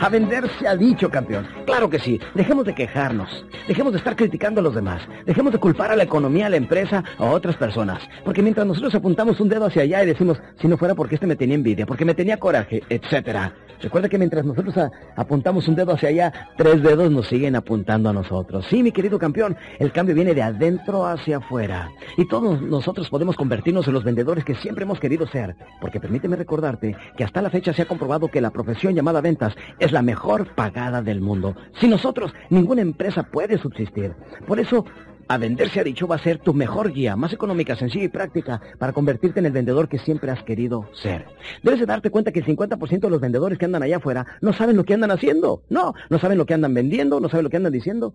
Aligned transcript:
A 0.00 0.08
vender 0.08 0.48
se 0.58 0.68
ha 0.68 0.76
dicho, 0.76 1.10
campeón. 1.10 1.46
Claro 1.66 1.90
que 1.90 1.98
sí. 1.98 2.20
Dejemos 2.34 2.64
de 2.64 2.74
quejarnos. 2.74 3.44
Dejemos 3.66 3.92
de 3.92 3.98
estar 3.98 4.14
criticando 4.14 4.60
a 4.60 4.62
los 4.62 4.74
demás. 4.74 5.02
Dejemos 5.26 5.52
de 5.52 5.58
culpar 5.58 5.90
a 5.90 5.96
la 5.96 6.04
economía, 6.04 6.46
a 6.46 6.50
la 6.50 6.56
empresa 6.56 7.02
o 7.18 7.24
a 7.24 7.30
otras 7.32 7.56
personas. 7.56 8.00
Porque 8.24 8.42
mientras 8.42 8.66
nosotros 8.66 8.94
apuntamos 8.94 9.40
un 9.40 9.48
dedo 9.48 9.66
hacia 9.66 9.82
allá 9.82 10.04
y 10.04 10.06
decimos, 10.06 10.40
si 10.60 10.68
no 10.68 10.76
fuera 10.76 10.94
porque 10.94 11.16
este 11.16 11.26
me 11.26 11.36
tenía 11.36 11.56
envidia, 11.56 11.84
porque 11.84 12.04
me 12.04 12.14
tenía 12.14 12.38
coraje, 12.38 12.82
etcétera. 12.88 13.52
Recuerda 13.80 14.08
que 14.08 14.18
mientras 14.18 14.44
nosotros 14.44 14.74
apuntamos 15.16 15.68
un 15.68 15.76
dedo 15.76 15.92
hacia 15.92 16.08
allá, 16.08 16.32
tres 16.56 16.82
dedos 16.82 17.10
nos 17.12 17.28
siguen 17.28 17.54
apuntando 17.54 18.08
a 18.08 18.12
nosotros. 18.12 18.66
Sí, 18.68 18.82
mi 18.82 18.90
querido 18.90 19.18
campeón, 19.18 19.56
el 19.78 19.92
cambio 19.92 20.16
viene 20.16 20.34
de 20.34 20.42
adentro 20.42 21.06
hacia 21.06 21.36
afuera. 21.36 21.88
Y 22.16 22.26
todos 22.26 22.60
nosotros 22.60 23.08
podemos 23.08 23.36
convertirnos 23.36 23.86
en 23.86 23.94
los 23.94 24.02
vendedores 24.02 24.44
que 24.44 24.56
siempre 24.56 24.82
hemos 24.84 24.98
querido 24.98 25.28
ser. 25.28 25.54
Porque 25.80 26.00
permíteme 26.00 26.34
recordarte 26.34 26.96
que 27.16 27.24
hasta 27.24 27.40
la 27.40 27.50
fecha 27.50 27.72
se 27.72 27.82
ha 27.82 27.86
comprobado 27.86 28.28
que 28.28 28.40
la 28.40 28.50
profesión 28.50 28.94
llamada 28.94 29.20
ventas 29.20 29.54
es 29.78 29.87
la 29.92 30.02
mejor 30.02 30.54
pagada 30.54 31.02
del 31.02 31.20
mundo. 31.20 31.54
Sin 31.80 31.90
nosotros, 31.90 32.32
ninguna 32.50 32.82
empresa 32.82 33.24
puede 33.24 33.58
subsistir. 33.58 34.14
Por 34.46 34.60
eso, 34.60 34.84
a 35.28 35.36
vender 35.36 35.68
se 35.70 35.80
ha 35.80 35.84
dicho 35.84 36.08
va 36.08 36.16
a 36.16 36.22
ser 36.22 36.38
tu 36.38 36.54
mejor 36.54 36.92
guía, 36.92 37.14
más 37.14 37.32
económica, 37.32 37.76
sencilla 37.76 38.06
y 38.06 38.08
práctica 38.08 38.60
para 38.78 38.92
convertirte 38.92 39.40
en 39.40 39.46
el 39.46 39.52
vendedor 39.52 39.88
que 39.88 39.98
siempre 39.98 40.30
has 40.30 40.42
querido 40.42 40.88
ser. 40.94 41.26
Debes 41.62 41.80
de 41.80 41.86
darte 41.86 42.10
cuenta 42.10 42.32
que 42.32 42.40
el 42.40 42.46
50% 42.46 43.00
de 43.00 43.10
los 43.10 43.20
vendedores 43.20 43.58
que 43.58 43.66
andan 43.66 43.82
allá 43.82 43.98
afuera 43.98 44.26
no 44.40 44.52
saben 44.52 44.76
lo 44.76 44.84
que 44.84 44.94
andan 44.94 45.10
haciendo. 45.10 45.62
No, 45.68 45.94
no 46.08 46.18
saben 46.18 46.38
lo 46.38 46.46
que 46.46 46.54
andan 46.54 46.74
vendiendo, 46.74 47.20
no 47.20 47.28
saben 47.28 47.44
lo 47.44 47.50
que 47.50 47.58
andan 47.58 47.72
diciendo. 47.72 48.14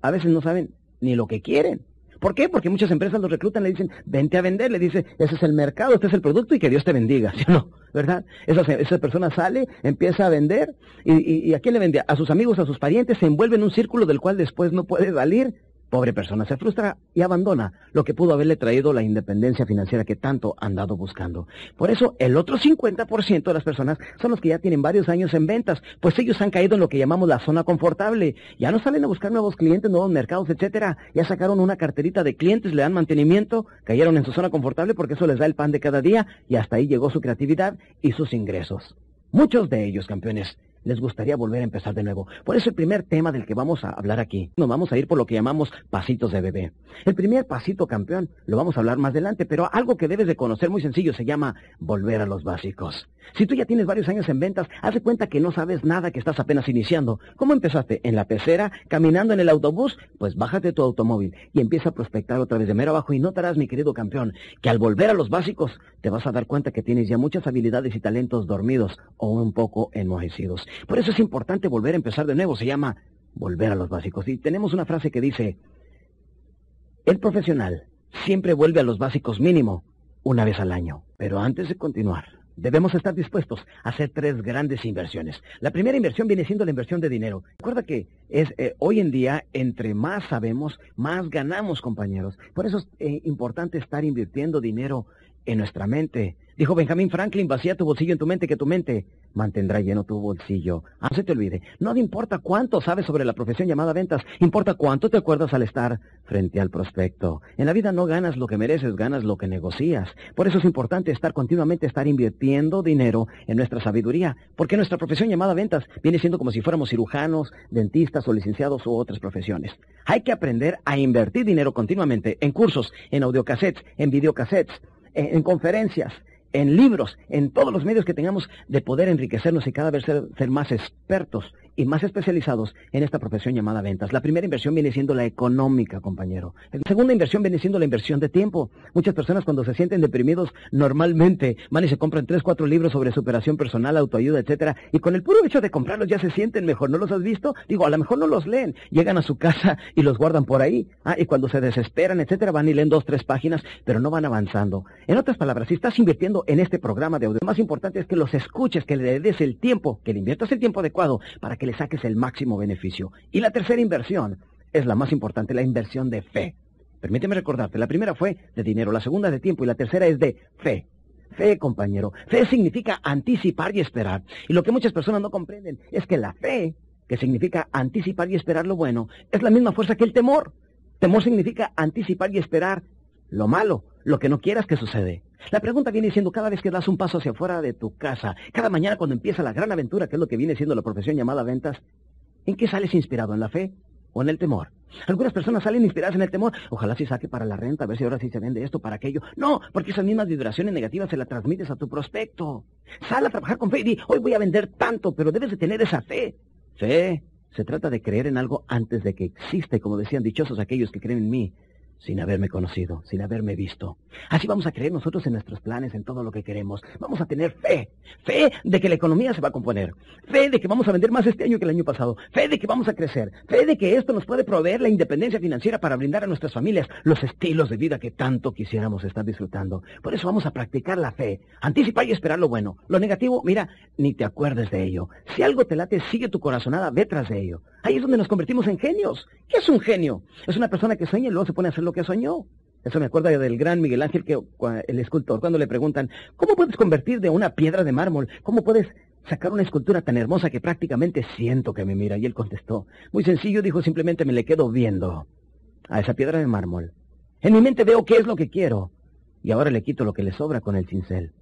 A 0.00 0.10
veces 0.10 0.30
no 0.30 0.40
saben 0.40 0.74
ni 1.00 1.14
lo 1.14 1.26
que 1.26 1.42
quieren. 1.42 1.82
¿Por 2.24 2.34
qué? 2.34 2.48
Porque 2.48 2.70
muchas 2.70 2.90
empresas 2.90 3.20
los 3.20 3.30
reclutan, 3.30 3.64
le 3.64 3.68
dicen, 3.68 3.90
vente 4.06 4.38
a 4.38 4.40
vender, 4.40 4.70
le 4.70 4.78
dice, 4.78 5.04
ese 5.18 5.34
es 5.34 5.42
el 5.42 5.52
mercado, 5.52 5.92
este 5.92 6.06
es 6.06 6.14
el 6.14 6.22
producto 6.22 6.54
y 6.54 6.58
que 6.58 6.70
Dios 6.70 6.82
te 6.82 6.94
bendiga, 6.94 7.34
¿sí 7.36 7.44
o 7.48 7.52
no? 7.52 7.68
¿Verdad? 7.92 8.24
Esa, 8.46 8.62
esa 8.62 8.96
persona 8.96 9.28
sale, 9.30 9.68
empieza 9.82 10.24
a 10.24 10.30
vender 10.30 10.74
y, 11.04 11.50
y, 11.50 11.52
¿a 11.52 11.60
quién 11.60 11.74
le 11.74 11.80
vende? 11.80 12.02
A 12.08 12.16
sus 12.16 12.30
amigos, 12.30 12.58
a 12.58 12.64
sus 12.64 12.78
parientes, 12.78 13.18
se 13.18 13.26
envuelve 13.26 13.56
en 13.56 13.62
un 13.62 13.70
círculo 13.70 14.06
del 14.06 14.20
cual 14.20 14.38
después 14.38 14.72
no 14.72 14.84
puede 14.84 15.12
salir 15.12 15.52
Pobre 15.94 16.12
persona 16.12 16.44
se 16.44 16.56
frustra 16.56 16.96
y 17.14 17.20
abandona 17.20 17.72
lo 17.92 18.02
que 18.02 18.14
pudo 18.14 18.34
haberle 18.34 18.56
traído 18.56 18.92
la 18.92 19.04
independencia 19.04 19.64
financiera 19.64 20.02
que 20.02 20.16
tanto 20.16 20.56
han 20.58 20.74
dado 20.74 20.96
buscando. 20.96 21.46
Por 21.76 21.88
eso, 21.88 22.16
el 22.18 22.36
otro 22.36 22.58
50% 22.58 23.44
de 23.44 23.54
las 23.54 23.62
personas 23.62 23.98
son 24.20 24.32
los 24.32 24.40
que 24.40 24.48
ya 24.48 24.58
tienen 24.58 24.82
varios 24.82 25.08
años 25.08 25.32
en 25.34 25.46
ventas, 25.46 25.80
pues 26.00 26.18
ellos 26.18 26.42
han 26.42 26.50
caído 26.50 26.74
en 26.74 26.80
lo 26.80 26.88
que 26.88 26.98
llamamos 26.98 27.28
la 27.28 27.38
zona 27.38 27.62
confortable. 27.62 28.34
Ya 28.58 28.72
no 28.72 28.80
salen 28.80 29.04
a 29.04 29.06
buscar 29.06 29.30
nuevos 29.30 29.54
clientes, 29.54 29.88
nuevos 29.88 30.10
mercados, 30.10 30.50
etcétera. 30.50 30.98
Ya 31.14 31.24
sacaron 31.24 31.60
una 31.60 31.76
carterita 31.76 32.24
de 32.24 32.34
clientes, 32.34 32.74
le 32.74 32.82
dan 32.82 32.92
mantenimiento, 32.92 33.66
cayeron 33.84 34.16
en 34.16 34.24
su 34.24 34.32
zona 34.32 34.50
confortable 34.50 34.94
porque 34.94 35.14
eso 35.14 35.28
les 35.28 35.38
da 35.38 35.46
el 35.46 35.54
pan 35.54 35.70
de 35.70 35.78
cada 35.78 36.02
día 36.02 36.26
y 36.48 36.56
hasta 36.56 36.74
ahí 36.74 36.88
llegó 36.88 37.08
su 37.10 37.20
creatividad 37.20 37.78
y 38.02 38.10
sus 38.10 38.32
ingresos. 38.32 38.96
Muchos 39.30 39.68
de 39.68 39.84
ellos, 39.84 40.06
campeones, 40.06 40.58
les 40.84 41.00
gustaría 41.00 41.36
volver 41.36 41.60
a 41.60 41.64
empezar 41.64 41.94
de 41.94 42.02
nuevo. 42.02 42.26
Por 42.44 42.56
eso 42.56 42.68
el 42.68 42.74
primer 42.74 43.02
tema 43.02 43.32
del 43.32 43.46
que 43.46 43.54
vamos 43.54 43.84
a 43.84 43.90
hablar 43.90 44.20
aquí, 44.20 44.50
nos 44.56 44.68
vamos 44.68 44.92
a 44.92 44.98
ir 44.98 45.08
por 45.08 45.18
lo 45.18 45.26
que 45.26 45.34
llamamos 45.34 45.72
pasitos 45.90 46.32
de 46.32 46.40
bebé. 46.40 46.72
El 47.04 47.14
primer 47.14 47.46
pasito 47.46 47.86
campeón 47.86 48.30
lo 48.46 48.56
vamos 48.56 48.76
a 48.76 48.80
hablar 48.80 48.98
más 48.98 49.10
adelante, 49.10 49.46
pero 49.46 49.68
algo 49.72 49.96
que 49.96 50.08
debes 50.08 50.26
de 50.26 50.36
conocer 50.36 50.70
muy 50.70 50.82
sencillo 50.82 51.12
se 51.12 51.24
llama 51.24 51.54
volver 51.78 52.20
a 52.20 52.26
los 52.26 52.44
básicos. 52.44 53.08
Si 53.36 53.46
tú 53.46 53.54
ya 53.54 53.64
tienes 53.64 53.86
varios 53.86 54.08
años 54.08 54.28
en 54.28 54.38
ventas, 54.38 54.68
haz 54.82 54.94
de 54.94 55.00
cuenta 55.00 55.28
que 55.28 55.40
no 55.40 55.50
sabes 55.50 55.84
nada, 55.84 56.10
que 56.10 56.18
estás 56.18 56.38
apenas 56.38 56.68
iniciando. 56.68 57.20
¿Cómo 57.36 57.52
empezaste? 57.52 58.00
¿En 58.04 58.14
la 58.14 58.26
pecera? 58.26 58.70
¿Caminando 58.88 59.32
en 59.32 59.40
el 59.40 59.48
autobús? 59.48 59.98
Pues 60.18 60.36
bájate 60.36 60.72
tu 60.72 60.82
automóvil 60.82 61.34
y 61.52 61.60
empieza 61.60 61.88
a 61.88 61.94
prospectar 61.94 62.38
otra 62.38 62.58
vez 62.58 62.68
de 62.68 62.74
mero 62.74 62.90
abajo 62.90 63.12
y 63.12 63.18
notarás, 63.18 63.56
mi 63.56 63.66
querido 63.66 63.94
campeón, 63.94 64.34
que 64.60 64.70
al 64.70 64.78
volver 64.78 65.10
a 65.10 65.14
los 65.14 65.30
básicos 65.30 65.72
te 66.00 66.10
vas 66.10 66.26
a 66.26 66.32
dar 66.32 66.46
cuenta 66.46 66.70
que 66.70 66.82
tienes 66.82 67.08
ya 67.08 67.18
muchas 67.18 67.46
habilidades 67.46 67.94
y 67.94 68.00
talentos 68.00 68.46
dormidos 68.46 68.98
o 69.16 69.30
un 69.30 69.52
poco 69.52 69.90
enmojecidos. 69.94 70.66
Por 70.86 70.98
eso 70.98 71.10
es 71.10 71.18
importante 71.18 71.68
volver 71.68 71.94
a 71.94 71.96
empezar 71.96 72.26
de 72.26 72.34
nuevo. 72.34 72.56
Se 72.56 72.66
llama 72.66 72.96
volver 73.34 73.72
a 73.72 73.74
los 73.74 73.88
básicos. 73.88 74.28
Y 74.28 74.36
tenemos 74.36 74.72
una 74.72 74.84
frase 74.84 75.10
que 75.10 75.20
dice, 75.20 75.56
el 77.04 77.18
profesional 77.18 77.84
siempre 78.24 78.52
vuelve 78.54 78.80
a 78.80 78.84
los 78.84 78.98
básicos 78.98 79.40
mínimo 79.40 79.84
una 80.22 80.44
vez 80.44 80.58
al 80.60 80.72
año. 80.72 81.02
Pero 81.16 81.38
antes 81.40 81.68
de 81.68 81.76
continuar, 81.76 82.24
debemos 82.56 82.94
estar 82.94 83.14
dispuestos 83.14 83.66
a 83.82 83.90
hacer 83.90 84.10
tres 84.10 84.40
grandes 84.42 84.84
inversiones. 84.84 85.42
La 85.60 85.70
primera 85.70 85.96
inversión 85.96 86.28
viene 86.28 86.44
siendo 86.44 86.64
la 86.64 86.70
inversión 86.70 87.00
de 87.00 87.08
dinero. 87.08 87.42
Recuerda 87.58 87.82
que 87.82 88.06
es 88.28 88.48
eh, 88.58 88.74
hoy 88.78 89.00
en 89.00 89.10
día, 89.10 89.44
entre 89.52 89.94
más 89.94 90.24
sabemos, 90.28 90.78
más 90.96 91.28
ganamos, 91.30 91.80
compañeros. 91.80 92.38
Por 92.54 92.66
eso 92.66 92.78
es 92.78 92.88
eh, 92.98 93.20
importante 93.24 93.78
estar 93.78 94.04
invirtiendo 94.04 94.60
dinero 94.60 95.06
en 95.46 95.58
nuestra 95.58 95.86
mente. 95.86 96.36
Dijo 96.56 96.76
Benjamin 96.76 97.10
Franklin, 97.10 97.48
vacía 97.48 97.74
tu 97.74 97.84
bolsillo 97.84 98.12
en 98.12 98.18
tu 98.18 98.26
mente, 98.26 98.46
que 98.46 98.56
tu 98.56 98.64
mente 98.64 99.06
mantendrá 99.34 99.80
lleno 99.80 100.04
tu 100.04 100.20
bolsillo. 100.20 100.84
Ah, 101.00 101.08
se 101.12 101.24
te 101.24 101.32
olvide, 101.32 101.62
no 101.80 101.96
importa 101.96 102.38
cuánto 102.38 102.80
sabes 102.80 103.06
sobre 103.06 103.24
la 103.24 103.32
profesión 103.32 103.66
llamada 103.66 103.92
ventas, 103.92 104.22
importa 104.38 104.74
cuánto 104.74 105.10
te 105.10 105.16
acuerdas 105.16 105.52
al 105.52 105.62
estar 105.62 105.98
frente 106.24 106.60
al 106.60 106.70
prospecto. 106.70 107.42
En 107.56 107.66
la 107.66 107.72
vida 107.72 107.90
no 107.90 108.06
ganas 108.06 108.36
lo 108.36 108.46
que 108.46 108.56
mereces, 108.56 108.94
ganas 108.94 109.24
lo 109.24 109.36
que 109.36 109.48
negocias. 109.48 110.08
Por 110.36 110.46
eso 110.46 110.58
es 110.58 110.64
importante 110.64 111.10
estar 111.10 111.32
continuamente, 111.32 111.86
estar 111.86 112.06
invirtiendo 112.06 112.84
dinero 112.84 113.26
en 113.48 113.56
nuestra 113.56 113.80
sabiduría, 113.80 114.36
porque 114.54 114.76
nuestra 114.76 114.96
profesión 114.96 115.28
llamada 115.28 115.54
ventas 115.54 115.84
viene 116.04 116.20
siendo 116.20 116.38
como 116.38 116.52
si 116.52 116.60
fuéramos 116.60 116.90
cirujanos, 116.90 117.52
dentistas 117.70 118.28
o 118.28 118.32
licenciados 118.32 118.86
u 118.86 118.92
otras 118.94 119.18
profesiones. 119.18 119.72
Hay 120.06 120.20
que 120.20 120.30
aprender 120.30 120.78
a 120.84 120.96
invertir 120.98 121.44
dinero 121.44 121.72
continuamente 121.72 122.38
en 122.40 122.52
cursos, 122.52 122.92
en 123.10 123.24
audiocassettes, 123.24 123.84
en 123.96 124.10
videocassettes, 124.10 124.80
en, 125.14 125.42
conferencias, 125.42 126.12
en 126.54 126.76
libros, 126.76 127.18
en 127.28 127.50
todos 127.50 127.72
los 127.72 127.84
medios 127.84 128.06
que 128.06 128.14
tengamos 128.14 128.48
de 128.68 128.80
poder 128.80 129.08
enriquecernos 129.08 129.66
y 129.66 129.72
cada 129.72 129.90
vez 129.90 130.04
ser, 130.04 130.48
más 130.48 130.72
expertos 130.72 131.52
y 131.76 131.84
más 131.84 132.02
especializados 132.02 132.74
en 132.92 133.02
esta 133.02 133.18
profesión 133.18 133.54
llamada 133.54 133.82
ventas. 133.82 134.12
La 134.12 134.20
primera 134.20 134.44
inversión 134.44 134.74
viene 134.74 134.92
siendo 134.92 135.14
la 135.14 135.24
económica, 135.24 136.00
compañero. 136.00 136.54
La 136.72 136.80
segunda 136.86 137.12
inversión 137.12 137.42
viene 137.42 137.58
siendo 137.58 137.78
la 137.78 137.84
inversión 137.84 138.20
de 138.20 138.28
tiempo. 138.28 138.70
Muchas 138.92 139.14
personas 139.14 139.44
cuando 139.44 139.64
se 139.64 139.74
sienten 139.74 140.00
deprimidos 140.00 140.52
normalmente 140.70 141.56
van 141.70 141.84
y 141.84 141.88
se 141.88 141.98
compran 141.98 142.26
tres, 142.26 142.42
cuatro 142.42 142.66
libros 142.66 142.92
sobre 142.92 143.12
superación 143.12 143.56
personal, 143.56 143.96
autoayuda, 143.96 144.40
etcétera, 144.40 144.76
y 144.92 144.98
con 144.98 145.14
el 145.14 145.22
puro 145.22 145.44
hecho 145.44 145.60
de 145.60 145.70
comprarlos 145.70 146.08
ya 146.08 146.18
se 146.18 146.30
sienten 146.30 146.64
mejor. 146.64 146.90
¿No 146.90 146.98
los 146.98 147.10
has 147.12 147.22
visto? 147.22 147.54
Digo, 147.68 147.86
a 147.86 147.90
lo 147.90 147.98
mejor 147.98 148.18
no 148.18 148.26
los 148.26 148.46
leen. 148.46 148.74
Llegan 148.90 149.18
a 149.18 149.22
su 149.22 149.36
casa 149.36 149.78
y 149.94 150.02
los 150.02 150.18
guardan 150.18 150.44
por 150.44 150.62
ahí. 150.62 150.88
Ah, 151.04 151.16
y 151.18 151.26
cuando 151.26 151.48
se 151.48 151.60
desesperan, 151.60 152.20
etcétera, 152.20 152.52
van 152.52 152.68
y 152.68 152.74
leen 152.74 152.88
dos, 152.88 153.04
tres 153.04 153.24
páginas, 153.24 153.62
pero 153.84 154.00
no 154.00 154.10
van 154.10 154.24
avanzando. 154.24 154.84
En 155.06 155.18
otras 155.18 155.36
palabras, 155.36 155.68
si 155.68 155.74
estás 155.74 155.98
invirtiendo 155.98 156.44
en 156.46 156.60
este 156.60 156.78
programa 156.78 157.18
de 157.18 157.26
audio, 157.26 157.38
lo 157.40 157.46
más 157.46 157.58
importante 157.58 158.00
es 158.00 158.06
que 158.06 158.16
los 158.16 158.34
escuches, 158.34 158.84
que 158.84 158.96
le 158.96 159.20
des 159.20 159.40
el 159.40 159.56
tiempo, 159.56 160.00
que 160.04 160.12
le 160.12 160.20
inviertas 160.20 160.50
el 160.52 160.58
tiempo 160.58 160.80
adecuado 160.80 161.20
para 161.40 161.56
que 161.56 161.63
le 161.66 161.74
saques 161.74 162.04
el 162.04 162.16
máximo 162.16 162.56
beneficio. 162.56 163.12
Y 163.30 163.40
la 163.40 163.50
tercera 163.50 163.80
inversión 163.80 164.38
es 164.72 164.86
la 164.86 164.94
más 164.94 165.12
importante, 165.12 165.54
la 165.54 165.62
inversión 165.62 166.10
de 166.10 166.22
fe. 166.22 166.54
Permíteme 167.00 167.34
recordarte, 167.34 167.78
la 167.78 167.86
primera 167.86 168.14
fue 168.14 168.36
de 168.56 168.62
dinero, 168.62 168.90
la 168.90 169.00
segunda 169.00 169.30
de 169.30 169.40
tiempo 169.40 169.64
y 169.64 169.66
la 169.66 169.74
tercera 169.74 170.06
es 170.06 170.18
de 170.18 170.36
fe. 170.58 170.86
Fe, 171.36 171.58
compañero. 171.58 172.12
Fe 172.28 172.46
significa 172.46 173.00
anticipar 173.02 173.74
y 173.74 173.80
esperar. 173.80 174.22
Y 174.48 174.52
lo 174.52 174.62
que 174.62 174.72
muchas 174.72 174.92
personas 174.92 175.20
no 175.20 175.30
comprenden 175.30 175.78
es 175.90 176.06
que 176.06 176.16
la 176.16 176.32
fe, 176.34 176.74
que 177.08 177.16
significa 177.16 177.68
anticipar 177.72 178.30
y 178.30 178.36
esperar 178.36 178.66
lo 178.66 178.76
bueno, 178.76 179.08
es 179.32 179.42
la 179.42 179.50
misma 179.50 179.72
fuerza 179.72 179.96
que 179.96 180.04
el 180.04 180.12
temor. 180.12 180.52
Temor 181.00 181.22
significa 181.22 181.72
anticipar 181.76 182.32
y 182.32 182.38
esperar 182.38 182.82
lo 183.30 183.48
malo, 183.48 183.84
lo 184.04 184.18
que 184.18 184.28
no 184.28 184.40
quieras 184.40 184.66
que 184.66 184.76
sucede. 184.76 185.22
La 185.50 185.60
pregunta 185.60 185.90
viene 185.90 186.10
siendo 186.10 186.32
cada 186.32 186.48
vez 186.48 186.62
que 186.62 186.70
das 186.70 186.88
un 186.88 186.96
paso 186.96 187.18
hacia 187.18 187.32
afuera 187.32 187.60
de 187.60 187.72
tu 187.72 187.96
casa, 187.96 188.34
cada 188.52 188.70
mañana 188.70 188.96
cuando 188.96 189.14
empieza 189.14 189.42
la 189.42 189.52
gran 189.52 189.70
aventura, 189.70 190.06
que 190.06 190.16
es 190.16 190.20
lo 190.20 190.26
que 190.26 190.36
viene 190.36 190.56
siendo 190.56 190.74
la 190.74 190.82
profesión 190.82 191.16
llamada 191.16 191.42
ventas, 191.42 191.76
¿en 192.46 192.56
qué 192.56 192.66
sales 192.66 192.94
inspirado? 192.94 193.34
¿En 193.34 193.40
la 193.40 193.48
fe 193.48 193.72
o 194.12 194.22
en 194.22 194.28
el 194.28 194.38
temor? 194.38 194.68
Algunas 195.06 195.32
personas 195.32 195.64
salen 195.64 195.82
inspiradas 195.82 196.14
en 196.14 196.22
el 196.22 196.30
temor. 196.30 196.52
Ojalá 196.70 196.94
si 196.94 197.04
saque 197.04 197.28
para 197.28 197.44
la 197.44 197.56
renta, 197.56 197.84
a 197.84 197.86
ver 197.86 197.98
si 197.98 198.04
ahora 198.04 198.18
sí 198.18 198.30
se 198.30 198.38
vende 198.38 198.62
esto, 198.62 198.78
para 198.78 198.96
aquello. 198.96 199.20
No, 199.36 199.60
porque 199.72 199.90
esas 199.90 200.04
mismas 200.04 200.28
vibraciones 200.28 200.72
negativas 200.72 201.10
se 201.10 201.16
las 201.16 201.28
transmites 201.28 201.70
a 201.70 201.76
tu 201.76 201.88
prospecto. 201.88 202.64
Sal 203.08 203.26
a 203.26 203.30
trabajar 203.30 203.58
con 203.58 203.70
fe 203.70 203.80
y 203.80 203.82
di, 203.82 203.98
hoy 204.08 204.20
voy 204.20 204.34
a 204.34 204.38
vender 204.38 204.68
tanto, 204.68 205.12
pero 205.12 205.32
debes 205.32 205.50
de 205.50 205.56
tener 205.56 205.82
esa 205.82 206.00
fe. 206.00 206.36
Fe. 206.76 207.22
Se 207.56 207.64
trata 207.64 207.88
de 207.90 208.02
creer 208.02 208.26
en 208.26 208.36
algo 208.36 208.64
antes 208.66 209.04
de 209.04 209.14
que 209.14 209.24
exista, 209.24 209.76
y 209.76 209.80
como 209.80 209.96
decían 209.96 210.22
dichosos 210.22 210.58
aquellos 210.58 210.90
que 210.90 211.00
creen 211.00 211.18
en 211.18 211.30
mí, 211.30 211.52
sin 212.04 212.20
haberme 212.20 212.48
conocido, 212.48 213.02
sin 213.06 213.22
haberme 213.22 213.56
visto. 213.56 213.96
Así 214.28 214.46
vamos 214.46 214.66
a 214.66 214.72
creer 214.72 214.92
nosotros 214.92 215.26
en 215.26 215.32
nuestros 215.32 215.60
planes, 215.60 215.94
en 215.94 216.04
todo 216.04 216.22
lo 216.22 216.30
que 216.30 216.42
queremos. 216.42 216.82
Vamos 217.00 217.20
a 217.20 217.26
tener 217.26 217.52
fe, 217.52 217.88
fe 218.24 218.52
de 218.62 218.80
que 218.80 218.88
la 218.88 218.94
economía 218.94 219.32
se 219.32 219.40
va 219.40 219.48
a 219.48 219.52
componer, 219.52 219.94
fe 220.30 220.50
de 220.50 220.60
que 220.60 220.68
vamos 220.68 220.86
a 220.86 220.92
vender 220.92 221.10
más 221.10 221.26
este 221.26 221.44
año 221.44 221.58
que 221.58 221.64
el 221.64 221.70
año 221.70 221.84
pasado, 221.84 222.16
fe 222.32 222.48
de 222.48 222.58
que 222.58 222.66
vamos 222.66 222.88
a 222.88 222.94
crecer, 222.94 223.32
fe 223.48 223.64
de 223.64 223.78
que 223.78 223.96
esto 223.96 224.12
nos 224.12 224.26
puede 224.26 224.44
proveer 224.44 224.80
la 224.80 224.88
independencia 224.88 225.40
financiera 225.40 225.78
para 225.78 225.96
brindar 225.96 226.24
a 226.24 226.26
nuestras 226.26 226.52
familias 226.52 226.88
los 227.02 227.22
estilos 227.22 227.70
de 227.70 227.76
vida 227.76 227.98
que 227.98 228.10
tanto 228.10 228.52
quisiéramos 228.52 229.04
estar 229.04 229.24
disfrutando. 229.24 229.82
Por 230.02 230.14
eso 230.14 230.26
vamos 230.26 230.46
a 230.46 230.50
practicar 230.50 230.98
la 230.98 231.12
fe, 231.12 231.40
anticipar 231.60 232.06
y 232.06 232.12
esperar 232.12 232.38
lo 232.38 232.48
bueno. 232.48 232.76
Lo 232.88 232.98
negativo, 232.98 233.42
mira, 233.44 233.68
ni 233.96 234.12
te 234.14 234.24
acuerdes 234.24 234.70
de 234.70 234.82
ello. 234.82 235.08
Si 235.34 235.42
algo 235.42 235.66
te 235.66 235.76
late, 235.76 236.00
sigue 236.10 236.28
tu 236.28 236.40
corazonada, 236.40 236.90
ve 236.90 237.06
tras 237.06 237.28
de 237.28 237.40
ello. 237.40 237.62
Ahí 237.82 237.96
es 237.96 238.02
donde 238.02 238.16
nos 238.16 238.28
convertimos 238.28 238.66
en 238.66 238.78
genios. 238.78 239.26
¿Qué 239.48 239.58
es 239.58 239.68
un 239.68 239.78
genio? 239.78 240.22
Es 240.46 240.56
una 240.56 240.68
persona 240.68 240.96
que 240.96 241.06
sueña 241.06 241.28
y 241.28 241.30
luego 241.30 241.46
se 241.46 241.52
pone 241.52 241.68
a 241.68 241.70
hacer 241.70 241.84
lo 241.84 241.92
que 241.94 242.04
soñó. 242.04 242.46
Eso 242.84 243.00
me 243.00 243.06
acuerda 243.06 243.30
del 243.30 243.56
gran 243.56 243.80
Miguel 243.80 244.02
Ángel, 244.02 244.24
que 244.24 244.38
el 244.86 244.98
escultor, 244.98 245.40
cuando 245.40 245.58
le 245.58 245.66
preguntan, 245.66 246.10
¿cómo 246.36 246.54
puedes 246.54 246.76
convertir 246.76 247.20
de 247.20 247.30
una 247.30 247.54
piedra 247.54 247.82
de 247.82 247.92
mármol? 247.92 248.28
¿Cómo 248.42 248.62
puedes 248.62 248.88
sacar 249.26 249.52
una 249.52 249.62
escultura 249.62 250.02
tan 250.02 250.18
hermosa 250.18 250.50
que 250.50 250.60
prácticamente 250.60 251.24
siento 251.36 251.72
que 251.72 251.86
me 251.86 251.94
mira? 251.94 252.18
Y 252.18 252.26
él 252.26 252.34
contestó, 252.34 252.86
muy 253.10 253.24
sencillo, 253.24 253.62
dijo, 253.62 253.80
simplemente 253.80 254.26
me 254.26 254.34
le 254.34 254.44
quedo 254.44 254.70
viendo 254.70 255.26
a 255.88 256.00
esa 256.00 256.12
piedra 256.12 256.38
de 256.38 256.46
mármol. 256.46 256.92
En 257.40 257.54
mi 257.54 257.62
mente 257.62 257.84
veo 257.84 258.04
qué 258.04 258.16
es 258.16 258.26
lo 258.26 258.36
que 258.36 258.50
quiero, 258.50 258.90
y 259.42 259.52
ahora 259.52 259.70
le 259.70 259.82
quito 259.82 260.04
lo 260.04 260.12
que 260.12 260.22
le 260.22 260.32
sobra 260.32 260.60
con 260.60 260.76
el 260.76 260.86
cincel. 260.86 261.32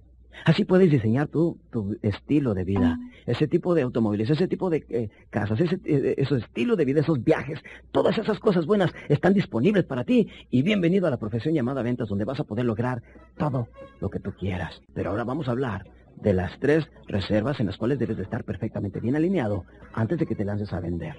Así 0.45 0.65
puedes 0.65 0.89
diseñar 0.89 1.27
tu, 1.27 1.57
tu 1.71 1.97
estilo 2.01 2.53
de 2.53 2.63
vida, 2.63 2.99
ese 3.25 3.47
tipo 3.47 3.73
de 3.73 3.83
automóviles, 3.83 4.29
ese 4.29 4.47
tipo 4.47 4.69
de 4.69 4.85
eh, 4.89 5.09
casas, 5.29 5.59
ese, 5.59 5.79
eh, 5.85 6.15
ese 6.17 6.37
estilo 6.37 6.75
de 6.75 6.85
vida, 6.85 7.01
esos 7.01 7.23
viajes, 7.23 7.59
todas 7.91 8.17
esas 8.17 8.39
cosas 8.39 8.65
buenas 8.65 8.93
están 9.09 9.33
disponibles 9.33 9.85
para 9.85 10.03
ti. 10.03 10.27
Y 10.49 10.61
bienvenido 10.61 11.07
a 11.07 11.09
la 11.09 11.17
profesión 11.17 11.53
llamada 11.53 11.81
ventas, 11.81 12.09
donde 12.09 12.25
vas 12.25 12.39
a 12.39 12.43
poder 12.43 12.65
lograr 12.65 13.01
todo 13.37 13.67
lo 13.99 14.09
que 14.09 14.19
tú 14.19 14.33
quieras. 14.33 14.81
Pero 14.93 15.11
ahora 15.11 15.23
vamos 15.23 15.47
a 15.47 15.51
hablar 15.51 15.85
de 16.21 16.33
las 16.33 16.59
tres 16.59 16.89
reservas 17.07 17.59
en 17.59 17.67
las 17.67 17.77
cuales 17.77 17.99
debes 17.99 18.17
de 18.17 18.23
estar 18.23 18.43
perfectamente 18.43 18.99
bien 18.99 19.15
alineado 19.15 19.65
antes 19.93 20.19
de 20.19 20.25
que 20.25 20.35
te 20.35 20.45
lances 20.45 20.71
a 20.73 20.79
vender. 20.79 21.15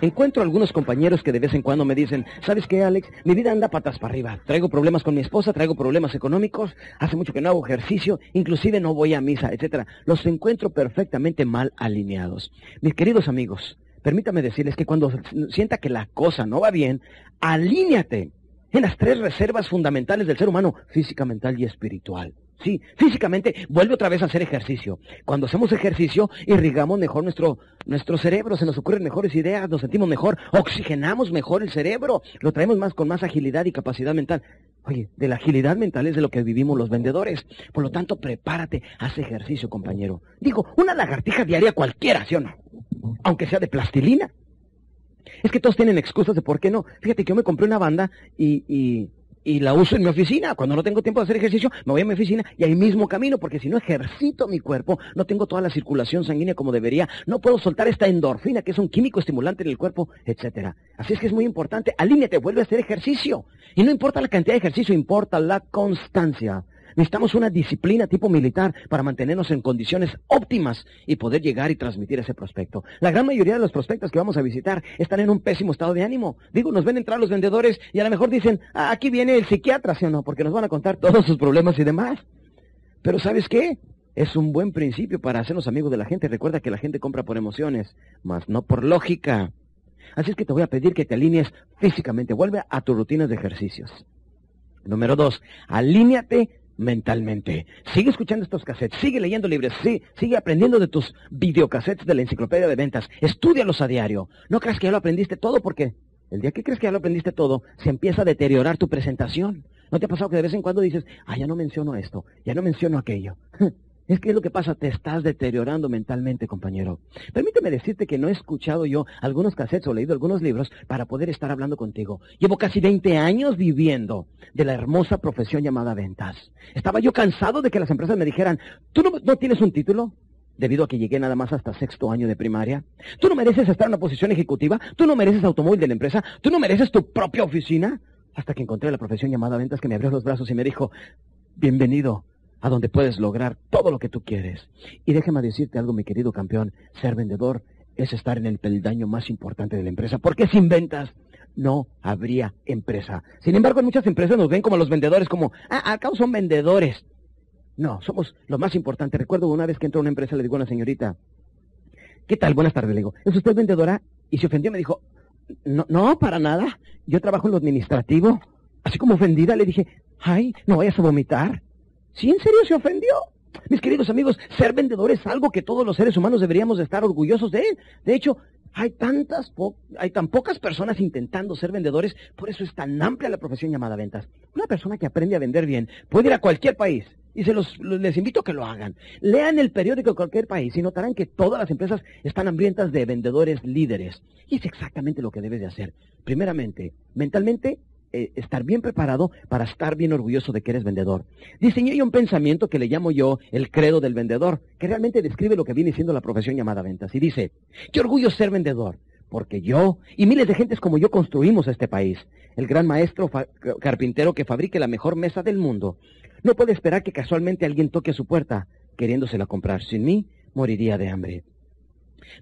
Encuentro 0.00 0.44
algunos 0.44 0.72
compañeros 0.72 1.24
que 1.24 1.32
de 1.32 1.40
vez 1.40 1.54
en 1.54 1.62
cuando 1.62 1.84
me 1.84 1.96
dicen, 1.96 2.24
¿sabes 2.46 2.68
qué, 2.68 2.84
Alex? 2.84 3.08
Mi 3.24 3.34
vida 3.34 3.50
anda 3.50 3.68
patas 3.68 3.98
para 3.98 4.12
arriba. 4.12 4.38
Traigo 4.46 4.68
problemas 4.68 5.02
con 5.02 5.16
mi 5.16 5.20
esposa, 5.20 5.52
traigo 5.52 5.74
problemas 5.74 6.14
económicos, 6.14 6.76
hace 7.00 7.16
mucho 7.16 7.32
que 7.32 7.40
no 7.40 7.48
hago 7.48 7.66
ejercicio, 7.66 8.20
inclusive 8.32 8.78
no 8.78 8.94
voy 8.94 9.14
a 9.14 9.20
misa, 9.20 9.52
etcétera. 9.52 9.88
Los 10.04 10.24
encuentro 10.26 10.70
perfectamente 10.70 11.44
mal 11.44 11.72
alineados. 11.76 12.52
Mis 12.80 12.94
queridos 12.94 13.26
amigos, 13.26 13.76
permítame 14.02 14.40
decirles 14.40 14.76
que 14.76 14.86
cuando 14.86 15.10
sienta 15.50 15.78
que 15.78 15.90
la 15.90 16.06
cosa 16.14 16.46
no 16.46 16.60
va 16.60 16.70
bien, 16.70 17.02
alíñate 17.40 18.30
en 18.70 18.82
las 18.82 18.96
tres 18.98 19.18
reservas 19.18 19.68
fundamentales 19.68 20.28
del 20.28 20.38
ser 20.38 20.48
humano, 20.48 20.74
física, 20.90 21.24
mental 21.24 21.58
y 21.58 21.64
espiritual. 21.64 22.34
Sí, 22.62 22.80
físicamente 22.96 23.54
vuelve 23.68 23.94
otra 23.94 24.08
vez 24.08 24.22
a 24.22 24.24
hacer 24.26 24.42
ejercicio. 24.42 24.98
Cuando 25.24 25.46
hacemos 25.46 25.70
ejercicio, 25.72 26.28
irrigamos 26.46 26.98
mejor 26.98 27.22
nuestro, 27.22 27.58
nuestro 27.86 28.18
cerebro, 28.18 28.56
se 28.56 28.66
nos 28.66 28.76
ocurren 28.78 29.04
mejores 29.04 29.34
ideas, 29.36 29.68
nos 29.68 29.80
sentimos 29.80 30.08
mejor, 30.08 30.36
oxigenamos 30.52 31.30
mejor 31.30 31.62
el 31.62 31.70
cerebro, 31.70 32.22
lo 32.40 32.52
traemos 32.52 32.76
más 32.76 32.94
con 32.94 33.06
más 33.06 33.22
agilidad 33.22 33.64
y 33.64 33.72
capacidad 33.72 34.12
mental. 34.12 34.42
Oye, 34.84 35.08
de 35.16 35.28
la 35.28 35.36
agilidad 35.36 35.76
mental 35.76 36.06
es 36.06 36.16
de 36.16 36.22
lo 36.22 36.30
que 36.30 36.42
vivimos 36.42 36.76
los 36.76 36.88
vendedores. 36.88 37.46
Por 37.72 37.84
lo 37.84 37.90
tanto, 37.90 38.16
prepárate, 38.16 38.82
haz 38.98 39.18
ejercicio, 39.18 39.68
compañero. 39.68 40.22
Digo, 40.40 40.66
una 40.76 40.94
lagartija 40.94 41.44
diaria 41.44 41.72
cualquiera, 41.72 42.24
¿sí 42.24 42.34
o 42.36 42.40
no? 42.40 42.56
Aunque 43.22 43.46
sea 43.46 43.60
de 43.60 43.68
plastilina. 43.68 44.32
Es 45.42 45.52
que 45.52 45.60
todos 45.60 45.76
tienen 45.76 45.98
excusas 45.98 46.34
de 46.34 46.42
por 46.42 46.58
qué 46.58 46.70
no. 46.70 46.86
Fíjate 47.02 47.24
que 47.24 47.30
yo 47.30 47.36
me 47.36 47.42
compré 47.42 47.66
una 47.66 47.78
banda 47.78 48.10
y, 48.36 48.64
y 48.66 49.10
y 49.48 49.60
la 49.60 49.72
uso 49.72 49.96
en 49.96 50.02
mi 50.02 50.08
oficina. 50.08 50.54
Cuando 50.54 50.76
no 50.76 50.82
tengo 50.82 51.02
tiempo 51.02 51.20
de 51.20 51.24
hacer 51.24 51.36
ejercicio, 51.36 51.70
me 51.86 51.92
voy 51.92 52.02
a 52.02 52.04
mi 52.04 52.12
oficina 52.12 52.44
y 52.58 52.64
ahí 52.64 52.74
mismo 52.74 53.08
camino, 53.08 53.38
porque 53.38 53.58
si 53.58 53.70
no 53.70 53.78
ejercito 53.78 54.46
mi 54.46 54.58
cuerpo, 54.58 54.98
no 55.14 55.24
tengo 55.24 55.46
toda 55.46 55.62
la 55.62 55.70
circulación 55.70 56.22
sanguínea 56.22 56.54
como 56.54 56.70
debería, 56.70 57.08
no 57.26 57.38
puedo 57.38 57.58
soltar 57.58 57.88
esta 57.88 58.06
endorfina, 58.06 58.60
que 58.60 58.72
es 58.72 58.78
un 58.78 58.90
químico 58.90 59.20
estimulante 59.20 59.62
en 59.62 59.70
el 59.70 59.78
cuerpo, 59.78 60.10
etcétera. 60.26 60.76
Así 60.98 61.14
es 61.14 61.20
que 61.20 61.28
es 61.28 61.32
muy 61.32 61.46
importante, 61.46 61.94
alíñate, 61.96 62.36
vuelve 62.36 62.60
a 62.60 62.64
hacer 62.64 62.78
ejercicio. 62.78 63.46
Y 63.74 63.82
no 63.84 63.90
importa 63.90 64.20
la 64.20 64.28
cantidad 64.28 64.52
de 64.52 64.58
ejercicio, 64.58 64.94
importa 64.94 65.40
la 65.40 65.60
constancia. 65.60 66.64
Necesitamos 66.98 67.36
una 67.36 67.48
disciplina 67.48 68.08
tipo 68.08 68.28
militar 68.28 68.74
para 68.88 69.04
mantenernos 69.04 69.52
en 69.52 69.62
condiciones 69.62 70.10
óptimas 70.26 70.84
y 71.06 71.14
poder 71.14 71.40
llegar 71.40 71.70
y 71.70 71.76
transmitir 71.76 72.18
ese 72.18 72.34
prospecto. 72.34 72.82
La 72.98 73.12
gran 73.12 73.24
mayoría 73.24 73.54
de 73.54 73.60
los 73.60 73.70
prospectos 73.70 74.10
que 74.10 74.18
vamos 74.18 74.36
a 74.36 74.42
visitar 74.42 74.82
están 74.98 75.20
en 75.20 75.30
un 75.30 75.38
pésimo 75.38 75.70
estado 75.70 75.94
de 75.94 76.02
ánimo. 76.02 76.38
Digo, 76.52 76.72
nos 76.72 76.84
ven 76.84 76.96
entrar 76.96 77.20
los 77.20 77.30
vendedores 77.30 77.80
y 77.92 78.00
a 78.00 78.04
lo 78.04 78.10
mejor 78.10 78.30
dicen, 78.30 78.58
ah, 78.74 78.90
aquí 78.90 79.10
viene 79.10 79.36
el 79.36 79.46
psiquiatra, 79.46 79.94
¿sí 79.94 80.06
o 80.06 80.10
no? 80.10 80.24
Porque 80.24 80.42
nos 80.42 80.52
van 80.52 80.64
a 80.64 80.68
contar 80.68 80.96
todos 81.00 81.24
sus 81.24 81.36
problemas 81.36 81.78
y 81.78 81.84
demás. 81.84 82.18
Pero 83.02 83.20
¿sabes 83.20 83.48
qué? 83.48 83.78
Es 84.16 84.34
un 84.34 84.52
buen 84.52 84.72
principio 84.72 85.20
para 85.20 85.38
hacernos 85.38 85.68
amigos 85.68 85.92
de 85.92 85.98
la 85.98 86.04
gente. 86.04 86.26
Recuerda 86.26 86.58
que 86.58 86.72
la 86.72 86.78
gente 86.78 86.98
compra 86.98 87.22
por 87.22 87.36
emociones, 87.36 87.94
más 88.24 88.48
no 88.48 88.62
por 88.62 88.82
lógica. 88.82 89.52
Así 90.16 90.30
es 90.30 90.36
que 90.36 90.44
te 90.44 90.52
voy 90.52 90.62
a 90.62 90.66
pedir 90.66 90.94
que 90.94 91.04
te 91.04 91.14
alinees 91.14 91.46
físicamente. 91.76 92.34
Vuelve 92.34 92.64
a 92.68 92.80
tus 92.80 92.96
rutinas 92.96 93.28
de 93.28 93.36
ejercicios. 93.36 94.04
Número 94.84 95.14
dos, 95.14 95.40
alíñate 95.68 96.58
mentalmente. 96.78 97.66
Sigue 97.92 98.08
escuchando 98.10 98.44
estos 98.44 98.64
cassettes, 98.64 98.98
sigue 99.00 99.20
leyendo 99.20 99.48
libros, 99.48 99.74
sí, 99.82 100.02
sigue 100.18 100.36
aprendiendo 100.36 100.78
de 100.78 100.88
tus 100.88 101.14
videocassettes 101.30 102.06
de 102.06 102.14
la 102.14 102.22
enciclopedia 102.22 102.66
de 102.66 102.76
ventas, 102.76 103.10
estudialos 103.20 103.82
a 103.82 103.88
diario. 103.88 104.30
No 104.48 104.60
creas 104.60 104.78
que 104.78 104.86
ya 104.86 104.92
lo 104.92 104.96
aprendiste 104.96 105.36
todo 105.36 105.60
porque 105.60 105.94
el 106.30 106.40
día 106.40 106.52
que 106.52 106.62
crees 106.62 106.78
que 106.78 106.86
ya 106.86 106.92
lo 106.92 106.98
aprendiste 106.98 107.32
todo, 107.32 107.62
se 107.82 107.90
empieza 107.90 108.22
a 108.22 108.24
deteriorar 108.24 108.78
tu 108.78 108.88
presentación. 108.88 109.64
¿No 109.90 109.98
te 109.98 110.06
ha 110.06 110.08
pasado 110.08 110.30
que 110.30 110.36
de 110.36 110.42
vez 110.42 110.54
en 110.54 110.62
cuando 110.62 110.80
dices, 110.80 111.04
ah, 111.26 111.36
ya 111.36 111.46
no 111.46 111.56
menciono 111.56 111.94
esto, 111.94 112.24
ya 112.44 112.54
no 112.54 112.62
menciono 112.62 112.98
aquello? 112.98 113.36
Es 114.08 114.20
que 114.20 114.30
es 114.30 114.34
lo 114.34 114.40
que 114.40 114.50
pasa, 114.50 114.74
te 114.74 114.88
estás 114.88 115.22
deteriorando 115.22 115.90
mentalmente, 115.90 116.46
compañero. 116.46 116.98
Permíteme 117.34 117.70
decirte 117.70 118.06
que 118.06 118.16
no 118.16 118.28
he 118.28 118.32
escuchado 118.32 118.86
yo 118.86 119.04
algunos 119.20 119.54
cassettes 119.54 119.86
o 119.86 119.92
leído 119.92 120.14
algunos 120.14 120.40
libros 120.40 120.72
para 120.86 121.04
poder 121.04 121.28
estar 121.28 121.50
hablando 121.50 121.76
contigo. 121.76 122.22
Llevo 122.38 122.56
casi 122.56 122.80
20 122.80 123.18
años 123.18 123.58
viviendo 123.58 124.26
de 124.54 124.64
la 124.64 124.72
hermosa 124.72 125.18
profesión 125.18 125.62
llamada 125.62 125.92
ventas. 125.92 126.50
Estaba 126.74 127.00
yo 127.00 127.12
cansado 127.12 127.60
de 127.60 127.70
que 127.70 127.80
las 127.80 127.90
empresas 127.90 128.16
me 128.16 128.24
dijeran, 128.24 128.58
¿tú 128.94 129.02
no, 129.02 129.12
no 129.22 129.36
tienes 129.36 129.60
un 129.60 129.72
título? 129.72 130.14
Debido 130.56 130.84
a 130.84 130.88
que 130.88 130.98
llegué 130.98 131.20
nada 131.20 131.36
más 131.36 131.52
hasta 131.52 131.74
sexto 131.74 132.10
año 132.10 132.26
de 132.26 132.34
primaria. 132.34 132.84
¿Tú 133.20 133.28
no 133.28 133.34
mereces 133.34 133.68
estar 133.68 133.88
en 133.88 133.90
una 133.90 134.00
posición 134.00 134.32
ejecutiva? 134.32 134.80
¿Tú 134.96 135.06
no 135.06 135.16
mereces 135.16 135.44
automóvil 135.44 135.80
de 135.80 135.86
la 135.86 135.92
empresa? 135.92 136.24
¿Tú 136.40 136.50
no 136.50 136.58
mereces 136.58 136.90
tu 136.90 137.12
propia 137.12 137.44
oficina? 137.44 138.00
Hasta 138.34 138.54
que 138.54 138.62
encontré 138.62 138.90
la 138.90 138.96
profesión 138.96 139.30
llamada 139.30 139.58
ventas 139.58 139.82
que 139.82 139.88
me 139.88 139.96
abrió 139.96 140.10
los 140.10 140.24
brazos 140.24 140.50
y 140.50 140.54
me 140.54 140.64
dijo, 140.64 140.90
bienvenido 141.56 142.24
a 142.60 142.68
donde 142.68 142.88
puedes 142.88 143.18
lograr 143.18 143.56
todo 143.70 143.90
lo 143.90 143.98
que 143.98 144.08
tú 144.08 144.22
quieres. 144.22 144.68
Y 145.04 145.12
déjame 145.12 145.42
decirte 145.42 145.78
algo, 145.78 145.92
mi 145.92 146.04
querido 146.04 146.32
campeón, 146.32 146.72
ser 147.00 147.14
vendedor 147.14 147.62
es 147.96 148.12
estar 148.12 148.38
en 148.38 148.46
el 148.46 148.58
peldaño 148.58 149.06
más 149.06 149.28
importante 149.28 149.76
de 149.76 149.82
la 149.82 149.88
empresa, 149.88 150.18
porque 150.18 150.46
sin 150.46 150.68
ventas 150.68 151.12
no 151.56 151.88
habría 152.02 152.54
empresa. 152.66 153.24
Sin 153.40 153.56
embargo, 153.56 153.80
en 153.80 153.86
muchas 153.86 154.06
empresas 154.06 154.38
nos 154.38 154.48
ven 154.48 154.62
como 154.62 154.76
los 154.76 154.88
vendedores, 154.88 155.28
como, 155.28 155.52
ah, 155.68 155.92
acá 155.92 156.10
son 156.14 156.30
vendedores. 156.30 157.04
No, 157.76 158.00
somos 158.02 158.34
lo 158.46 158.58
más 158.58 158.74
importante. 158.74 159.18
Recuerdo 159.18 159.48
una 159.48 159.66
vez 159.66 159.78
que 159.78 159.86
entró 159.86 159.98
a 159.98 160.02
una 160.02 160.08
empresa, 160.08 160.36
le 160.36 160.42
digo 160.42 160.54
a 160.54 160.58
una 160.58 160.66
señorita, 160.66 161.16
¿qué 162.26 162.36
tal? 162.36 162.54
Buenas 162.54 162.72
tardes, 162.72 162.90
le 162.90 163.00
digo, 163.00 163.14
¿es 163.24 163.34
usted 163.34 163.54
vendedora? 163.54 164.02
Y 164.30 164.38
se 164.38 164.46
ofendió, 164.46 164.70
me 164.70 164.78
dijo, 164.78 165.00
no, 165.64 165.86
no, 165.88 166.18
para 166.18 166.38
nada. 166.38 166.78
Yo 167.06 167.20
trabajo 167.20 167.48
en 167.48 167.52
lo 167.52 167.56
administrativo. 167.58 168.40
Así 168.84 168.98
como 168.98 169.14
ofendida, 169.14 169.56
le 169.56 169.64
dije, 169.64 169.86
ay, 170.20 170.52
no 170.66 170.76
vayas 170.76 170.98
a 170.98 171.02
vomitar. 171.02 171.62
¿Sí 172.14 172.30
en 172.30 172.38
serio 172.38 172.58
se 172.66 172.74
ofendió? 172.74 173.14
Mis 173.68 173.80
queridos 173.80 174.08
amigos, 174.08 174.38
ser 174.56 174.72
vendedor 174.72 175.10
es 175.10 175.26
algo 175.26 175.50
que 175.50 175.62
todos 175.62 175.84
los 175.84 175.96
seres 175.96 176.16
humanos 176.16 176.40
deberíamos 176.40 176.78
estar 176.80 177.04
orgullosos 177.04 177.50
de 177.50 177.60
él. 177.60 177.78
De 178.04 178.14
hecho, 178.14 178.38
hay 178.72 178.90
tantas 178.90 179.52
hay 179.98 180.10
tan 180.10 180.28
pocas 180.28 180.58
personas 180.58 181.00
intentando 181.00 181.56
ser 181.56 181.72
vendedores, 181.72 182.14
por 182.36 182.48
eso 182.48 182.64
es 182.64 182.74
tan 182.74 183.00
amplia 183.02 183.28
la 183.28 183.38
profesión 183.38 183.70
llamada 183.70 183.96
ventas. 183.96 184.28
Una 184.54 184.66
persona 184.66 184.98
que 184.98 185.06
aprende 185.06 185.36
a 185.36 185.40
vender 185.40 185.66
bien 185.66 185.88
puede 186.08 186.28
ir 186.28 186.34
a 186.34 186.40
cualquier 186.40 186.76
país 186.76 187.04
y 187.34 187.44
se 187.44 187.54
los 187.54 187.78
les 187.78 188.16
invito 188.16 188.40
a 188.40 188.44
que 188.44 188.52
lo 188.52 188.64
hagan. 188.64 188.96
Lean 189.20 189.58
el 189.58 189.70
periódico 189.70 190.10
de 190.10 190.16
cualquier 190.16 190.46
país 190.46 190.76
y 190.76 190.82
notarán 190.82 191.14
que 191.14 191.26
todas 191.26 191.60
las 191.60 191.70
empresas 191.70 192.02
están 192.24 192.48
hambrientas 192.48 192.90
de 192.92 193.04
vendedores 193.04 193.62
líderes. 193.64 194.22
Y 194.48 194.56
es 194.56 194.64
exactamente 194.64 195.22
lo 195.22 195.30
que 195.30 195.40
debes 195.40 195.60
de 195.60 195.66
hacer. 195.66 195.94
Primeramente, 196.24 196.92
mentalmente 197.14 197.78
eh, 198.12 198.32
estar 198.36 198.64
bien 198.64 198.82
preparado 198.82 199.30
para 199.48 199.64
estar 199.64 199.96
bien 199.96 200.12
orgulloso 200.12 200.52
de 200.52 200.62
que 200.62 200.70
eres 200.70 200.84
vendedor. 200.84 201.24
Diseñé 201.60 201.96
yo 201.96 202.04
un 202.04 202.10
pensamiento 202.10 202.68
que 202.68 202.78
le 202.78 202.86
llamo 202.86 203.10
yo 203.10 203.38
el 203.52 203.70
credo 203.70 204.00
del 204.00 204.14
vendedor, 204.14 204.60
que 204.78 204.86
realmente 204.86 205.22
describe 205.22 205.56
lo 205.56 205.64
que 205.64 205.74
viene 205.74 205.92
siendo 205.92 206.12
la 206.12 206.20
profesión 206.20 206.56
llamada 206.56 206.82
ventas. 206.82 207.14
Y 207.14 207.20
dice, 207.20 207.52
qué 207.92 208.00
orgullo 208.00 208.30
ser 208.30 208.50
vendedor, 208.50 208.98
porque 209.28 209.60
yo 209.60 209.98
y 210.16 210.26
miles 210.26 210.48
de 210.48 210.54
gentes 210.54 210.80
como 210.80 210.98
yo 210.98 211.10
construimos 211.10 211.68
este 211.68 211.88
país. 211.88 212.18
El 212.56 212.66
gran 212.66 212.86
maestro 212.86 213.30
carpintero 213.80 214.32
que 214.32 214.44
fabrique 214.44 214.80
la 214.80 214.88
mejor 214.88 215.14
mesa 215.14 215.42
del 215.42 215.58
mundo 215.58 215.96
no 216.42 216.54
puede 216.54 216.72
esperar 216.72 217.02
que 217.02 217.12
casualmente 217.12 217.66
alguien 217.66 217.90
toque 217.90 218.12
a 218.12 218.14
su 218.14 218.24
puerta 218.24 218.68
queriéndosela 218.98 219.46
comprar. 219.46 219.82
Sin 219.82 220.04
mí, 220.04 220.26
moriría 220.52 220.98
de 220.98 221.08
hambre. 221.08 221.44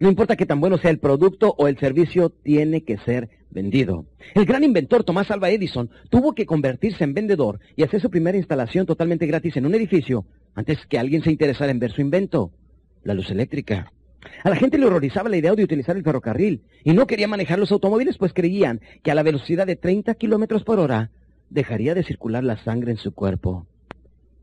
No 0.00 0.08
importa 0.08 0.36
que 0.36 0.46
tan 0.46 0.60
bueno 0.60 0.78
sea 0.78 0.90
el 0.90 0.98
producto 0.98 1.54
o 1.56 1.68
el 1.68 1.78
servicio, 1.78 2.30
tiene 2.30 2.82
que 2.82 2.96
ser 2.98 3.28
vendido. 3.56 4.04
El 4.34 4.44
gran 4.44 4.62
inventor 4.62 5.02
Tomás 5.02 5.30
Alva 5.30 5.50
Edison 5.50 5.90
tuvo 6.10 6.34
que 6.34 6.44
convertirse 6.44 7.02
en 7.02 7.14
vendedor 7.14 7.58
y 7.74 7.82
hacer 7.82 8.02
su 8.02 8.10
primera 8.10 8.36
instalación 8.36 8.84
totalmente 8.84 9.26
gratis 9.26 9.56
en 9.56 9.64
un 9.64 9.74
edificio 9.74 10.26
antes 10.54 10.86
que 10.86 10.98
alguien 10.98 11.22
se 11.22 11.30
interesara 11.30 11.72
en 11.72 11.78
ver 11.78 11.90
su 11.90 12.02
invento, 12.02 12.52
la 13.02 13.14
luz 13.14 13.30
eléctrica. 13.30 13.92
A 14.44 14.50
la 14.50 14.56
gente 14.56 14.76
le 14.76 14.84
horrorizaba 14.84 15.30
la 15.30 15.38
idea 15.38 15.54
de 15.54 15.64
utilizar 15.64 15.96
el 15.96 16.04
ferrocarril 16.04 16.64
y 16.84 16.92
no 16.92 17.06
quería 17.06 17.28
manejar 17.28 17.58
los 17.58 17.72
automóviles 17.72 18.18
pues 18.18 18.34
creían 18.34 18.80
que 19.02 19.10
a 19.10 19.14
la 19.14 19.22
velocidad 19.22 19.66
de 19.66 19.76
30 19.76 20.14
kilómetros 20.14 20.62
por 20.62 20.78
hora 20.78 21.10
dejaría 21.48 21.94
de 21.94 22.04
circular 22.04 22.44
la 22.44 22.62
sangre 22.62 22.90
en 22.90 22.98
su 22.98 23.12
cuerpo. 23.12 23.66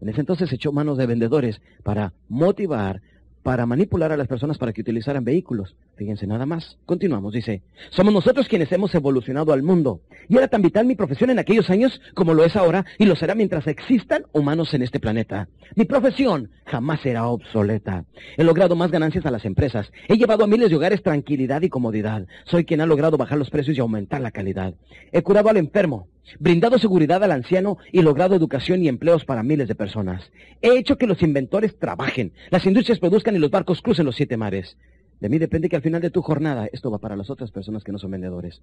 En 0.02 0.10
ese 0.10 0.22
entonces 0.22 0.52
echó 0.52 0.72
manos 0.72 0.98
de 0.98 1.06
vendedores 1.06 1.62
para 1.84 2.14
motivar 2.30 3.02
para 3.44 3.66
manipular 3.66 4.12
a 4.12 4.18
las 4.18 4.28
personas 4.28 4.58
para 4.58 4.72
que 4.72 4.82
utilizaran 4.82 5.26
vehículos. 5.26 5.76
Fíjense 6.04 6.28
nada 6.28 6.46
más. 6.46 6.78
Continuamos, 6.86 7.32
dice. 7.32 7.62
Somos 7.90 8.14
nosotros 8.14 8.50
quienes 8.50 8.70
hemos 8.74 8.94
evolucionado 8.94 9.54
al 9.54 9.64
mundo. 9.64 10.02
Y 10.28 10.36
era 10.36 10.50
tan 10.50 10.62
vital 10.62 10.86
mi 10.86 10.96
profesión 10.96 11.30
en 11.30 11.40
aquellos 11.40 11.70
años 11.70 12.02
como 12.14 12.34
lo 12.34 12.44
es 12.44 12.58
ahora 12.58 12.86
y 13.00 13.06
lo 13.06 13.16
será 13.16 13.36
mientras 13.36 13.68
existan 13.68 14.26
humanos 14.34 14.74
en 14.74 14.82
este 14.82 15.00
planeta. 15.00 15.48
Mi 15.76 15.86
profesión 15.86 16.50
jamás 16.66 17.00
será 17.00 17.28
obsoleta. 17.28 18.04
He 18.36 18.44
logrado 18.44 18.76
más 18.76 18.92
ganancias 18.92 19.26
a 19.26 19.32
las 19.32 19.46
empresas. 19.46 19.94
He 20.10 20.18
llevado 20.18 20.44
a 20.44 20.48
miles 20.48 20.72
de 20.72 20.76
hogares 20.76 21.02
tranquilidad 21.02 21.62
y 21.62 21.70
comodidad. 21.70 22.28
Soy 22.44 22.66
quien 22.66 22.82
ha 22.82 22.86
logrado 22.86 23.16
bajar 23.16 23.38
los 23.38 23.50
precios 23.50 23.78
y 23.78 23.80
aumentar 23.80 24.20
la 24.20 24.32
calidad. 24.32 24.74
He 25.14 25.22
curado 25.22 25.48
al 25.48 25.56
enfermo 25.56 26.10
brindado 26.40 26.80
seguridad 26.80 27.24
al 27.24 27.32
anciano 27.32 27.78
y 27.92 28.02
logrado 28.02 28.36
educación 28.36 28.82
y 28.82 28.88
empleos 28.88 29.26
para 29.26 29.44
miles 29.44 29.68
de 29.68 29.76
personas. 29.76 30.32
He 30.62 30.78
hecho 30.78 30.98
que 30.98 31.08
los 31.08 31.22
inventores 31.22 31.78
trabajen, 31.78 32.34
las 32.50 32.66
industrias 32.66 33.00
produzcan 33.00 33.36
y 33.36 33.40
los 33.40 33.52
barcos 33.52 33.82
crucen 33.82 34.06
los 34.06 34.16
siete 34.16 34.38
mares. 34.38 34.78
De 35.24 35.30
mí 35.30 35.40
depende 35.40 35.70
que 35.70 35.78
al 35.78 35.82
final 35.82 36.02
de 36.02 36.10
tu 36.10 36.22
jornada, 36.22 36.68
esto 36.74 36.92
va 36.92 36.98
para 36.98 37.16
las 37.16 37.30
otras 37.30 37.50
personas 37.50 37.86
que 37.86 37.94
no 37.94 37.98
son 37.98 38.12
vendedores, 38.12 38.62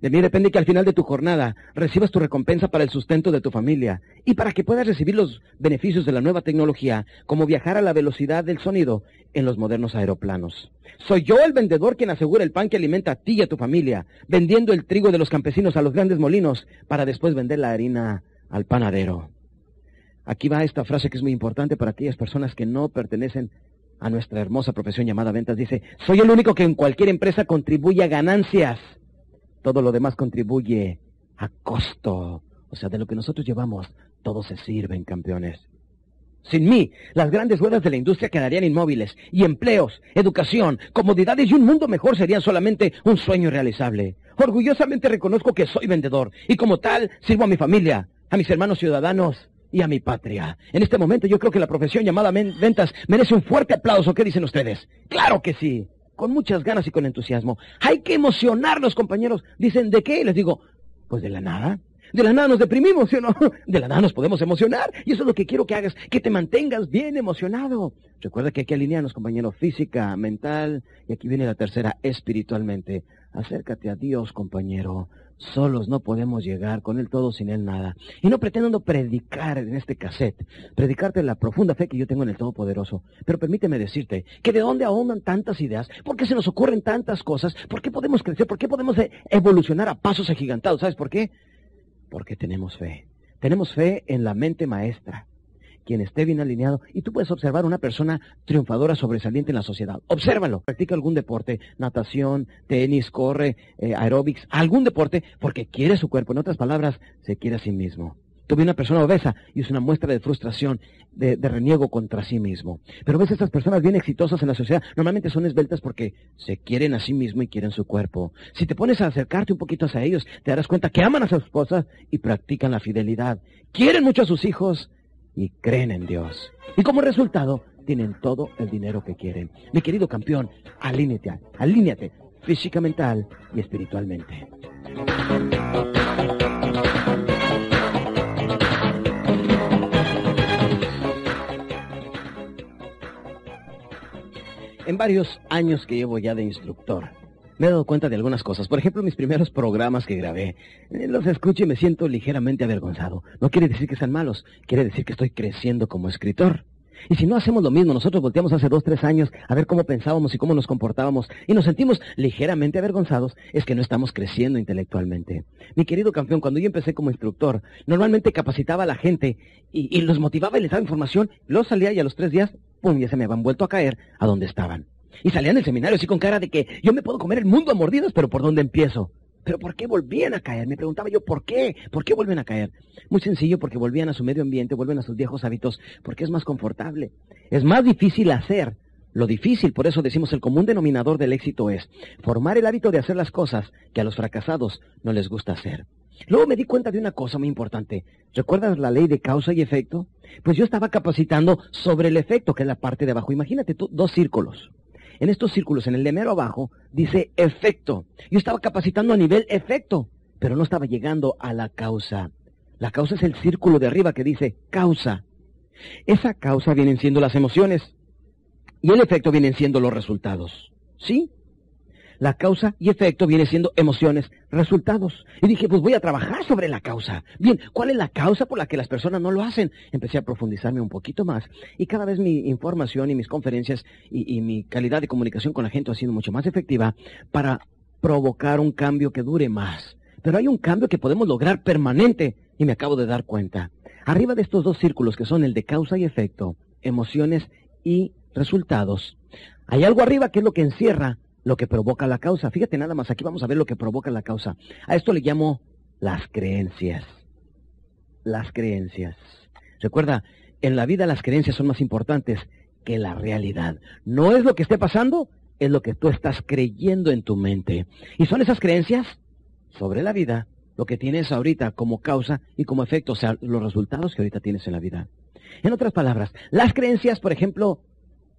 de 0.00 0.10
mí 0.10 0.20
depende 0.20 0.50
que 0.50 0.58
al 0.58 0.64
final 0.64 0.84
de 0.84 0.92
tu 0.92 1.04
jornada 1.04 1.54
recibas 1.76 2.10
tu 2.10 2.18
recompensa 2.18 2.66
para 2.66 2.82
el 2.82 2.90
sustento 2.90 3.30
de 3.30 3.40
tu 3.40 3.52
familia 3.52 4.02
y 4.24 4.34
para 4.34 4.50
que 4.50 4.64
puedas 4.64 4.84
recibir 4.84 5.14
los 5.14 5.40
beneficios 5.60 6.04
de 6.04 6.10
la 6.10 6.20
nueva 6.20 6.40
tecnología, 6.40 7.06
como 7.26 7.46
viajar 7.46 7.76
a 7.76 7.82
la 7.82 7.92
velocidad 7.92 8.42
del 8.42 8.58
sonido 8.58 9.04
en 9.32 9.44
los 9.44 9.58
modernos 9.58 9.94
aeroplanos. 9.94 10.72
Soy 11.06 11.22
yo 11.22 11.38
el 11.38 11.52
vendedor 11.52 11.96
quien 11.96 12.10
asegura 12.10 12.42
el 12.42 12.50
pan 12.50 12.68
que 12.68 12.78
alimenta 12.78 13.12
a 13.12 13.14
ti 13.14 13.34
y 13.34 13.42
a 13.42 13.46
tu 13.46 13.56
familia, 13.56 14.04
vendiendo 14.26 14.72
el 14.72 14.86
trigo 14.86 15.12
de 15.12 15.18
los 15.18 15.30
campesinos 15.30 15.76
a 15.76 15.82
los 15.82 15.92
grandes 15.92 16.18
molinos 16.18 16.66
para 16.88 17.06
después 17.06 17.36
vender 17.36 17.60
la 17.60 17.70
harina 17.70 18.24
al 18.50 18.64
panadero. 18.64 19.30
Aquí 20.24 20.48
va 20.48 20.64
esta 20.64 20.84
frase 20.84 21.10
que 21.10 21.16
es 21.18 21.22
muy 21.22 21.30
importante 21.30 21.76
para 21.76 21.92
aquellas 21.92 22.16
personas 22.16 22.56
que 22.56 22.66
no 22.66 22.88
pertenecen 22.88 23.52
a 24.02 24.10
nuestra 24.10 24.40
hermosa 24.40 24.72
profesión 24.72 25.06
llamada 25.06 25.30
ventas. 25.30 25.56
Dice, 25.56 25.80
soy 26.04 26.18
el 26.18 26.30
único 26.30 26.54
que 26.54 26.64
en 26.64 26.74
cualquier 26.74 27.08
empresa 27.08 27.44
contribuye 27.44 28.02
a 28.02 28.08
ganancias. 28.08 28.80
Todo 29.62 29.80
lo 29.80 29.92
demás 29.92 30.16
contribuye 30.16 30.98
a 31.36 31.48
costo. 31.62 32.42
O 32.68 32.76
sea, 32.76 32.88
de 32.88 32.98
lo 32.98 33.06
que 33.06 33.14
nosotros 33.14 33.46
llevamos, 33.46 33.86
todos 34.22 34.48
se 34.48 34.56
sirven, 34.56 35.04
campeones. 35.04 35.60
Sin 36.42 36.68
mí, 36.68 36.90
las 37.14 37.30
grandes 37.30 37.60
ruedas 37.60 37.80
de 37.84 37.90
la 37.90 37.96
industria 37.96 38.28
quedarían 38.28 38.64
inmóviles, 38.64 39.16
y 39.30 39.44
empleos, 39.44 40.02
educación, 40.16 40.80
comodidades 40.92 41.48
y 41.48 41.54
un 41.54 41.64
mundo 41.64 41.86
mejor 41.86 42.16
serían 42.16 42.40
solamente 42.40 42.92
un 43.04 43.16
sueño 43.16 43.50
realizable. 43.50 44.16
Orgullosamente 44.36 45.08
reconozco 45.08 45.54
que 45.54 45.66
soy 45.66 45.86
vendedor, 45.86 46.32
y 46.48 46.56
como 46.56 46.80
tal, 46.80 47.08
sirvo 47.20 47.44
a 47.44 47.46
mi 47.46 47.56
familia, 47.56 48.08
a 48.30 48.36
mis 48.36 48.50
hermanos 48.50 48.80
ciudadanos 48.80 49.48
y 49.72 49.82
a 49.82 49.88
mi 49.88 49.98
patria. 49.98 50.56
En 50.72 50.82
este 50.82 50.98
momento 50.98 51.26
yo 51.26 51.38
creo 51.38 51.50
que 51.50 51.58
la 51.58 51.66
profesión 51.66 52.04
llamada 52.04 52.30
ventas 52.30 52.94
merece 53.08 53.34
un 53.34 53.42
fuerte 53.42 53.74
aplauso. 53.74 54.14
¿Qué 54.14 54.22
dicen 54.22 54.44
ustedes? 54.44 54.86
Claro 55.08 55.42
que 55.42 55.54
sí 55.54 55.88
con 56.22 56.30
muchas 56.30 56.62
ganas 56.62 56.86
y 56.86 56.92
con 56.92 57.04
entusiasmo. 57.04 57.58
Hay 57.80 58.00
que 58.00 58.14
emocionarnos, 58.14 58.94
compañeros. 58.94 59.42
Dicen, 59.58 59.90
¿de 59.90 60.04
qué? 60.04 60.24
Les 60.24 60.36
digo, 60.36 60.60
pues 61.08 61.20
de 61.20 61.28
la 61.28 61.40
nada. 61.40 61.80
De 62.12 62.22
la 62.22 62.32
nada 62.32 62.46
nos 62.46 62.58
deprimimos, 62.58 63.08
¿sí 63.10 63.16
o 63.16 63.20
no? 63.22 63.34
De 63.66 63.80
la 63.80 63.88
nada 63.88 64.02
nos 64.02 64.12
podemos 64.12 64.40
emocionar. 64.42 64.92
Y 65.04 65.12
eso 65.12 65.22
es 65.22 65.26
lo 65.26 65.34
que 65.34 65.46
quiero 65.46 65.66
que 65.66 65.74
hagas, 65.74 65.96
que 66.10 66.20
te 66.20 66.30
mantengas 66.30 66.90
bien 66.90 67.16
emocionado. 67.16 67.94
Recuerda 68.20 68.50
que 68.50 68.60
hay 68.60 68.66
que 68.66 68.74
alinearnos, 68.74 69.14
compañero, 69.14 69.50
física, 69.50 70.16
mental, 70.16 70.84
y 71.08 71.14
aquí 71.14 71.26
viene 71.26 71.46
la 71.46 71.54
tercera, 71.54 71.96
espiritualmente. 72.02 73.02
Acércate 73.32 73.90
a 73.90 73.96
Dios, 73.96 74.32
compañero. 74.32 75.08
Solos 75.42 75.88
no 75.88 76.00
podemos 76.00 76.44
llegar, 76.44 76.82
con 76.82 76.98
Él 76.98 77.10
todo, 77.10 77.32
sin 77.32 77.48
Él 77.48 77.64
nada. 77.64 77.96
Y 78.20 78.28
no 78.28 78.38
pretendo 78.38 78.80
predicar 78.80 79.58
en 79.58 79.74
este 79.74 79.96
cassette, 79.96 80.46
predicarte 80.74 81.22
la 81.22 81.34
profunda 81.34 81.74
fe 81.74 81.88
que 81.88 81.96
yo 81.96 82.06
tengo 82.06 82.22
en 82.22 82.28
el 82.28 82.36
Todopoderoso. 82.36 83.02
Pero 83.26 83.38
permíteme 83.38 83.78
decirte 83.78 84.24
que 84.42 84.52
de 84.52 84.60
dónde 84.60 84.84
ahondan 84.84 85.20
tantas 85.20 85.60
ideas, 85.60 85.88
por 86.04 86.16
qué 86.16 86.26
se 86.26 86.34
nos 86.34 86.48
ocurren 86.48 86.82
tantas 86.82 87.22
cosas, 87.22 87.54
por 87.68 87.82
qué 87.82 87.90
podemos 87.90 88.22
crecer, 88.22 88.46
por 88.46 88.58
qué 88.58 88.68
podemos 88.68 88.96
evolucionar 89.30 89.88
a 89.88 89.96
pasos 89.96 90.30
agigantados. 90.30 90.80
¿Sabes 90.80 90.96
por 90.96 91.10
qué? 91.10 91.30
Porque 92.08 92.36
tenemos 92.36 92.76
fe. 92.76 93.06
Tenemos 93.40 93.74
fe 93.74 94.04
en 94.06 94.24
la 94.24 94.34
mente 94.34 94.66
maestra 94.66 95.26
quien 95.84 96.00
esté 96.00 96.24
bien 96.24 96.40
alineado, 96.40 96.80
y 96.92 97.02
tú 97.02 97.12
puedes 97.12 97.30
observar 97.30 97.64
una 97.64 97.78
persona 97.78 98.20
triunfadora, 98.44 98.94
sobresaliente 98.94 99.50
en 99.50 99.56
la 99.56 99.62
sociedad. 99.62 100.00
Obsérvalo. 100.06 100.60
Practica 100.60 100.94
algún 100.94 101.14
deporte, 101.14 101.60
natación, 101.78 102.48
tenis, 102.66 103.10
corre, 103.10 103.56
eh, 103.78 103.94
aeróbics, 103.94 104.46
algún 104.50 104.84
deporte, 104.84 105.22
porque 105.40 105.66
quiere 105.66 105.96
su 105.96 106.08
cuerpo. 106.08 106.32
En 106.32 106.38
otras 106.38 106.56
palabras, 106.56 106.98
se 107.22 107.36
quiere 107.36 107.56
a 107.56 107.60
sí 107.60 107.72
mismo. 107.72 108.16
Tuve 108.46 108.64
una 108.64 108.74
persona 108.74 109.02
obesa 109.02 109.34
y 109.54 109.60
es 109.60 109.70
una 109.70 109.80
muestra 109.80 110.12
de 110.12 110.20
frustración, 110.20 110.80
de, 111.12 111.36
de, 111.36 111.48
reniego 111.48 111.88
contra 111.88 112.24
sí 112.24 112.38
mismo. 112.38 112.80
Pero 113.04 113.18
ves, 113.18 113.30
estas 113.30 113.50
personas 113.50 113.80
bien 113.80 113.96
exitosas 113.96 114.42
en 114.42 114.48
la 114.48 114.54
sociedad 114.54 114.82
normalmente 114.96 115.30
son 115.30 115.46
esbeltas 115.46 115.80
porque 115.80 116.12
se 116.36 116.58
quieren 116.58 116.92
a 116.92 117.00
sí 117.00 117.14
mismo 117.14 117.42
y 117.42 117.48
quieren 117.48 117.70
su 117.70 117.84
cuerpo. 117.86 118.32
Si 118.54 118.66
te 118.66 118.74
pones 118.74 119.00
a 119.00 119.06
acercarte 119.06 119.52
un 119.52 119.58
poquito 119.58 119.86
hacia 119.86 120.02
ellos, 120.02 120.26
te 120.42 120.50
darás 120.50 120.66
cuenta 120.66 120.90
que 120.90 121.02
aman 121.02 121.22
a 121.22 121.28
su 121.28 121.36
esposa 121.36 121.86
y 122.10 122.18
practican 122.18 122.72
la 122.72 122.80
fidelidad. 122.80 123.40
Quieren 123.70 124.04
mucho 124.04 124.22
a 124.22 124.26
sus 124.26 124.44
hijos 124.44 124.90
y 125.34 125.50
creen 125.60 125.90
en 125.90 126.06
Dios. 126.06 126.52
Y 126.76 126.82
como 126.82 127.00
resultado, 127.00 127.64
tienen 127.84 128.14
todo 128.20 128.50
el 128.58 128.70
dinero 128.70 129.04
que 129.04 129.16
quieren. 129.16 129.50
Mi 129.72 129.82
querido 129.82 130.08
campeón, 130.08 130.50
alíñate, 130.80 131.40
alíñate 131.58 132.12
física, 132.42 132.80
mental 132.80 133.26
y 133.54 133.60
espiritualmente. 133.60 134.48
En 144.84 144.98
varios 144.98 145.40
años 145.48 145.86
que 145.86 145.96
llevo 145.96 146.18
ya 146.18 146.34
de 146.34 146.42
instructor, 146.42 147.10
me 147.58 147.66
he 147.66 147.70
dado 147.70 147.84
cuenta 147.84 148.08
de 148.08 148.16
algunas 148.16 148.42
cosas. 148.42 148.68
Por 148.68 148.78
ejemplo, 148.78 149.02
mis 149.02 149.16
primeros 149.16 149.50
programas 149.50 150.06
que 150.06 150.16
grabé. 150.16 150.56
Eh, 150.90 151.08
los 151.08 151.26
escucho 151.26 151.64
y 151.64 151.66
me 151.66 151.76
siento 151.76 152.08
ligeramente 152.08 152.64
avergonzado. 152.64 153.22
No 153.40 153.50
quiere 153.50 153.68
decir 153.68 153.88
que 153.88 153.96
sean 153.96 154.12
malos, 154.12 154.44
quiere 154.66 154.84
decir 154.84 155.04
que 155.04 155.12
estoy 155.12 155.30
creciendo 155.30 155.88
como 155.88 156.08
escritor. 156.08 156.64
Y 157.08 157.16
si 157.16 157.26
no 157.26 157.36
hacemos 157.36 157.62
lo 157.62 157.70
mismo, 157.70 157.94
nosotros 157.94 158.22
volteamos 158.22 158.52
hace 158.52 158.68
dos, 158.68 158.84
tres 158.84 159.02
años 159.04 159.30
a 159.48 159.54
ver 159.54 159.66
cómo 159.66 159.84
pensábamos 159.84 160.34
y 160.34 160.38
cómo 160.38 160.54
nos 160.54 160.66
comportábamos 160.66 161.28
y 161.46 161.54
nos 161.54 161.64
sentimos 161.64 162.00
ligeramente 162.16 162.78
avergonzados, 162.78 163.36
es 163.52 163.64
que 163.64 163.74
no 163.74 163.82
estamos 163.82 164.12
creciendo 164.12 164.58
intelectualmente. 164.58 165.44
Mi 165.74 165.84
querido 165.84 166.12
campeón, 166.12 166.40
cuando 166.40 166.60
yo 166.60 166.66
empecé 166.66 166.94
como 166.94 167.10
instructor, 167.10 167.62
normalmente 167.86 168.32
capacitaba 168.32 168.84
a 168.84 168.86
la 168.86 168.94
gente 168.94 169.38
y, 169.72 170.00
los 170.02 170.18
motivaba 170.18 170.58
y 170.58 170.62
les 170.62 170.70
daba 170.70 170.82
información, 170.82 171.30
los 171.46 171.68
salía 171.68 171.92
y 171.92 171.98
a 171.98 172.04
los 172.04 172.14
tres 172.14 172.30
días, 172.30 172.52
pum, 172.80 172.98
ya 172.98 173.08
se 173.08 173.16
me 173.16 173.24
habían 173.24 173.42
vuelto 173.42 173.64
a 173.64 173.68
caer 173.68 173.98
a 174.18 174.26
donde 174.26 174.46
estaban. 174.46 174.86
Y 175.22 175.30
salían 175.30 175.54
del 175.54 175.64
seminario 175.64 175.96
así 175.96 176.06
con 176.06 176.18
cara 176.18 176.40
de 176.40 176.48
que 176.48 176.66
yo 176.82 176.92
me 176.92 177.02
puedo 177.02 177.18
comer 177.18 177.38
el 177.38 177.44
mundo 177.44 177.72
a 177.72 177.74
mordidas, 177.74 178.12
pero 178.12 178.28
¿por 178.28 178.42
dónde 178.42 178.60
empiezo? 178.60 179.10
Pero 179.44 179.58
¿por 179.58 179.74
qué 179.74 179.86
volvían 179.86 180.34
a 180.34 180.40
caer? 180.40 180.66
Me 180.66 180.76
preguntaba 180.76 181.08
yo, 181.08 181.20
¿por 181.20 181.44
qué? 181.44 181.74
¿Por 181.90 182.04
qué 182.04 182.14
vuelven 182.14 182.38
a 182.38 182.44
caer? 182.44 182.70
Muy 183.08 183.20
sencillo, 183.20 183.58
porque 183.58 183.78
volvían 183.78 184.08
a 184.08 184.12
su 184.12 184.22
medio 184.22 184.42
ambiente, 184.42 184.74
vuelven 184.74 184.98
a 184.98 185.02
sus 185.02 185.16
viejos 185.16 185.44
hábitos, 185.44 185.80
porque 186.02 186.24
es 186.24 186.30
más 186.30 186.44
confortable. 186.44 187.10
Es 187.50 187.64
más 187.64 187.84
difícil 187.84 188.30
hacer. 188.30 188.76
Lo 189.14 189.26
difícil, 189.26 189.72
por 189.74 189.86
eso 189.86 190.00
decimos 190.00 190.32
el 190.32 190.40
común 190.40 190.64
denominador 190.64 191.18
del 191.18 191.34
éxito 191.34 191.68
es 191.68 191.90
formar 192.22 192.56
el 192.56 192.66
hábito 192.66 192.90
de 192.90 192.98
hacer 192.98 193.14
las 193.14 193.30
cosas 193.30 193.70
que 193.92 194.00
a 194.00 194.04
los 194.04 194.16
fracasados 194.16 194.80
no 195.02 195.12
les 195.12 195.28
gusta 195.28 195.52
hacer. 195.52 195.84
Luego 196.28 196.46
me 196.46 196.56
di 196.56 196.64
cuenta 196.64 196.90
de 196.90 196.98
una 196.98 197.12
cosa 197.12 197.38
muy 197.38 197.48
importante. 197.48 198.04
¿Recuerdas 198.32 198.78
la 198.78 198.90
ley 198.90 199.08
de 199.08 199.20
causa 199.20 199.52
y 199.52 199.60
efecto? 199.60 200.06
Pues 200.42 200.56
yo 200.56 200.64
estaba 200.64 200.88
capacitando 200.88 201.58
sobre 201.72 202.08
el 202.08 202.16
efecto, 202.16 202.54
que 202.54 202.62
es 202.62 202.66
la 202.66 202.76
parte 202.76 203.04
de 203.04 203.10
abajo. 203.10 203.32
Imagínate 203.32 203.74
tú, 203.74 203.88
dos 203.92 204.12
círculos 204.12 204.70
en 205.22 205.28
estos 205.28 205.52
círculos, 205.52 205.86
en 205.86 205.94
el 205.94 206.02
de 206.02 206.10
mero 206.10 206.32
abajo, 206.32 206.72
dice 206.90 207.30
efecto. 207.36 208.06
Yo 208.28 208.40
estaba 208.40 208.58
capacitando 208.58 209.14
a 209.14 209.16
nivel 209.16 209.46
efecto, 209.48 210.08
pero 210.40 210.56
no 210.56 210.64
estaba 210.64 210.86
llegando 210.86 211.36
a 211.38 211.52
la 211.52 211.68
causa. 211.68 212.32
La 212.80 212.90
causa 212.90 213.14
es 213.14 213.22
el 213.22 213.36
círculo 213.36 213.78
de 213.78 213.86
arriba 213.86 214.14
que 214.14 214.24
dice 214.24 214.56
causa. 214.70 215.22
Esa 216.06 216.34
causa 216.34 216.74
vienen 216.74 216.98
siendo 216.98 217.20
las 217.20 217.36
emociones 217.36 217.94
y 218.80 218.90
el 218.90 219.00
efecto 219.00 219.30
vienen 219.30 219.54
siendo 219.54 219.78
los 219.78 219.92
resultados. 219.92 220.72
¿Sí? 220.98 221.30
La 222.22 222.34
causa 222.34 222.76
y 222.78 222.88
efecto 222.88 223.26
viene 223.26 223.46
siendo 223.46 223.72
emociones, 223.74 224.30
resultados. 224.52 225.26
Y 225.42 225.48
dije, 225.48 225.68
pues 225.68 225.82
voy 225.82 225.94
a 225.94 225.98
trabajar 225.98 226.44
sobre 226.44 226.68
la 226.68 226.80
causa. 226.80 227.24
Bien, 227.40 227.58
¿cuál 227.72 227.90
es 227.90 227.96
la 227.96 228.06
causa 228.06 228.46
por 228.46 228.58
la 228.58 228.66
que 228.66 228.76
las 228.76 228.86
personas 228.86 229.20
no 229.20 229.32
lo 229.32 229.42
hacen? 229.42 229.72
Empecé 229.90 230.18
a 230.18 230.22
profundizarme 230.22 230.80
un 230.80 230.88
poquito 230.88 231.24
más 231.24 231.42
y 231.78 231.86
cada 231.86 232.04
vez 232.04 232.20
mi 232.20 232.48
información 232.48 233.10
y 233.10 233.16
mis 233.16 233.26
conferencias 233.26 233.84
y, 234.08 234.40
mi 234.40 234.62
calidad 234.62 235.00
de 235.00 235.08
comunicación 235.08 235.52
con 235.52 235.64
la 235.64 235.70
gente 235.70 235.90
ha 235.90 235.96
sido 235.96 236.12
mucho 236.12 236.30
más 236.30 236.46
efectiva 236.46 236.94
para 237.32 237.66
provocar 238.00 238.60
un 238.60 238.70
cambio 238.70 239.10
que 239.10 239.24
dure 239.24 239.48
más. 239.48 239.96
Pero 240.22 240.38
hay 240.38 240.46
un 240.46 240.58
cambio 240.58 240.88
que 240.88 240.98
podemos 240.98 241.26
lograr 241.26 241.64
permanente 241.64 242.36
y 242.56 242.64
me 242.66 242.72
acabo 242.72 242.94
de 242.94 243.06
dar 243.06 243.24
cuenta. 243.24 243.72
Arriba 244.06 244.36
de 244.36 244.42
estos 244.42 244.62
dos 244.62 244.78
círculos 244.78 245.16
que 245.16 245.24
son 245.24 245.42
el 245.42 245.54
de 245.54 245.64
causa 245.64 245.98
y 245.98 246.04
efecto, 246.04 246.54
emociones 246.82 247.48
y 247.82 248.12
resultados, 248.32 249.18
hay 249.66 249.82
algo 249.82 250.02
arriba 250.02 250.28
que 250.28 250.38
es 250.38 250.44
lo 250.44 250.52
que 250.52 250.62
encierra 250.62 251.18
lo 251.44 251.56
que 251.56 251.66
provoca 251.66 252.06
la 252.06 252.18
causa. 252.18 252.50
Fíjate 252.50 252.78
nada 252.78 252.94
más, 252.94 253.10
aquí 253.10 253.24
vamos 253.24 253.42
a 253.42 253.46
ver 253.46 253.56
lo 253.56 253.66
que 253.66 253.76
provoca 253.76 254.10
la 254.10 254.22
causa. 254.22 254.56
A 254.86 254.96
esto 254.96 255.12
le 255.12 255.20
llamo 255.20 255.60
las 256.00 256.28
creencias. 256.28 257.04
Las 258.24 258.52
creencias. 258.52 259.16
Recuerda, 259.80 260.22
en 260.60 260.76
la 260.76 260.86
vida 260.86 261.06
las 261.06 261.22
creencias 261.22 261.56
son 261.56 261.66
más 261.66 261.80
importantes 261.80 262.40
que 262.84 262.98
la 262.98 263.14
realidad. 263.14 263.76
No 264.04 264.36
es 264.36 264.44
lo 264.44 264.54
que 264.54 264.62
esté 264.62 264.78
pasando, 264.78 265.28
es 265.58 265.70
lo 265.70 265.82
que 265.82 265.94
tú 265.94 266.08
estás 266.08 266.42
creyendo 266.44 267.10
en 267.10 267.22
tu 267.22 267.36
mente. 267.36 267.86
Y 268.18 268.26
son 268.26 268.42
esas 268.42 268.60
creencias 268.60 269.06
sobre 269.70 270.02
la 270.02 270.12
vida 270.12 270.46
lo 270.76 270.86
que 270.86 270.96
tienes 270.96 271.32
ahorita 271.32 271.72
como 271.72 272.00
causa 272.00 272.40
y 272.56 272.64
como 272.64 272.82
efecto, 272.82 273.12
o 273.12 273.16
sea, 273.16 273.36
los 273.40 273.62
resultados 273.62 274.14
que 274.14 274.22
ahorita 274.22 274.40
tienes 274.40 274.66
en 274.66 274.72
la 274.72 274.80
vida. 274.80 275.08
En 275.62 275.72
otras 275.72 275.92
palabras, 275.92 276.32
las 276.50 276.72
creencias, 276.72 277.20
por 277.20 277.32
ejemplo, 277.32 277.80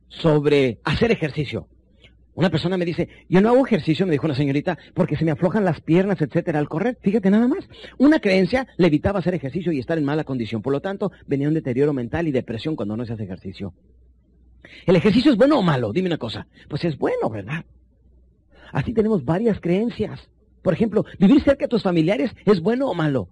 sobre 0.08 0.80
hacer 0.84 1.12
ejercicio. 1.12 1.68
Una 2.36 2.50
persona 2.50 2.78
me 2.78 2.86
dice, 2.86 3.10
yo 3.30 3.42
no 3.42 3.50
hago 3.50 3.66
ejercicio, 3.66 4.06
me 4.06 4.12
dijo 4.12 4.26
una 4.26 4.36
señorita, 4.36 4.78
porque 4.96 5.16
se 5.16 5.24
me 5.24 5.32
aflojan 5.32 5.64
las 5.64 5.82
piernas, 5.82 6.20
etcétera, 6.20 6.58
al 6.58 6.68
correr. 6.68 6.98
Fíjate 7.02 7.30
nada 7.30 7.48
más. 7.48 7.68
Una 8.00 8.20
creencia 8.20 8.68
le 8.78 8.88
evitaba 8.88 9.20
hacer 9.20 9.36
ejercicio 9.36 9.72
y 9.72 9.80
estar 9.80 9.98
en 9.98 10.06
mala 10.06 10.24
condición. 10.24 10.62
Por 10.62 10.74
lo 10.74 10.82
tanto, 10.82 11.12
venía 11.28 11.48
un 11.48 11.54
deterioro 11.54 11.94
mental 11.94 12.28
y 12.28 12.32
depresión 12.32 12.76
cuando 12.76 12.98
no 12.98 13.06
se 13.06 13.14
hace 13.14 13.24
ejercicio. 13.24 13.74
¿El 14.86 14.96
ejercicio 14.96 15.32
es 15.32 15.38
bueno 15.38 15.60
o 15.60 15.62
malo? 15.62 15.94
Dime 15.94 16.08
una 16.08 16.18
cosa. 16.18 16.48
Pues 16.70 16.84
es 16.86 16.98
bueno, 16.98 17.30
¿verdad? 17.30 17.66
Así 18.72 18.94
tenemos 18.94 19.24
varias 19.24 19.60
creencias. 19.60 20.28
Por 20.64 20.74
ejemplo, 20.74 21.06
vivir 21.20 21.42
cerca 21.44 21.66
de 21.66 21.70
tus 21.70 21.84
familiares 21.84 22.32
es 22.46 22.62
bueno 22.62 22.88
o 22.88 22.96
malo. 22.96 23.30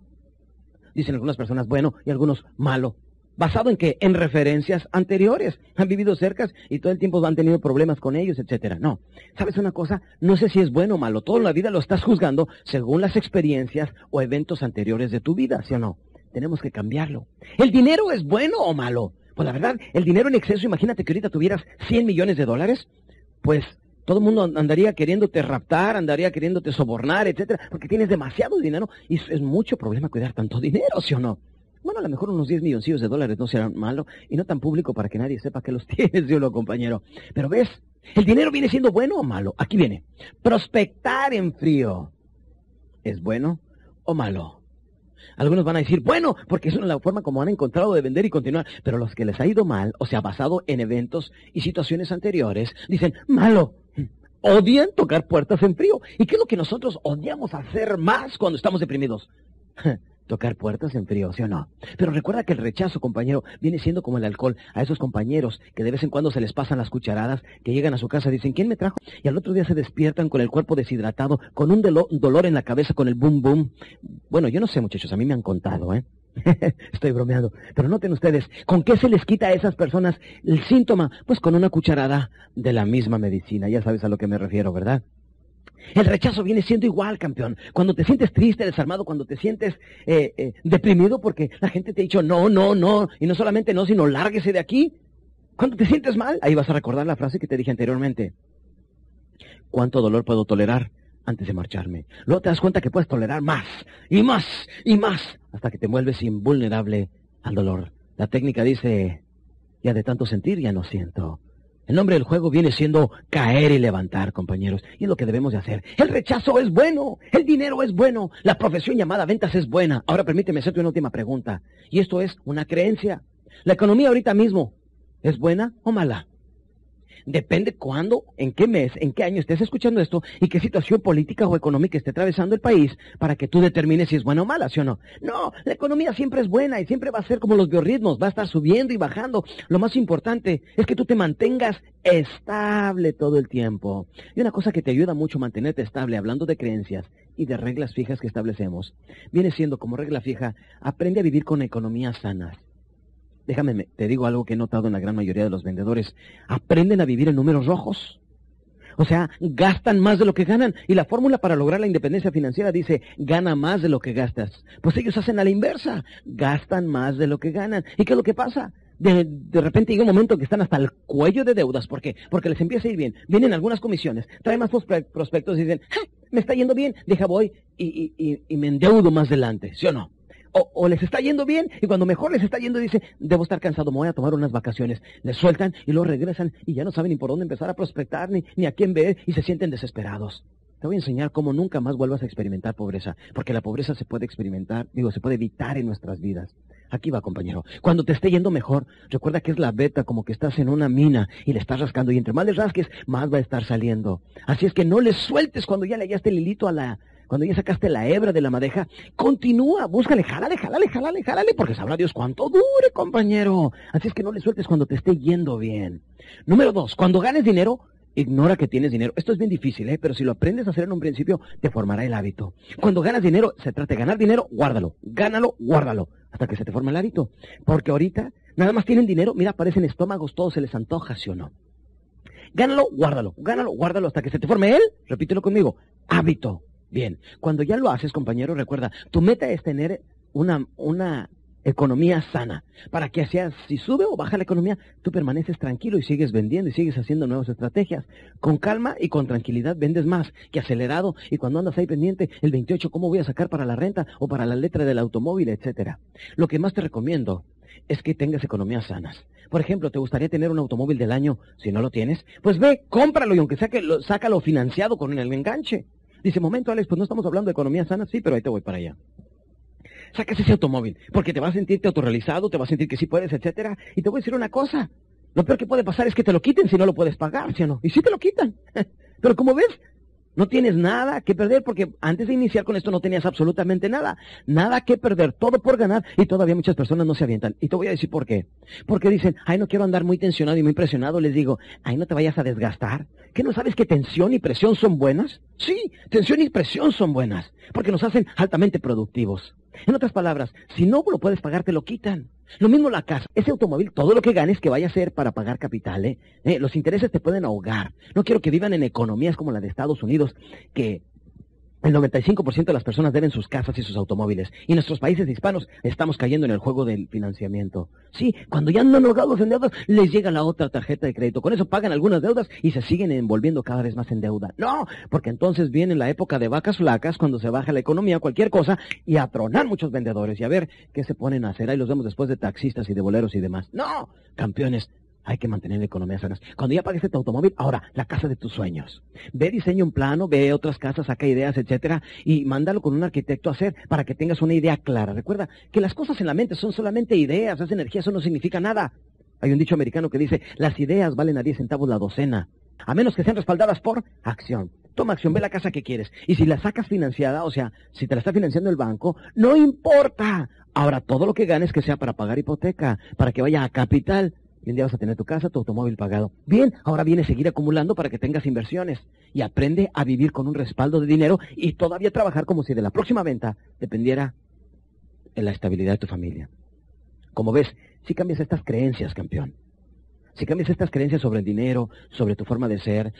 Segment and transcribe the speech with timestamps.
[0.94, 2.96] Dicen algunas personas bueno y algunos malo.
[3.42, 3.98] ¿Basado en qué?
[4.02, 5.58] En referencias anteriores.
[5.76, 8.78] Han vivido cerca y todo el tiempo han tenido problemas con ellos, etcétera.
[8.80, 9.00] No.
[9.36, 10.04] ¿Sabes una cosa?
[10.20, 11.22] No sé si es bueno o malo.
[11.22, 15.64] Toda la vida lo estás juzgando según las experiencias o eventos anteriores de tu vida,
[15.68, 15.98] ¿sí o no?
[16.32, 17.26] Tenemos que cambiarlo.
[17.58, 19.14] ¿El dinero es bueno o malo?
[19.34, 22.90] Pues la verdad, el dinero en exceso, imagínate que ahorita tuvieras 100 millones de dólares,
[23.42, 23.66] pues
[24.06, 29.16] todo el mundo andaría queriéndote raptar, andaría queriéndote sobornar, etcétera, porque tienes demasiado dinero y
[29.16, 31.40] es mucho problema cuidar tanto dinero, ¿sí o no?
[31.84, 34.60] Bueno, a lo mejor unos 10 milloncillos de dólares no serán malo y no tan
[34.60, 37.04] público para que nadie sepa que los tienes, yo lo compañero.
[37.34, 37.70] Pero ves,
[38.16, 39.54] el dinero viene siendo bueno o malo.
[39.58, 40.04] Aquí viene.
[40.42, 42.12] Prospectar en frío.
[43.04, 43.60] ¿Es bueno
[44.04, 44.62] o malo?
[45.38, 48.30] Algunos van a decir, bueno, porque es la forma como han encontrado de vender y
[48.30, 48.66] continuar.
[48.84, 52.74] Pero los que les ha ido mal, o sea, basado en eventos y situaciones anteriores,
[52.88, 53.76] dicen, malo.
[54.44, 56.02] Odian tocar puertas en frío.
[56.18, 59.30] ¿Y qué es lo que nosotros odiamos hacer más cuando estamos deprimidos?
[60.28, 61.68] tocar puertas en frío, ¿sí o no?
[61.98, 65.84] Pero recuerda que el rechazo, compañero, viene siendo como el alcohol a esos compañeros que
[65.84, 68.34] de vez en cuando se les pasan las cucharadas, que llegan a su casa y
[68.34, 68.98] dicen, ¿quién me trajo?
[69.24, 72.64] Y al otro día se despiertan con el cuerpo deshidratado, con un dolor en la
[72.64, 73.72] cabeza, con el boom boom.
[74.30, 76.04] Bueno, yo no sé, muchachos, a mí me han contado, ¿eh?
[76.94, 77.52] Estoy bromeando.
[77.76, 81.12] Pero noten ustedes, ¿con qué se les quita a esas personas el síntoma?
[81.26, 83.70] Pues con una cucharada de la misma medicina.
[83.70, 85.04] Ya sabes a lo que me refiero, ¿verdad?
[85.94, 87.58] El rechazo viene siendo igual, campeón.
[87.74, 92.02] Cuando te sientes triste, desarmado, cuando te sientes eh, eh, deprimido porque la gente te
[92.02, 94.94] ha dicho no, no, no, y no solamente no, sino lárguese de aquí.
[95.56, 98.34] Cuando te sientes mal, ahí vas a recordar la frase que te dije anteriormente.
[99.70, 100.92] ¿Cuánto dolor puedo tolerar
[101.26, 102.06] antes de marcharme?
[102.26, 103.66] Luego te das cuenta que puedes tolerar más,
[104.10, 104.46] y más,
[104.86, 105.22] y más,
[105.52, 107.10] hasta que te vuelves invulnerable
[107.44, 107.92] al dolor.
[108.18, 109.24] La técnica dice,
[109.84, 111.40] ya de tanto sentir ya no siento.
[111.92, 114.82] El nombre del juego viene siendo caer y levantar, compañeros.
[114.98, 115.84] Y es lo que debemos de hacer.
[115.98, 117.20] El rechazo es bueno.
[117.34, 118.32] El dinero es bueno.
[118.44, 120.02] La profesión llamada ventas es buena.
[120.08, 121.62] Ahora permíteme hacerte una última pregunta.
[121.90, 123.24] Y esto es una creencia.
[123.66, 124.72] La economía ahorita mismo,
[125.22, 126.28] ¿es buena o mala?
[127.26, 131.48] Depende cuándo, en qué mes, en qué año estés escuchando esto y qué situación política
[131.48, 134.70] o económica esté atravesando el país para que tú determines si es buena o mala,
[134.70, 135.00] ¿sí o no?
[135.22, 138.28] No, la economía siempre es buena y siempre va a ser como los biorritmos, va
[138.28, 139.44] a estar subiendo y bajando.
[139.68, 144.08] Lo más importante es que tú te mantengas estable todo el tiempo.
[144.36, 147.06] Y una cosa que te ayuda mucho a mantenerte estable, hablando de creencias
[147.38, 148.94] y de reglas fijas que establecemos,
[149.32, 152.58] viene siendo como regla fija, aprende a vivir con economías sanas.
[153.48, 156.16] Déjame, te digo algo que he notado en la gran mayoría de los vendedores.
[156.48, 158.20] Aprenden a vivir en números rojos.
[158.98, 160.76] O sea, gastan más de lo que ganan.
[160.88, 164.64] Y la fórmula para lograr la independencia financiera dice, gana más de lo que gastas.
[164.82, 166.04] Pues ellos hacen a la inversa.
[166.26, 167.84] Gastan más de lo que ganan.
[167.98, 168.74] ¿Y qué es lo que pasa?
[169.00, 171.88] De, de, repente llega un momento que están hasta el cuello de deudas.
[171.88, 172.16] ¿Por qué?
[172.30, 173.16] Porque les empieza a ir bien.
[173.28, 175.82] Vienen algunas comisiones, traen más prospectos y dicen,
[176.30, 179.74] me está yendo bien, deja voy y, y, y me endeudo más adelante.
[179.74, 180.12] ¿Sí o no?
[180.54, 183.92] O, les está yendo bien y cuando mejor les está yendo dice, debo estar cansado,
[183.92, 185.02] me voy a tomar unas vacaciones.
[185.24, 188.30] Les sueltan y luego regresan y ya no saben ni por dónde empezar a prospectar
[188.30, 190.44] ni, ni a quién ver y se sienten desesperados.
[190.82, 194.04] Te voy a enseñar cómo nunca más vuelvas a experimentar pobreza, porque la pobreza se
[194.04, 196.56] puede experimentar, digo, se puede evitar en nuestras vidas.
[196.90, 197.64] Aquí va, compañero.
[197.82, 200.90] Cuando te esté yendo mejor, recuerda que es la beta, como que estás en una
[200.90, 204.22] mina y le estás rascando, y entre más le rasques, más va a estar saliendo.
[204.48, 207.00] Así es que no le sueltes cuando ya le hallaste el hilito a la,
[207.32, 211.76] cuando ya sacaste la hebra de la madeja, continúa, búscale, jálale, jálale, jálale, jálale, porque
[211.76, 213.72] sabrá Dios cuánto dure, compañero.
[213.94, 216.02] Así es que no le sueltes cuando te esté yendo bien.
[216.46, 217.80] Número dos, cuando ganes dinero,
[218.16, 219.14] Ignora que tienes dinero.
[219.16, 219.98] Esto es bien difícil, ¿eh?
[219.98, 222.54] pero si lo aprendes a hacer en un principio, te formará el hábito.
[222.82, 224.98] Cuando ganas dinero, se trata de ganar dinero, guárdalo.
[225.02, 226.10] Gánalo, guárdalo.
[226.34, 227.30] Hasta que se te forme el hábito.
[227.64, 231.36] Porque ahorita, nada más tienen dinero, mira, aparecen estómagos, todo se les antoja, ¿sí o
[231.36, 231.54] no?
[232.54, 233.34] Gánalo, guárdalo.
[233.38, 234.82] Gánalo, guárdalo hasta que se te forme él.
[235.08, 235.78] Repítelo conmigo.
[236.10, 236.64] Hábito.
[236.92, 237.18] Bien.
[237.40, 240.02] Cuando ya lo haces, compañero, recuerda, tu meta es tener
[240.34, 241.30] una, una
[241.64, 246.04] economía sana, para que sea, si sube o baja la economía, tú permaneces tranquilo y
[246.04, 248.06] sigues vendiendo y sigues haciendo nuevas estrategias.
[248.40, 252.52] Con calma y con tranquilidad vendes más que acelerado y cuando andas ahí pendiente, el
[252.52, 256.00] 28, ¿cómo voy a sacar para la renta o para la letra del automóvil, etcétera?
[256.36, 257.44] Lo que más te recomiendo
[257.88, 259.26] es que tengas economías sanas.
[259.50, 261.38] Por ejemplo, ¿te gustaría tener un automóvil del año?
[261.58, 265.18] Si no lo tienes, pues ve, cómpralo y aunque sea que lo, sácalo financiado con
[265.18, 265.86] el enganche.
[266.24, 268.62] Dice, momento, Alex, pues no estamos hablando de economía sana, sí, pero ahí te voy
[268.62, 268.96] para allá
[270.16, 273.08] sacas ese automóvil, porque te vas a sentirte autorrealizado, te vas a sentir que sí
[273.08, 273.78] puedes, etcétera.
[273.96, 274.90] Y te voy a decir una cosa,
[275.34, 277.56] lo peor que puede pasar es que te lo quiten si no lo puedes pagar,
[277.56, 277.80] ¿sí o no?
[277.84, 278.56] Y sí te lo quitan.
[279.22, 279.68] Pero como ves,
[280.36, 284.18] no tienes nada que perder porque antes de iniciar con esto no tenías absolutamente nada.
[284.46, 287.56] Nada que perder, todo por ganar y todavía muchas personas no se avientan.
[287.60, 288.46] Y te voy a decir por qué.
[288.86, 291.20] Porque dicen, ay, no quiero andar muy tensionado y muy presionado.
[291.20, 293.08] Les digo, ay, no te vayas a desgastar.
[293.34, 295.42] ¿Qué no sabes que tensión y presión son buenas?
[295.58, 299.56] Sí, tensión y presión son buenas porque nos hacen altamente productivos.
[299.86, 302.30] En otras palabras, si no lo puedes pagar, te lo quitan.
[302.60, 303.26] Lo mismo la casa.
[303.34, 306.18] Ese automóvil, todo lo que ganes que vaya a ser para pagar capital, ¿eh?
[306.44, 306.60] ¿eh?
[306.60, 307.94] Los intereses te pueden ahogar.
[308.14, 310.36] No quiero que vivan en economías como la de Estados Unidos,
[310.74, 311.02] que
[311.84, 314.52] el 95% de las personas deben sus casas y sus automóviles.
[314.68, 317.90] Y nuestros países hispanos estamos cayendo en el juego del financiamiento.
[318.12, 321.42] Sí, cuando ya andan ahogados en deudas, les llega la otra tarjeta de crédito.
[321.42, 324.54] Con eso pagan algunas deudas y se siguen envolviendo cada vez más en deuda.
[324.58, 328.50] No, porque entonces viene la época de vacas flacas, cuando se baja la economía, cualquier
[328.50, 331.70] cosa, y a tronar muchos vendedores y a ver qué se ponen a hacer.
[331.70, 333.70] Ahí los vemos después de taxistas y de boleros y demás.
[333.74, 334.90] No, campeones,
[335.24, 336.42] hay que mantener economías sanas.
[336.56, 339.04] Cuando ya pagues tu automóvil, ahora, la casa de tus sueños.
[339.34, 343.50] Ve, diseña un plano, ve otras casas, saca ideas, etcétera, y mándalo con un arquitecto
[343.50, 345.14] a hacer para que tengas una idea clara.
[345.14, 348.60] Recuerda que las cosas en la mente son solamente ideas, esa energía, eso no significa
[348.60, 348.94] nada.
[349.42, 352.48] Hay un dicho americano que dice, las ideas valen a 10 centavos la docena,
[352.86, 354.72] a menos que sean respaldadas por acción.
[354.96, 356.12] Toma acción, ve la casa que quieres.
[356.28, 359.56] Y si la sacas financiada, o sea, si te la está financiando el banco, no
[359.56, 360.50] importa.
[360.74, 364.34] Ahora, todo lo que ganes que sea para pagar hipoteca, para que vaya a capital,
[364.64, 366.32] y un día vas a tener tu casa, tu automóvil pagado.
[366.46, 369.00] Bien, ahora viene seguir acumulando para que tengas inversiones
[369.34, 372.82] y aprende a vivir con un respaldo de dinero y todavía trabajar como si de
[372.82, 374.34] la próxima venta dependiera
[375.36, 376.50] en la estabilidad de tu familia.
[377.34, 377.68] Como ves,
[378.06, 379.54] si cambias estas creencias, campeón.
[380.34, 383.14] Si cambias estas creencias sobre el dinero, sobre tu forma de ser,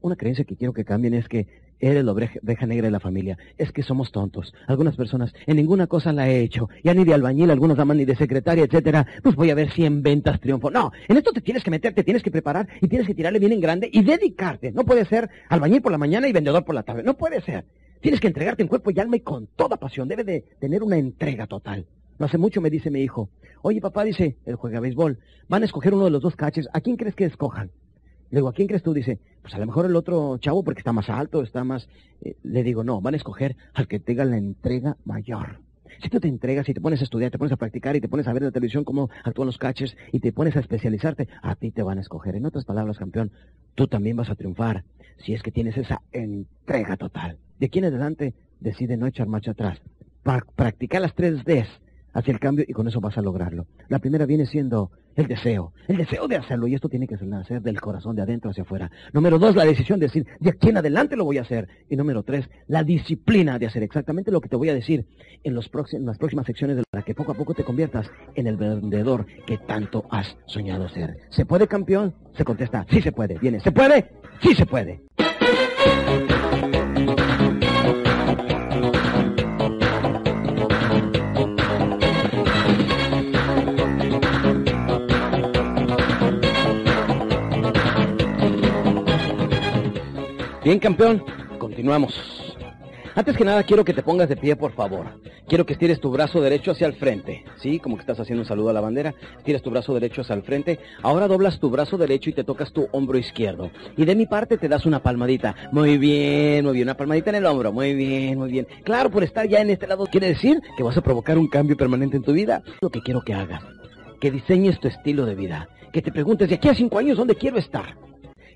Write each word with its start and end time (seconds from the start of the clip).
una 0.00 0.16
creencia 0.16 0.44
que 0.44 0.56
quiero 0.56 0.72
que 0.72 0.84
cambien 0.84 1.14
es 1.14 1.28
que 1.28 1.46
Eres 1.78 2.04
la 2.04 2.12
oveja 2.12 2.66
negra 2.66 2.86
de 2.86 2.90
la 2.90 3.00
familia. 3.00 3.36
Es 3.58 3.70
que 3.70 3.82
somos 3.82 4.10
tontos. 4.10 4.54
Algunas 4.66 4.96
personas 4.96 5.34
en 5.46 5.56
ninguna 5.56 5.86
cosa 5.86 6.10
la 6.12 6.28
he 6.28 6.40
hecho. 6.40 6.70
Ya 6.82 6.94
ni 6.94 7.04
de 7.04 7.12
albañil, 7.12 7.50
algunos 7.50 7.76
llaman 7.76 7.98
ni 7.98 8.06
de 8.06 8.16
secretaria, 8.16 8.64
etcétera. 8.64 9.06
Pues 9.22 9.36
voy 9.36 9.50
a 9.50 9.54
ver 9.54 9.70
si 9.70 9.84
en 9.84 10.02
ventas 10.02 10.40
triunfo. 10.40 10.70
No, 10.70 10.90
en 11.06 11.18
esto 11.18 11.32
te 11.32 11.42
tienes 11.42 11.62
que 11.62 11.70
meter, 11.70 11.92
te 11.92 12.02
tienes 12.02 12.22
que 12.22 12.30
preparar 12.30 12.66
y 12.80 12.88
tienes 12.88 13.06
que 13.06 13.14
tirarle 13.14 13.38
bien 13.38 13.52
en 13.52 13.60
grande 13.60 13.90
y 13.92 14.02
dedicarte. 14.02 14.72
No 14.72 14.84
puede 14.84 15.04
ser 15.04 15.28
albañil 15.50 15.82
por 15.82 15.92
la 15.92 15.98
mañana 15.98 16.26
y 16.26 16.32
vendedor 16.32 16.64
por 16.64 16.74
la 16.74 16.82
tarde. 16.82 17.02
No 17.02 17.14
puede 17.14 17.42
ser. 17.42 17.66
Tienes 18.00 18.20
que 18.20 18.28
entregarte 18.28 18.62
en 18.62 18.68
cuerpo 18.68 18.90
y 18.90 18.98
alma 18.98 19.16
y 19.16 19.20
con 19.20 19.46
toda 19.48 19.76
pasión. 19.76 20.08
Debe 20.08 20.24
de 20.24 20.44
tener 20.58 20.82
una 20.82 20.96
entrega 20.96 21.46
total. 21.46 21.86
No 22.18 22.24
hace 22.24 22.38
mucho 22.38 22.62
me 22.62 22.70
dice 22.70 22.90
mi 22.90 23.02
hijo, 23.02 23.28
oye 23.60 23.82
papá, 23.82 24.02
dice, 24.02 24.38
él 24.46 24.54
juega 24.54 24.80
béisbol, 24.80 25.18
van 25.48 25.60
a 25.60 25.66
escoger 25.66 25.92
uno 25.92 26.06
de 26.06 26.10
los 26.10 26.22
dos 26.22 26.34
caches, 26.34 26.66
¿a 26.72 26.80
quién 26.80 26.96
crees 26.96 27.14
que 27.14 27.26
escojan? 27.26 27.70
Le 28.30 28.38
digo, 28.38 28.48
¿a 28.48 28.52
quién 28.52 28.68
crees 28.68 28.82
tú? 28.82 28.92
Dice, 28.92 29.18
pues 29.42 29.54
a 29.54 29.58
lo 29.58 29.66
mejor 29.66 29.86
el 29.86 29.96
otro 29.96 30.38
chavo 30.38 30.64
porque 30.64 30.80
está 30.80 30.92
más 30.92 31.08
alto, 31.08 31.42
está 31.42 31.64
más... 31.64 31.88
Eh, 32.22 32.36
le 32.42 32.62
digo, 32.62 32.82
no, 32.82 33.00
van 33.00 33.14
a 33.14 33.16
escoger 33.16 33.56
al 33.74 33.86
que 33.86 34.00
tenga 34.00 34.24
la 34.24 34.36
entrega 34.36 34.96
mayor. 35.04 35.60
Si 36.02 36.08
tú 36.08 36.20
te 36.20 36.28
entregas 36.28 36.68
y 36.68 36.74
te 36.74 36.80
pones 36.80 37.00
a 37.00 37.04
estudiar, 37.04 37.30
te 37.30 37.38
pones 37.38 37.52
a 37.52 37.56
practicar 37.56 37.96
y 37.96 38.00
te 38.00 38.08
pones 38.08 38.26
a 38.26 38.32
ver 38.32 38.42
en 38.42 38.48
la 38.48 38.52
televisión 38.52 38.84
cómo 38.84 39.08
actúan 39.24 39.46
los 39.46 39.58
catchers 39.58 39.96
y 40.12 40.20
te 40.20 40.32
pones 40.32 40.56
a 40.56 40.60
especializarte, 40.60 41.28
a 41.42 41.54
ti 41.54 41.70
te 41.70 41.82
van 41.82 41.98
a 41.98 42.00
escoger. 42.00 42.34
En 42.34 42.44
otras 42.44 42.64
palabras, 42.64 42.98
campeón, 42.98 43.30
tú 43.74 43.86
también 43.86 44.16
vas 44.16 44.28
a 44.28 44.34
triunfar 44.34 44.84
si 45.18 45.32
es 45.32 45.42
que 45.42 45.50
tienes 45.50 45.76
esa 45.76 46.02
entrega 46.12 46.96
total. 46.96 47.38
De 47.58 47.66
aquí 47.66 47.78
en 47.78 47.86
adelante, 47.86 48.34
decide 48.60 48.96
no 48.96 49.06
echar 49.06 49.28
marcha 49.28 49.52
atrás. 49.52 49.80
Para 50.22 50.44
practicar 50.56 51.00
las 51.00 51.14
tres 51.14 51.44
Ds 51.44 51.68
hacia 52.16 52.32
el 52.32 52.40
cambio 52.40 52.64
y 52.66 52.72
con 52.72 52.88
eso 52.88 53.00
vas 53.00 53.16
a 53.18 53.22
lograrlo. 53.22 53.66
La 53.88 53.98
primera 53.98 54.24
viene 54.24 54.46
siendo 54.46 54.90
el 55.16 55.26
deseo, 55.26 55.72
el 55.86 55.98
deseo 55.98 56.26
de 56.28 56.36
hacerlo 56.36 56.66
y 56.66 56.74
esto 56.74 56.88
tiene 56.88 57.06
que 57.06 57.16
nacer 57.16 57.60
del 57.60 57.80
corazón 57.80 58.16
de 58.16 58.22
adentro 58.22 58.50
hacia 58.50 58.62
afuera. 58.62 58.90
Número 59.12 59.38
dos, 59.38 59.54
la 59.54 59.64
decisión 59.64 60.00
de 60.00 60.06
decir, 60.06 60.26
de 60.40 60.50
aquí 60.50 60.70
en 60.70 60.78
adelante 60.78 61.16
lo 61.16 61.24
voy 61.24 61.38
a 61.38 61.42
hacer. 61.42 61.68
Y 61.90 61.96
número 61.96 62.22
tres, 62.22 62.48
la 62.68 62.82
disciplina 62.82 63.58
de 63.58 63.66
hacer 63.66 63.82
exactamente 63.82 64.30
lo 64.30 64.40
que 64.40 64.48
te 64.48 64.56
voy 64.56 64.70
a 64.70 64.74
decir 64.74 65.06
en, 65.44 65.54
los 65.54 65.70
las 66.00 66.18
próximas 66.18 66.46
secciones 66.46 66.76
de 66.76 66.84
para 66.90 67.04
que 67.04 67.14
poco 67.14 67.32
a 67.32 67.34
poco 67.34 67.52
te 67.52 67.64
conviertas 67.64 68.10
en 68.34 68.46
el 68.46 68.56
vendedor 68.56 69.26
que 69.46 69.58
tanto 69.58 70.06
has 70.10 70.36
soñado 70.46 70.88
ser. 70.88 71.18
¿Se 71.30 71.44
puede, 71.44 71.68
campeón? 71.68 72.14
Se 72.34 72.44
contesta, 72.44 72.86
sí 72.90 73.02
se 73.02 73.12
puede. 73.12 73.38
Viene, 73.38 73.60
¿se 73.60 73.72
puede? 73.72 74.10
Sí 74.40 74.54
se 74.54 74.64
puede. 74.64 75.05
Bien, 90.66 90.80
campeón, 90.80 91.22
continuamos. 91.60 92.20
Antes 93.14 93.36
que 93.36 93.44
nada, 93.44 93.62
quiero 93.62 93.84
que 93.84 93.94
te 93.94 94.02
pongas 94.02 94.28
de 94.28 94.36
pie, 94.36 94.56
por 94.56 94.72
favor. 94.72 95.06
Quiero 95.46 95.64
que 95.64 95.74
estires 95.74 96.00
tu 96.00 96.10
brazo 96.10 96.40
derecho 96.40 96.72
hacia 96.72 96.88
el 96.88 96.94
frente. 96.94 97.44
¿Sí? 97.58 97.78
Como 97.78 97.94
que 97.94 98.00
estás 98.00 98.18
haciendo 98.18 98.42
un 98.42 98.48
saludo 98.48 98.70
a 98.70 98.72
la 98.72 98.80
bandera. 98.80 99.14
Estires 99.38 99.62
tu 99.62 99.70
brazo 99.70 99.94
derecho 99.94 100.22
hacia 100.22 100.34
el 100.34 100.42
frente. 100.42 100.80
Ahora 101.04 101.28
doblas 101.28 101.60
tu 101.60 101.70
brazo 101.70 101.96
derecho 101.96 102.30
y 102.30 102.32
te 102.32 102.42
tocas 102.42 102.72
tu 102.72 102.88
hombro 102.90 103.16
izquierdo. 103.16 103.70
Y 103.96 104.06
de 104.06 104.16
mi 104.16 104.26
parte 104.26 104.58
te 104.58 104.66
das 104.66 104.86
una 104.86 105.04
palmadita. 105.04 105.54
Muy 105.70 105.98
bien, 105.98 106.64
muy 106.64 106.72
bien. 106.72 106.88
Una 106.88 106.96
palmadita 106.96 107.30
en 107.30 107.36
el 107.36 107.46
hombro. 107.46 107.70
Muy 107.70 107.94
bien, 107.94 108.36
muy 108.36 108.50
bien. 108.50 108.66
Claro, 108.82 109.08
por 109.08 109.22
estar 109.22 109.46
ya 109.46 109.60
en 109.60 109.70
este 109.70 109.86
lado 109.86 110.06
quiere 110.06 110.26
decir 110.26 110.60
que 110.76 110.82
vas 110.82 110.96
a 110.96 111.00
provocar 111.00 111.38
un 111.38 111.46
cambio 111.46 111.76
permanente 111.76 112.16
en 112.16 112.24
tu 112.24 112.32
vida. 112.32 112.64
Lo 112.80 112.90
que 112.90 113.02
quiero 113.02 113.20
que 113.20 113.34
hagas. 113.34 113.62
Que 114.20 114.32
diseñes 114.32 114.80
tu 114.80 114.88
estilo 114.88 115.26
de 115.26 115.36
vida. 115.36 115.68
Que 115.92 116.02
te 116.02 116.10
preguntes 116.10 116.48
de 116.48 116.56
aquí 116.56 116.68
a 116.68 116.74
cinco 116.74 116.98
años 116.98 117.18
dónde 117.18 117.36
quiero 117.36 117.56
estar. 117.56 117.96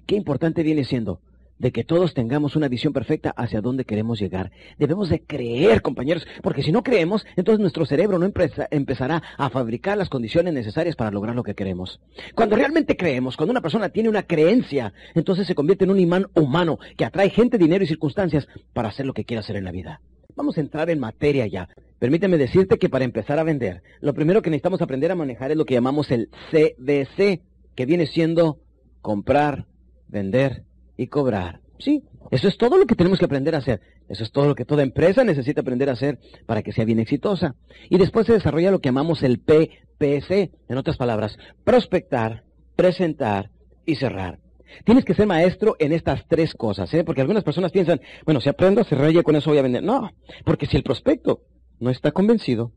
Qué 0.06 0.16
importante 0.16 0.64
viene 0.64 0.82
siendo 0.82 1.20
de 1.60 1.72
que 1.72 1.84
todos 1.84 2.14
tengamos 2.14 2.56
una 2.56 2.68
visión 2.68 2.92
perfecta 2.92 3.30
hacia 3.36 3.60
dónde 3.60 3.84
queremos 3.84 4.18
llegar. 4.18 4.50
Debemos 4.78 5.10
de 5.10 5.22
creer, 5.22 5.82
compañeros, 5.82 6.26
porque 6.42 6.62
si 6.62 6.72
no 6.72 6.82
creemos, 6.82 7.26
entonces 7.36 7.60
nuestro 7.60 7.84
cerebro 7.84 8.18
no 8.18 8.28
empezará 8.70 9.22
a 9.36 9.50
fabricar 9.50 9.98
las 9.98 10.08
condiciones 10.08 10.54
necesarias 10.54 10.96
para 10.96 11.10
lograr 11.10 11.36
lo 11.36 11.42
que 11.42 11.54
queremos. 11.54 12.00
Cuando 12.34 12.56
realmente 12.56 12.96
creemos, 12.96 13.36
cuando 13.36 13.52
una 13.52 13.60
persona 13.60 13.90
tiene 13.90 14.08
una 14.08 14.22
creencia, 14.22 14.94
entonces 15.14 15.46
se 15.46 15.54
convierte 15.54 15.84
en 15.84 15.90
un 15.90 16.00
imán 16.00 16.26
humano 16.34 16.78
que 16.96 17.04
atrae 17.04 17.28
gente, 17.28 17.58
dinero 17.58 17.84
y 17.84 17.86
circunstancias 17.86 18.48
para 18.72 18.88
hacer 18.88 19.04
lo 19.04 19.12
que 19.12 19.24
quiera 19.24 19.40
hacer 19.40 19.56
en 19.56 19.64
la 19.64 19.72
vida. 19.72 20.00
Vamos 20.36 20.56
a 20.56 20.62
entrar 20.62 20.88
en 20.88 20.98
materia 20.98 21.46
ya. 21.46 21.68
Permíteme 21.98 22.38
decirte 22.38 22.78
que 22.78 22.88
para 22.88 23.04
empezar 23.04 23.38
a 23.38 23.44
vender, 23.44 23.82
lo 24.00 24.14
primero 24.14 24.40
que 24.40 24.48
necesitamos 24.48 24.80
aprender 24.80 25.10
a 25.10 25.14
manejar 25.14 25.50
es 25.50 25.58
lo 25.58 25.66
que 25.66 25.74
llamamos 25.74 26.10
el 26.10 26.30
CBC, 26.50 27.42
que 27.74 27.86
viene 27.86 28.06
siendo 28.06 28.58
comprar, 29.02 29.66
vender 30.08 30.64
y 31.00 31.06
cobrar. 31.06 31.60
Sí, 31.78 32.02
eso 32.30 32.46
es 32.46 32.58
todo 32.58 32.76
lo 32.76 32.84
que 32.84 32.94
tenemos 32.94 33.18
que 33.18 33.24
aprender 33.24 33.54
a 33.54 33.58
hacer. 33.58 33.80
Eso 34.06 34.22
es 34.22 34.30
todo 34.30 34.46
lo 34.46 34.54
que 34.54 34.66
toda 34.66 34.82
empresa 34.82 35.24
necesita 35.24 35.62
aprender 35.62 35.88
a 35.88 35.94
hacer 35.94 36.18
para 36.44 36.62
que 36.62 36.72
sea 36.72 36.84
bien 36.84 36.98
exitosa. 36.98 37.54
Y 37.88 37.96
después 37.96 38.26
se 38.26 38.34
desarrolla 38.34 38.70
lo 38.70 38.80
que 38.80 38.88
llamamos 38.88 39.22
el 39.22 39.40
PPC, 39.40 40.50
en 40.68 40.76
otras 40.76 40.98
palabras, 40.98 41.38
prospectar, 41.64 42.44
presentar 42.76 43.50
y 43.86 43.94
cerrar. 43.94 44.40
Tienes 44.84 45.06
que 45.06 45.14
ser 45.14 45.26
maestro 45.26 45.74
en 45.78 45.92
estas 45.92 46.28
tres 46.28 46.52
cosas, 46.52 46.92
¿eh? 46.92 47.02
porque 47.02 47.22
algunas 47.22 47.44
personas 47.44 47.72
piensan, 47.72 47.98
bueno, 48.26 48.42
si 48.42 48.50
aprendo 48.50 48.82
a 48.82 48.84
cerrar 48.84 49.10
ya 49.10 49.22
con 49.22 49.36
eso 49.36 49.48
voy 49.48 49.58
a 49.58 49.62
vender. 49.62 49.82
No, 49.82 50.10
porque 50.44 50.66
si 50.66 50.76
el 50.76 50.82
prospecto 50.82 51.40
no 51.78 51.88
está 51.88 52.12
convencido, 52.12 52.72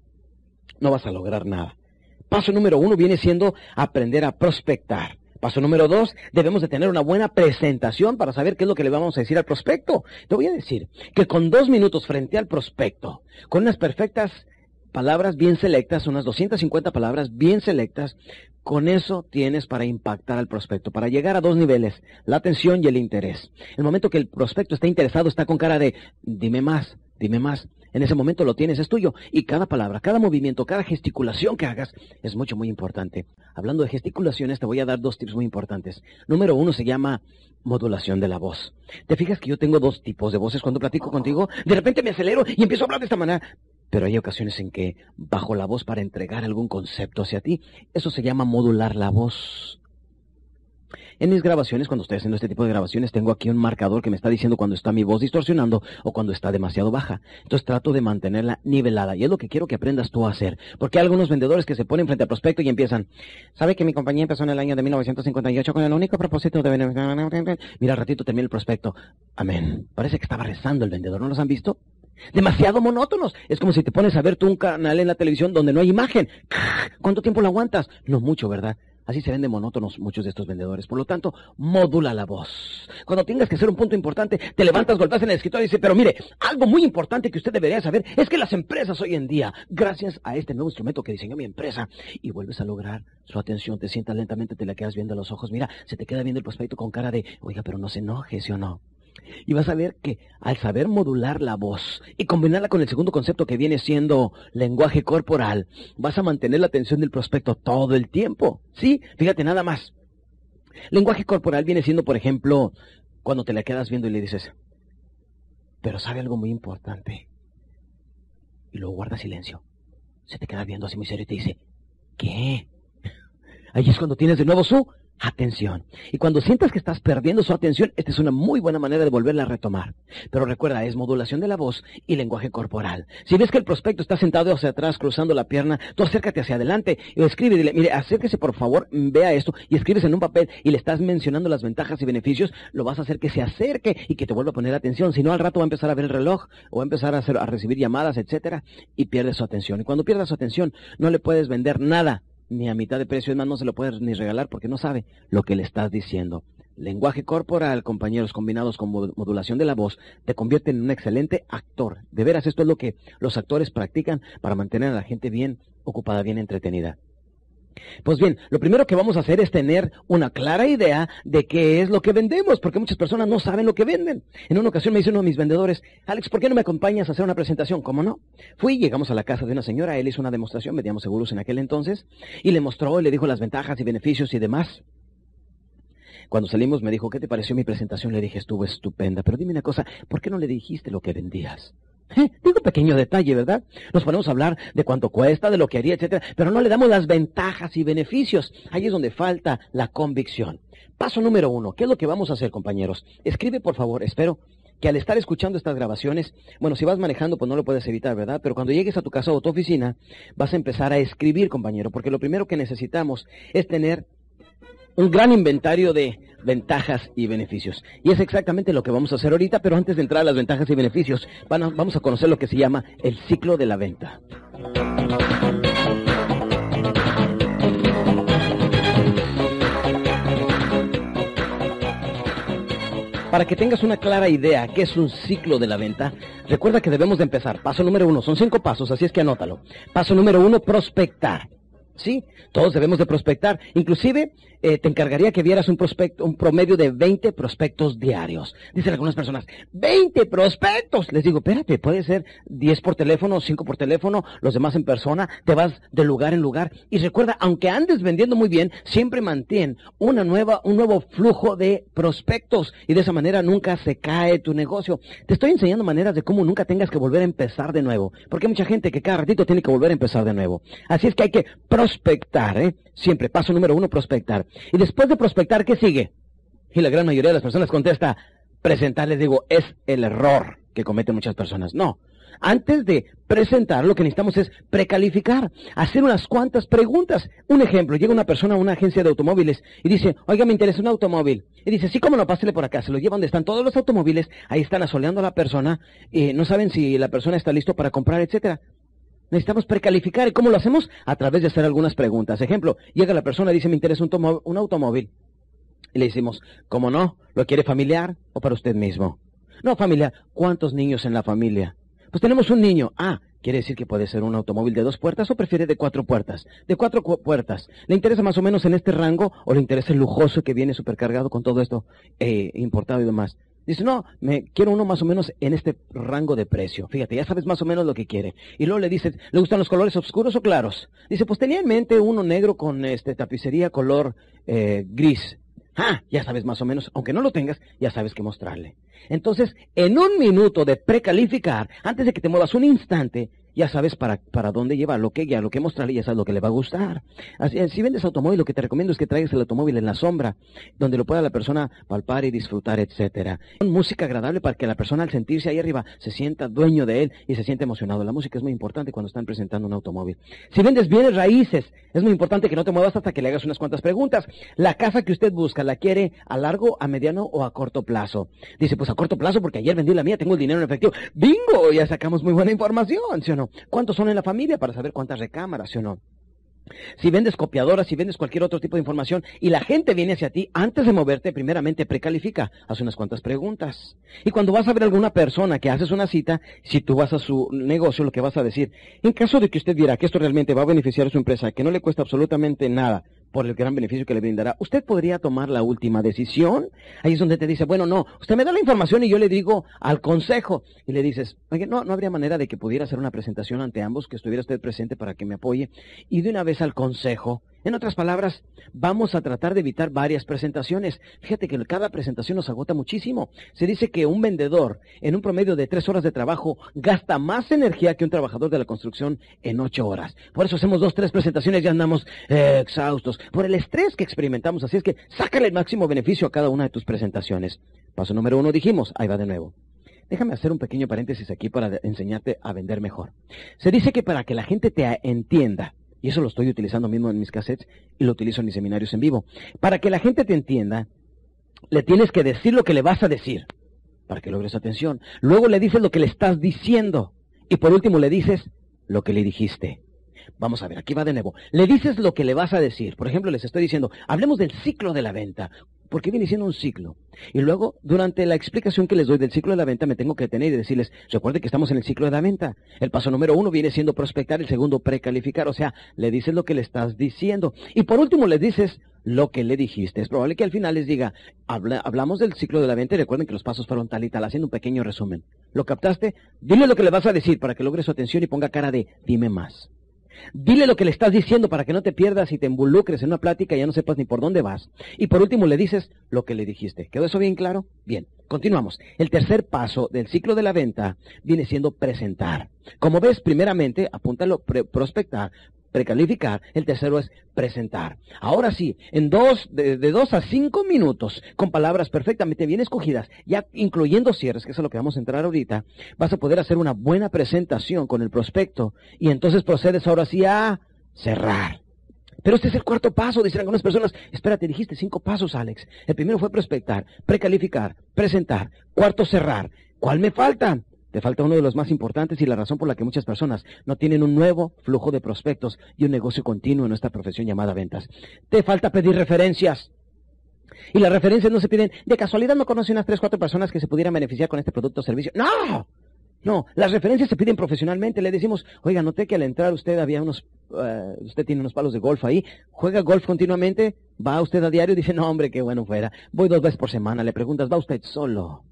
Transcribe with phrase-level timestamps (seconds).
[0.79, 1.75] no vas a lograr nada.
[2.29, 5.17] Paso número uno viene siendo aprender a prospectar.
[5.43, 8.85] Paso número dos, debemos de tener una buena presentación para saber qué es lo que
[8.85, 10.05] le vamos a decir al prospecto.
[10.29, 14.31] Te voy a decir que con dos minutos frente al prospecto, con unas perfectas
[14.93, 18.15] palabras bien selectas, unas 250 palabras bien selectas,
[18.63, 22.87] con eso tienes para impactar al prospecto, para llegar a dos niveles, la atención y
[22.87, 23.51] el interés.
[23.75, 27.67] El momento que el prospecto está interesado, está con cara de, dime más, dime más.
[27.93, 29.13] En ese momento lo tienes, es tuyo.
[29.31, 33.27] Y cada palabra, cada movimiento, cada gesticulación que hagas es mucho, muy importante.
[33.53, 36.01] Hablando de gesticulaciones, te voy a dar dos tips muy importantes.
[36.27, 37.21] Número uno se llama
[37.63, 38.73] modulación de la voz.
[39.05, 41.49] ¿Te fijas que yo tengo dos tipos de voces cuando platico contigo?
[41.65, 43.41] De repente me acelero y empiezo a hablar de esta manera.
[43.91, 47.61] Pero hay ocasiones en que bajo la voz para entregar algún concepto hacia ti.
[47.93, 49.82] Eso se llama modular la voz.
[51.19, 54.09] En mis grabaciones, cuando estoy haciendo este tipo de grabaciones, tengo aquí un marcador que
[54.09, 57.21] me está diciendo cuando está mi voz distorsionando o cuando está demasiado baja.
[57.43, 60.57] Entonces trato de mantenerla nivelada y es lo que quiero que aprendas tú a hacer.
[60.79, 63.07] Porque hay algunos vendedores que se ponen frente al prospecto y empiezan,
[63.53, 67.57] ¿sabe que mi compañía empezó en el año de 1958 con el único propósito de...
[67.79, 68.95] Mira, al ratito termina el prospecto.
[69.35, 69.87] Amén.
[69.93, 71.77] Parece que estaba rezando el vendedor, ¿no los han visto?
[72.33, 73.33] Demasiado monótonos.
[73.49, 75.81] Es como si te pones a ver tú un canal en la televisión donde no
[75.81, 76.29] hay imagen.
[77.01, 77.89] ¿Cuánto tiempo lo aguantas?
[78.05, 78.77] No mucho, ¿verdad?
[79.05, 80.87] Así se ven monótonos muchos de estos vendedores.
[80.87, 82.49] Por lo tanto, modula la voz.
[83.05, 85.79] Cuando tengas que hacer un punto importante, te levantas, golpeas en el escritorio y dices,
[85.81, 89.27] pero mire, algo muy importante que usted debería saber es que las empresas hoy en
[89.27, 91.89] día, gracias a este nuevo instrumento que diseñó mi empresa,
[92.21, 95.31] y vuelves a lograr su atención, te sientas lentamente, te la quedas viendo a los
[95.31, 97.99] ojos, mira, se te queda viendo el prospecto con cara de, oiga, pero no se
[97.99, 98.81] enoje, ¿sí o no?
[99.45, 103.11] Y vas a ver que al saber modular la voz y combinarla con el segundo
[103.11, 108.09] concepto que viene siendo lenguaje corporal, vas a mantener la atención del prospecto todo el
[108.09, 108.61] tiempo.
[108.73, 109.93] Sí, fíjate nada más.
[110.91, 112.73] Lenguaje corporal viene siendo, por ejemplo,
[113.21, 114.51] cuando te la quedas viendo y le dices,
[115.81, 117.27] pero sabe algo muy importante.
[118.71, 119.61] Y luego guarda silencio.
[120.25, 121.57] Se te queda viendo así muy serio y te dice,
[122.17, 122.67] ¿qué?
[123.73, 124.87] Ahí es cuando tienes de nuevo su
[125.23, 125.83] atención.
[126.11, 129.09] Y cuando sientas que estás perdiendo su atención, esta es una muy buena manera de
[129.09, 129.95] volverla a retomar.
[130.29, 133.07] Pero recuerda, es modulación de la voz y lenguaje corporal.
[133.25, 136.55] Si ves que el prospecto está sentado hacia atrás, cruzando la pierna, tú acércate hacia
[136.55, 140.49] adelante y escribe, dile, mire, acérquese por favor, vea esto y escribes en un papel
[140.61, 143.95] y le estás mencionando las ventajas y beneficios, lo vas a hacer que se acerque
[144.09, 145.13] y que te vuelva a poner atención.
[145.13, 147.15] Si no, al rato va a empezar a ver el reloj o va a empezar
[147.15, 148.65] a, hacer, a recibir llamadas, etcétera,
[148.97, 149.79] y pierde su atención.
[149.79, 153.31] Y cuando pierda su atención, no le puedes vender nada ni a mitad de precio,
[153.31, 155.91] es más, no se lo puedes ni regalar porque no sabe lo que le estás
[155.91, 156.43] diciendo.
[156.75, 161.99] Lenguaje corporal, compañeros, combinados con modulación de la voz, te convierten en un excelente actor.
[162.11, 165.59] De veras, esto es lo que los actores practican para mantener a la gente bien
[165.83, 166.97] ocupada, bien entretenida.
[168.03, 171.81] Pues bien, lo primero que vamos a hacer es tener una clara idea de qué
[171.81, 174.23] es lo que vendemos, porque muchas personas no saben lo que venden.
[174.49, 177.09] En una ocasión me dice uno de mis vendedores, Alex, ¿por qué no me acompañas
[177.09, 177.81] a hacer una presentación?
[177.81, 178.19] ¿Cómo no?
[178.57, 181.39] Fui, llegamos a la casa de una señora, él hizo una demostración, vendíamos seguros en
[181.39, 182.05] aquel entonces,
[182.43, 184.83] y le mostró, y le dijo las ventajas y beneficios y demás.
[186.29, 188.11] Cuando salimos me dijo, ¿qué te pareció mi presentación?
[188.11, 191.13] Le dije, estuvo estupenda, pero dime una cosa, ¿por qué no le dijiste lo que
[191.13, 191.75] vendías?
[192.15, 192.31] ¿Eh?
[192.43, 193.63] Digo pequeño detalle, ¿verdad?
[193.93, 196.69] Nos ponemos a hablar de cuánto cuesta, de lo que haría, etcétera, pero no le
[196.69, 198.53] damos las ventajas y beneficios.
[198.71, 200.59] Ahí es donde falta la convicción.
[200.97, 201.73] Paso número uno.
[201.73, 203.05] ¿Qué es lo que vamos a hacer, compañeros?
[203.23, 204.39] Escribe, por favor, espero
[204.79, 208.15] que al estar escuchando estas grabaciones, bueno, si vas manejando, pues no lo puedes evitar,
[208.17, 208.41] ¿verdad?
[208.43, 209.95] Pero cuando llegues a tu casa o a tu oficina,
[210.35, 214.05] vas a empezar a escribir, compañero, porque lo primero que necesitamos es tener
[214.95, 217.83] un gran inventario de ventajas y beneficios.
[218.03, 220.35] Y es exactamente lo que vamos a hacer ahorita, pero antes de entrar a las
[220.35, 224.19] ventajas y beneficios, vamos a conocer lo que se llama el ciclo de la venta.
[233.31, 236.13] Para que tengas una clara idea qué es un ciclo de la venta,
[236.47, 237.63] recuerda que debemos de empezar.
[237.63, 239.61] Paso número uno, son cinco pasos, así es que anótalo.
[239.91, 241.49] Paso número uno, prospectar.
[241.95, 243.59] Sí, todos debemos de prospectar.
[243.75, 244.33] Inclusive,
[244.65, 248.55] eh, te encargaría que vieras un prospecto, un promedio de 20 prospectos diarios.
[248.73, 251.11] Dicen algunas personas, ¡20 prospectos!
[251.11, 255.27] Les digo, espérate, puede ser 10 por teléfono, 5 por teléfono, los demás en persona,
[255.43, 256.71] te vas de lugar en lugar.
[256.89, 261.83] Y recuerda, aunque andes vendiendo muy bien, siempre mantén una nueva, un nuevo flujo de
[261.93, 262.73] prospectos.
[262.87, 265.01] Y de esa manera nunca se cae tu negocio.
[265.27, 268.13] Te estoy enseñando maneras de cómo nunca tengas que volver a empezar de nuevo.
[268.29, 270.61] Porque hay mucha gente que cada ratito tiene que volver a empezar de nuevo.
[270.87, 271.45] Así es que hay que
[271.83, 272.75] prospectar, ¿eh?
[272.93, 274.45] Siempre, paso número uno, prospectar.
[274.71, 276.13] Y después de prospectar, ¿qué sigue?
[276.71, 278.15] Y la gran mayoría de las personas contesta,
[278.61, 281.73] presentar, les digo, es el error que cometen muchas personas.
[281.73, 281.99] No.
[282.39, 287.29] Antes de presentar, lo que necesitamos es precalificar, hacer unas cuantas preguntas.
[287.47, 290.79] Un ejemplo, llega una persona a una agencia de automóviles y dice, oiga, me interesa
[290.79, 291.43] un automóvil.
[291.65, 292.81] Y dice, sí, cómo no, pásele por acá.
[292.81, 296.31] Se lo llevan donde están todos los automóviles, ahí están asoleando a la persona, y
[296.31, 298.61] no saben si la persona está listo para comprar, etcétera.
[299.33, 300.27] Necesitamos precalificar.
[300.27, 300.91] ¿Y cómo lo hacemos?
[301.07, 302.39] A través de hacer algunas preguntas.
[302.39, 305.09] Ejemplo, llega la persona y dice, me interesa un, automóvil.
[305.91, 307.17] Y le decimos, ¿cómo no?
[307.33, 309.17] ¿Lo quiere familiar o para usted mismo?
[309.63, 310.13] No, familiar.
[310.35, 311.75] ¿Cuántos niños en la familia?
[312.11, 312.93] Pues tenemos un niño.
[312.95, 316.03] Ah, quiere decir que puede ser un automóvil de dos puertas o prefiere de cuatro
[316.03, 316.45] puertas.
[316.67, 317.69] De cuatro puertas.
[317.87, 320.75] ¿Le interesa más o menos en este rango o le interesa el lujoso que viene
[320.75, 321.85] supercargado con todo esto
[322.19, 323.35] eh, importado y demás?
[323.65, 326.87] Dice, no, me quiero uno más o menos en este rango de precio.
[326.87, 328.35] Fíjate, ya sabes más o menos lo que quiere.
[328.57, 330.89] Y luego le dice, ¿le gustan los colores oscuros o claros?
[331.09, 334.15] Dice, pues tenía en mente uno negro con este tapicería color
[334.47, 335.37] eh, gris.
[335.75, 338.75] Ah, ya sabes más o menos, aunque no lo tengas, ya sabes qué mostrarle.
[339.09, 343.95] Entonces, en un minuto de precalificar, antes de que te muevas un instante, ya sabes
[343.95, 346.39] para, para dónde llevar, lo que ya, lo que mostrarle, ya sabes lo que le
[346.39, 347.03] va a gustar.
[347.39, 349.95] Así, si vendes automóvil, lo que te recomiendo es que traigas el automóvil en la
[349.95, 350.35] sombra,
[350.77, 353.39] donde lo pueda la persona palpar y disfrutar, etcétera.
[353.61, 357.11] Música agradable para que la persona al sentirse ahí arriba se sienta dueño de él
[357.27, 358.03] y se siente emocionado.
[358.03, 360.17] La música es muy importante cuando están presentando un automóvil.
[360.53, 363.45] Si vendes bienes raíces, es muy importante que no te muevas hasta que le hagas
[363.45, 364.25] unas cuantas preguntas.
[364.55, 368.29] La casa que usted busca, ¿la quiere a largo, a mediano o a corto plazo?
[368.59, 370.93] Dice, pues a corto plazo porque ayer vendí la mía, tengo el dinero en efectivo.
[371.13, 371.71] ¡Bingo!
[371.73, 373.42] Ya sacamos muy buena información, ¿sí o no?
[373.69, 375.99] ¿Cuántos son en la familia para saber cuántas recámaras, o no?
[376.97, 380.29] Si vendes copiadoras, si vendes cualquier otro tipo de información y la gente viene hacia
[380.29, 383.97] ti, antes de moverte, primeramente precalifica, haz unas cuantas preguntas.
[384.23, 387.11] Y cuando vas a ver a alguna persona que haces una cita, si tú vas
[387.11, 390.05] a su negocio, lo que vas a decir, en caso de que usted viera que
[390.05, 393.03] esto realmente va a beneficiar a su empresa, que no le cuesta absolutamente nada,
[393.33, 396.69] por el gran beneficio que le brindará, usted podría tomar la última decisión.
[397.01, 399.27] Ahí es donde te dice, bueno, no, usted me da la información y yo le
[399.27, 400.63] digo al consejo.
[400.85, 403.81] Y le dices, oye, no, no habría manera de que pudiera hacer una presentación ante
[403.81, 405.71] ambos, que estuviera usted presente para que me apoye.
[406.09, 410.25] Y de una vez al consejo, en otras palabras, vamos a tratar de evitar varias
[410.25, 410.99] presentaciones.
[411.21, 413.29] Fíjate que cada presentación nos agota muchísimo.
[413.53, 417.51] Se dice que un vendedor en un promedio de tres horas de trabajo gasta más
[417.51, 420.15] energía que un trabajador de la construcción en ocho horas.
[420.33, 424.03] Por eso hacemos dos, tres presentaciones y ya andamos eh, exhaustos por el estrés que
[424.03, 424.63] experimentamos.
[424.63, 427.59] Así es que sácale el máximo beneficio a cada una de tus presentaciones.
[427.95, 429.53] Paso número uno dijimos, ahí va de nuevo.
[430.09, 433.13] Déjame hacer un pequeño paréntesis aquí para enseñarte a vender mejor.
[433.57, 435.73] Se dice que para que la gente te entienda,
[436.03, 437.65] y eso lo estoy utilizando mismo en mis cassettes
[437.97, 439.23] y lo utilizo en mis seminarios en vivo.
[439.61, 440.89] Para que la gente te entienda,
[441.69, 443.45] le tienes que decir lo que le vas a decir,
[444.05, 444.99] para que logres atención.
[445.21, 447.13] Luego le dices lo que le estás diciendo.
[447.47, 448.49] Y por último le dices
[448.85, 449.81] lo que le dijiste.
[450.37, 451.35] Vamos a ver, aquí va de nuevo.
[451.53, 452.97] Le dices lo que le vas a decir.
[452.97, 455.51] Por ejemplo, les estoy diciendo, hablemos del ciclo de la venta
[455.89, 456.95] porque viene siendo un ciclo.
[457.33, 460.15] Y luego, durante la explicación que les doy del ciclo de la venta, me tengo
[460.15, 462.55] que detener y decirles, recuerde que estamos en el ciclo de la venta.
[462.79, 466.45] El paso número uno viene siendo prospectar, el segundo precalificar, o sea, le dices lo
[466.45, 467.53] que le estás diciendo.
[467.75, 470.01] Y por último, le dices lo que le dijiste.
[470.01, 471.13] Es probable que al final les diga,
[471.47, 474.23] hablamos del ciclo de la venta y recuerden que los pasos fueron tal y tal,
[474.23, 475.23] haciendo un pequeño resumen.
[475.53, 476.15] ¿Lo captaste?
[476.41, 478.71] Dile lo que le vas a decir para que logre su atención y ponga cara
[478.71, 479.69] de, dime más.
[480.33, 483.09] Dile lo que le estás diciendo para que no te pierdas y te involucres en
[483.09, 484.69] una plática y ya no sepas ni por dónde vas.
[484.97, 486.87] Y por último le dices lo que le dijiste.
[486.91, 487.65] ¿Quedó eso bien claro?
[487.85, 488.79] Bien, continuamos.
[488.97, 492.49] El tercer paso del ciclo de la venta viene siendo presentar.
[492.79, 495.31] Como ves, primeramente, apúntalo, prospectar,
[495.73, 497.97] precalificar, el tercero es presentar.
[498.21, 503.45] Ahora sí, en dos, de, dos a cinco minutos, con palabras perfectamente bien escogidas, ya
[503.51, 505.65] incluyendo cierres, que es a lo que vamos a entrar ahorita,
[505.97, 510.23] vas a poder hacer una buena presentación con el prospecto y entonces procedes ahora sí
[510.23, 510.61] a
[510.93, 511.59] cerrar.
[512.21, 513.93] Pero este es el cuarto paso, dicen algunas personas.
[514.11, 515.67] Espérate, dijiste cinco pasos, Alex.
[515.87, 518.49] El primero fue prospectar, precalificar, presentar.
[518.73, 519.51] Cuarto, cerrar.
[519.79, 520.59] ¿Cuál me falta?
[520.93, 523.43] Te falta uno de los más importantes y la razón por la que muchas personas
[523.65, 527.55] no tienen un nuevo flujo de prospectos y un negocio continuo en nuestra profesión llamada
[527.55, 527.89] ventas.
[528.29, 529.71] Te falta pedir referencias.
[530.71, 533.59] Y las referencias no se piden, de casualidad no conoce unas tres, cuatro personas que
[533.59, 535.11] se pudieran beneficiar con este producto o servicio.
[535.15, 535.65] ¡No!
[536.21, 537.99] No, las referencias se piden profesionalmente.
[537.99, 540.23] Le decimos, oiga, noté que al entrar usted había unos
[540.55, 544.73] eh, usted tiene unos palos de golf ahí, juega golf continuamente, va usted a diario
[544.73, 547.57] y dice, no hombre, qué bueno fuera, voy dos veces por semana, le preguntas, ¿va
[547.57, 548.43] usted solo?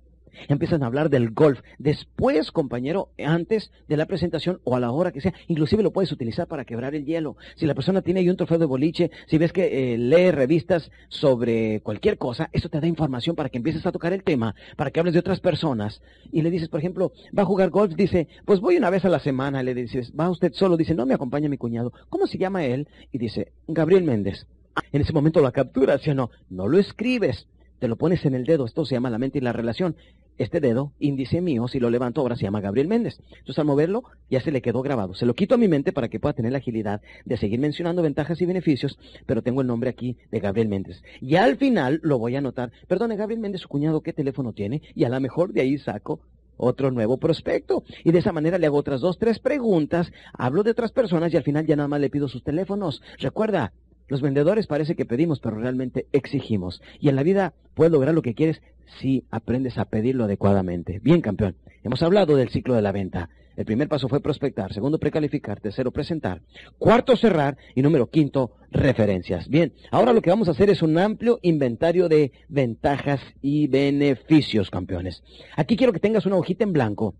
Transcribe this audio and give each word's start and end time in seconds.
Empiezan 0.47 0.83
a 0.83 0.87
hablar 0.87 1.09
del 1.09 1.31
golf. 1.31 1.61
Después, 1.77 2.51
compañero, 2.51 3.09
antes 3.23 3.71
de 3.87 3.97
la 3.97 4.05
presentación 4.05 4.59
o 4.63 4.75
a 4.75 4.79
la 4.79 4.91
hora 4.91 5.11
que 5.11 5.21
sea, 5.21 5.33
inclusive 5.47 5.83
lo 5.83 5.91
puedes 5.91 6.11
utilizar 6.11 6.47
para 6.47 6.65
quebrar 6.65 6.95
el 6.95 7.05
hielo. 7.05 7.37
Si 7.55 7.65
la 7.65 7.75
persona 7.75 8.01
tiene 8.01 8.21
ahí 8.21 8.29
un 8.29 8.37
trofeo 8.37 8.57
de 8.57 8.65
boliche, 8.65 9.11
si 9.27 9.37
ves 9.37 9.53
que 9.53 9.93
eh, 9.93 9.97
lee 9.97 10.31
revistas 10.31 10.91
sobre 11.09 11.81
cualquier 11.81 12.17
cosa, 12.17 12.49
eso 12.51 12.69
te 12.69 12.79
da 12.79 12.87
información 12.87 13.35
para 13.35 13.49
que 13.49 13.57
empieces 13.57 13.85
a 13.85 13.91
tocar 13.91 14.13
el 14.13 14.23
tema, 14.23 14.55
para 14.75 14.91
que 14.91 14.99
hables 14.99 15.13
de 15.13 15.19
otras 15.19 15.39
personas. 15.39 16.01
Y 16.31 16.41
le 16.41 16.51
dices, 16.51 16.69
por 16.69 16.79
ejemplo, 16.79 17.11
va 17.37 17.43
a 17.43 17.45
jugar 17.45 17.69
golf, 17.69 17.95
dice, 17.95 18.27
pues 18.45 18.59
voy 18.59 18.77
una 18.77 18.89
vez 18.89 19.05
a 19.05 19.09
la 19.09 19.19
semana. 19.19 19.63
Le 19.63 19.73
dices, 19.73 20.11
va 20.17 20.29
usted 20.29 20.53
solo, 20.53 20.77
dice, 20.77 20.95
no 20.95 21.05
me 21.05 21.13
acompaña 21.13 21.49
mi 21.49 21.57
cuñado. 21.57 21.93
¿Cómo 22.09 22.27
se 22.27 22.37
llama 22.37 22.65
él? 22.65 22.87
Y 23.11 23.17
dice, 23.17 23.51
Gabriel 23.67 24.03
Méndez. 24.03 24.47
En 24.91 25.01
ese 25.01 25.13
momento 25.13 25.41
la 25.41 25.51
capturas, 25.51 26.01
¿sí 26.01 26.13
no? 26.13 26.29
No 26.49 26.67
lo 26.67 26.77
escribes, 26.77 27.47
te 27.81 27.87
lo 27.87 27.95
pones 27.95 28.23
en 28.25 28.35
el 28.35 28.45
dedo. 28.45 28.65
Esto 28.65 28.85
se 28.85 28.93
llama 28.93 29.09
la 29.09 29.17
mente 29.17 29.39
y 29.39 29.41
la 29.41 29.53
relación 29.53 29.95
este 30.37 30.59
dedo 30.59 30.93
índice 30.99 31.41
mío, 31.41 31.67
si 31.67 31.79
lo 31.79 31.89
levanto 31.89 32.21
ahora 32.21 32.35
se 32.35 32.43
llama 32.43 32.61
Gabriel 32.61 32.87
Méndez. 32.87 33.19
Entonces 33.31 33.57
al 33.57 33.65
moverlo 33.65 34.03
ya 34.29 34.39
se 34.39 34.51
le 34.51 34.61
quedó 34.61 34.83
grabado. 34.83 35.15
Se 35.15 35.25
lo 35.25 35.33
quito 35.33 35.55
a 35.55 35.57
mi 35.57 35.67
mente 35.67 35.91
para 35.91 36.07
que 36.07 36.19
pueda 36.19 36.33
tener 36.33 36.51
la 36.51 36.59
agilidad 36.59 37.01
de 37.25 37.37
seguir 37.37 37.59
mencionando 37.59 38.03
ventajas 38.03 38.39
y 38.39 38.45
beneficios, 38.45 38.99
pero 39.25 39.41
tengo 39.41 39.61
el 39.61 39.67
nombre 39.67 39.89
aquí 39.89 40.15
de 40.29 40.39
Gabriel 40.39 40.69
Méndez. 40.69 41.01
Y 41.21 41.35
al 41.37 41.57
final 41.57 41.99
lo 42.03 42.19
voy 42.19 42.35
a 42.35 42.37
anotar, 42.37 42.71
perdone 42.87 43.15
Gabriel 43.15 43.41
Méndez, 43.41 43.61
su 43.61 43.67
cuñado, 43.67 44.01
¿qué 44.01 44.13
teléfono 44.13 44.53
tiene? 44.53 44.83
Y 44.93 45.03
a 45.03 45.09
lo 45.09 45.19
mejor 45.19 45.51
de 45.51 45.61
ahí 45.61 45.79
saco 45.79 46.21
otro 46.57 46.91
nuevo 46.91 47.17
prospecto. 47.17 47.83
Y 48.03 48.11
de 48.11 48.19
esa 48.19 48.31
manera 48.31 48.59
le 48.59 48.67
hago 48.67 48.77
otras 48.77 49.01
dos, 49.01 49.17
tres 49.17 49.39
preguntas, 49.39 50.11
hablo 50.33 50.61
de 50.61 50.69
otras 50.69 50.91
personas 50.91 51.33
y 51.33 51.37
al 51.37 51.43
final 51.43 51.65
ya 51.65 51.75
nada 51.75 51.87
más 51.87 51.99
le 51.99 52.11
pido 52.11 52.27
sus 52.27 52.43
teléfonos. 52.43 53.01
Recuerda, 53.17 53.73
los 54.11 54.21
vendedores 54.21 54.67
parece 54.67 54.97
que 54.97 55.05
pedimos, 55.05 55.39
pero 55.39 55.55
realmente 55.55 56.05
exigimos. 56.11 56.81
Y 56.99 57.07
en 57.07 57.15
la 57.15 57.23
vida 57.23 57.53
puedes 57.73 57.93
lograr 57.93 58.13
lo 58.13 58.21
que 58.21 58.35
quieres 58.35 58.61
si 58.99 59.23
aprendes 59.31 59.77
a 59.77 59.85
pedirlo 59.85 60.25
adecuadamente. 60.25 60.99
Bien, 61.01 61.21
campeón. 61.21 61.55
Hemos 61.81 62.03
hablado 62.03 62.35
del 62.35 62.49
ciclo 62.49 62.75
de 62.75 62.81
la 62.81 62.91
venta. 62.91 63.29
El 63.55 63.63
primer 63.63 63.87
paso 63.87 64.09
fue 64.09 64.19
prospectar, 64.19 64.73
segundo 64.73 64.99
precalificar, 64.99 65.61
tercero 65.61 65.91
presentar, 65.91 66.41
cuarto 66.77 67.15
cerrar 67.15 67.55
y 67.73 67.81
número 67.81 68.09
quinto 68.09 68.51
referencias. 68.69 69.47
Bien, 69.47 69.71
ahora 69.91 70.11
lo 70.11 70.21
que 70.21 70.29
vamos 70.29 70.49
a 70.49 70.51
hacer 70.51 70.69
es 70.69 70.81
un 70.81 70.97
amplio 70.97 71.39
inventario 71.41 72.09
de 72.09 72.33
ventajas 72.49 73.21
y 73.41 73.67
beneficios, 73.67 74.69
campeones. 74.69 75.23
Aquí 75.55 75.77
quiero 75.77 75.93
que 75.93 75.99
tengas 75.99 76.25
una 76.25 76.35
hojita 76.35 76.65
en 76.65 76.73
blanco 76.73 77.15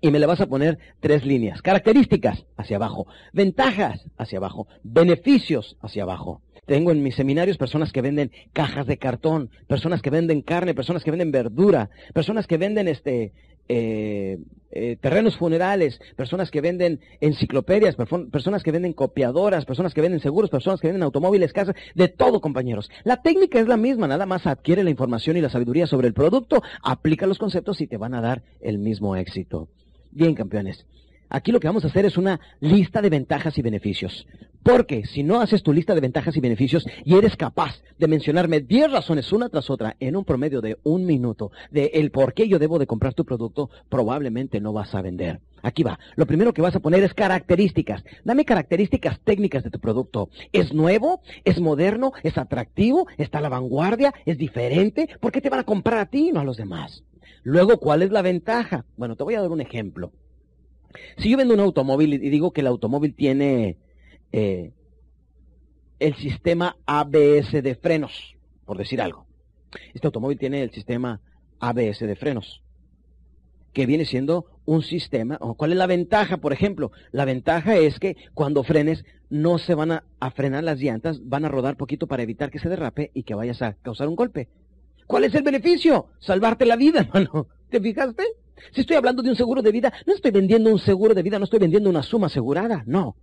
y 0.00 0.10
me 0.10 0.18
le 0.18 0.26
vas 0.26 0.40
a 0.40 0.46
poner 0.46 0.78
tres 1.00 1.24
líneas. 1.24 1.62
Características 1.62 2.46
hacia 2.56 2.76
abajo, 2.76 3.06
ventajas 3.32 4.06
hacia 4.16 4.38
abajo, 4.38 4.66
beneficios 4.82 5.76
hacia 5.80 6.04
abajo. 6.04 6.42
Tengo 6.66 6.92
en 6.92 7.02
mis 7.02 7.16
seminarios 7.16 7.58
personas 7.58 7.92
que 7.92 8.00
venden 8.00 8.30
cajas 8.52 8.86
de 8.86 8.98
cartón, 8.98 9.50
personas 9.66 10.02
que 10.02 10.10
venden 10.10 10.42
carne, 10.42 10.74
personas 10.74 11.02
que 11.02 11.10
venden 11.10 11.32
verdura, 11.32 11.90
personas 12.14 12.46
que 12.46 12.58
venden 12.58 12.86
este 12.86 13.32
eh, 13.72 14.38
eh, 14.72 14.96
terrenos 15.00 15.36
funerales, 15.36 16.00
personas 16.16 16.50
que 16.50 16.60
venden 16.60 17.00
enciclopedias, 17.20 17.96
personas 17.96 18.62
que 18.62 18.70
venden 18.70 18.92
copiadoras, 18.92 19.64
personas 19.64 19.94
que 19.94 20.00
venden 20.00 20.20
seguros, 20.20 20.50
personas 20.50 20.80
que 20.80 20.88
venden 20.88 21.02
automóviles, 21.02 21.52
casas, 21.52 21.74
de 21.94 22.08
todo, 22.08 22.40
compañeros. 22.40 22.90
La 23.04 23.22
técnica 23.22 23.58
es 23.58 23.66
la 23.68 23.76
misma, 23.76 24.06
nada 24.06 24.26
más 24.26 24.46
adquiere 24.46 24.84
la 24.84 24.90
información 24.90 25.36
y 25.36 25.40
la 25.40 25.50
sabiduría 25.50 25.86
sobre 25.86 26.08
el 26.08 26.14
producto, 26.14 26.62
aplica 26.82 27.26
los 27.26 27.38
conceptos 27.38 27.80
y 27.80 27.86
te 27.86 27.96
van 27.96 28.14
a 28.14 28.20
dar 28.20 28.42
el 28.60 28.78
mismo 28.78 29.16
éxito. 29.16 29.68
Bien, 30.10 30.34
campeones. 30.34 30.86
Aquí 31.32 31.52
lo 31.52 31.60
que 31.60 31.68
vamos 31.68 31.84
a 31.84 31.88
hacer 31.88 32.04
es 32.04 32.18
una 32.18 32.40
lista 32.58 33.00
de 33.00 33.08
ventajas 33.08 33.56
y 33.56 33.62
beneficios. 33.62 34.26
Porque 34.64 35.06
si 35.06 35.22
no 35.22 35.40
haces 35.40 35.62
tu 35.62 35.72
lista 35.72 35.94
de 35.94 36.00
ventajas 36.00 36.36
y 36.36 36.40
beneficios 36.40 36.84
y 37.04 37.14
eres 37.14 37.36
capaz 37.36 37.80
de 37.98 38.08
mencionarme 38.08 38.60
10 38.60 38.90
razones 38.90 39.32
una 39.32 39.48
tras 39.48 39.70
otra 39.70 39.96
en 40.00 40.16
un 40.16 40.24
promedio 40.24 40.60
de 40.60 40.78
un 40.82 41.06
minuto 41.06 41.52
de 41.70 41.92
el 41.94 42.10
por 42.10 42.34
qué 42.34 42.48
yo 42.48 42.58
debo 42.58 42.80
de 42.80 42.88
comprar 42.88 43.14
tu 43.14 43.24
producto, 43.24 43.70
probablemente 43.88 44.60
no 44.60 44.72
vas 44.72 44.94
a 44.94 45.02
vender. 45.02 45.40
Aquí 45.62 45.84
va. 45.84 45.98
Lo 46.16 46.26
primero 46.26 46.52
que 46.52 46.62
vas 46.62 46.74
a 46.74 46.80
poner 46.80 47.02
es 47.04 47.14
características. 47.14 48.02
Dame 48.24 48.44
características 48.44 49.20
técnicas 49.20 49.62
de 49.62 49.70
tu 49.70 49.78
producto. 49.78 50.30
¿Es 50.52 50.74
nuevo? 50.74 51.22
¿Es 51.44 51.60
moderno? 51.60 52.12
¿Es 52.24 52.36
atractivo? 52.36 53.06
¿Está 53.18 53.38
a 53.38 53.42
la 53.42 53.48
vanguardia? 53.50 54.12
¿Es 54.26 54.36
diferente? 54.36 55.08
¿Por 55.20 55.30
qué 55.30 55.40
te 55.40 55.48
van 55.50 55.60
a 55.60 55.64
comprar 55.64 56.00
a 56.00 56.06
ti 56.06 56.28
y 56.28 56.32
no 56.32 56.40
a 56.40 56.44
los 56.44 56.56
demás? 56.56 57.04
Luego, 57.42 57.78
¿cuál 57.78 58.02
es 58.02 58.10
la 58.10 58.22
ventaja? 58.22 58.84
Bueno, 58.96 59.16
te 59.16 59.24
voy 59.24 59.34
a 59.34 59.40
dar 59.40 59.50
un 59.50 59.60
ejemplo. 59.60 60.12
Si 61.18 61.30
yo 61.30 61.36
vendo 61.36 61.54
un 61.54 61.60
automóvil 61.60 62.14
y 62.14 62.30
digo 62.30 62.52
que 62.52 62.60
el 62.60 62.66
automóvil 62.66 63.14
tiene 63.14 63.78
eh, 64.32 64.72
el 65.98 66.14
sistema 66.16 66.76
ABS 66.86 67.62
de 67.62 67.78
frenos, 67.80 68.36
por 68.64 68.78
decir 68.78 69.00
algo. 69.00 69.26
Este 69.94 70.06
automóvil 70.06 70.38
tiene 70.38 70.62
el 70.62 70.70
sistema 70.72 71.20
ABS 71.60 72.00
de 72.00 72.16
frenos, 72.16 72.62
que 73.72 73.86
viene 73.86 74.04
siendo 74.04 74.46
un 74.64 74.82
sistema. 74.82 75.38
¿Cuál 75.38 75.72
es 75.72 75.78
la 75.78 75.86
ventaja, 75.86 76.38
por 76.38 76.52
ejemplo? 76.52 76.90
La 77.12 77.24
ventaja 77.24 77.76
es 77.76 77.98
que 77.98 78.16
cuando 78.34 78.64
frenes 78.64 79.04
no 79.28 79.58
se 79.58 79.74
van 79.74 79.92
a, 79.92 80.04
a 80.18 80.30
frenar 80.30 80.64
las 80.64 80.80
llantas, 80.80 81.20
van 81.22 81.44
a 81.44 81.48
rodar 81.48 81.76
poquito 81.76 82.06
para 82.06 82.22
evitar 82.22 82.50
que 82.50 82.58
se 82.58 82.68
derrape 82.68 83.10
y 83.14 83.22
que 83.22 83.34
vayas 83.34 83.62
a 83.62 83.74
causar 83.74 84.08
un 84.08 84.16
golpe. 84.16 84.48
¿Cuál 85.10 85.24
es 85.24 85.34
el 85.34 85.42
beneficio? 85.42 86.06
Salvarte 86.20 86.64
la 86.64 86.76
vida, 86.76 87.00
hermano. 87.12 87.48
¿Te 87.68 87.80
fijaste? 87.80 88.22
Si 88.70 88.82
estoy 88.82 88.94
hablando 88.94 89.24
de 89.24 89.30
un 89.30 89.34
seguro 89.34 89.60
de 89.60 89.72
vida, 89.72 89.92
no 90.06 90.14
estoy 90.14 90.30
vendiendo 90.30 90.70
un 90.70 90.78
seguro 90.78 91.14
de 91.14 91.22
vida, 91.24 91.36
no 91.36 91.46
estoy 91.46 91.58
vendiendo 91.58 91.90
una 91.90 92.04
suma 92.04 92.28
asegurada, 92.28 92.84
no. 92.86 93.16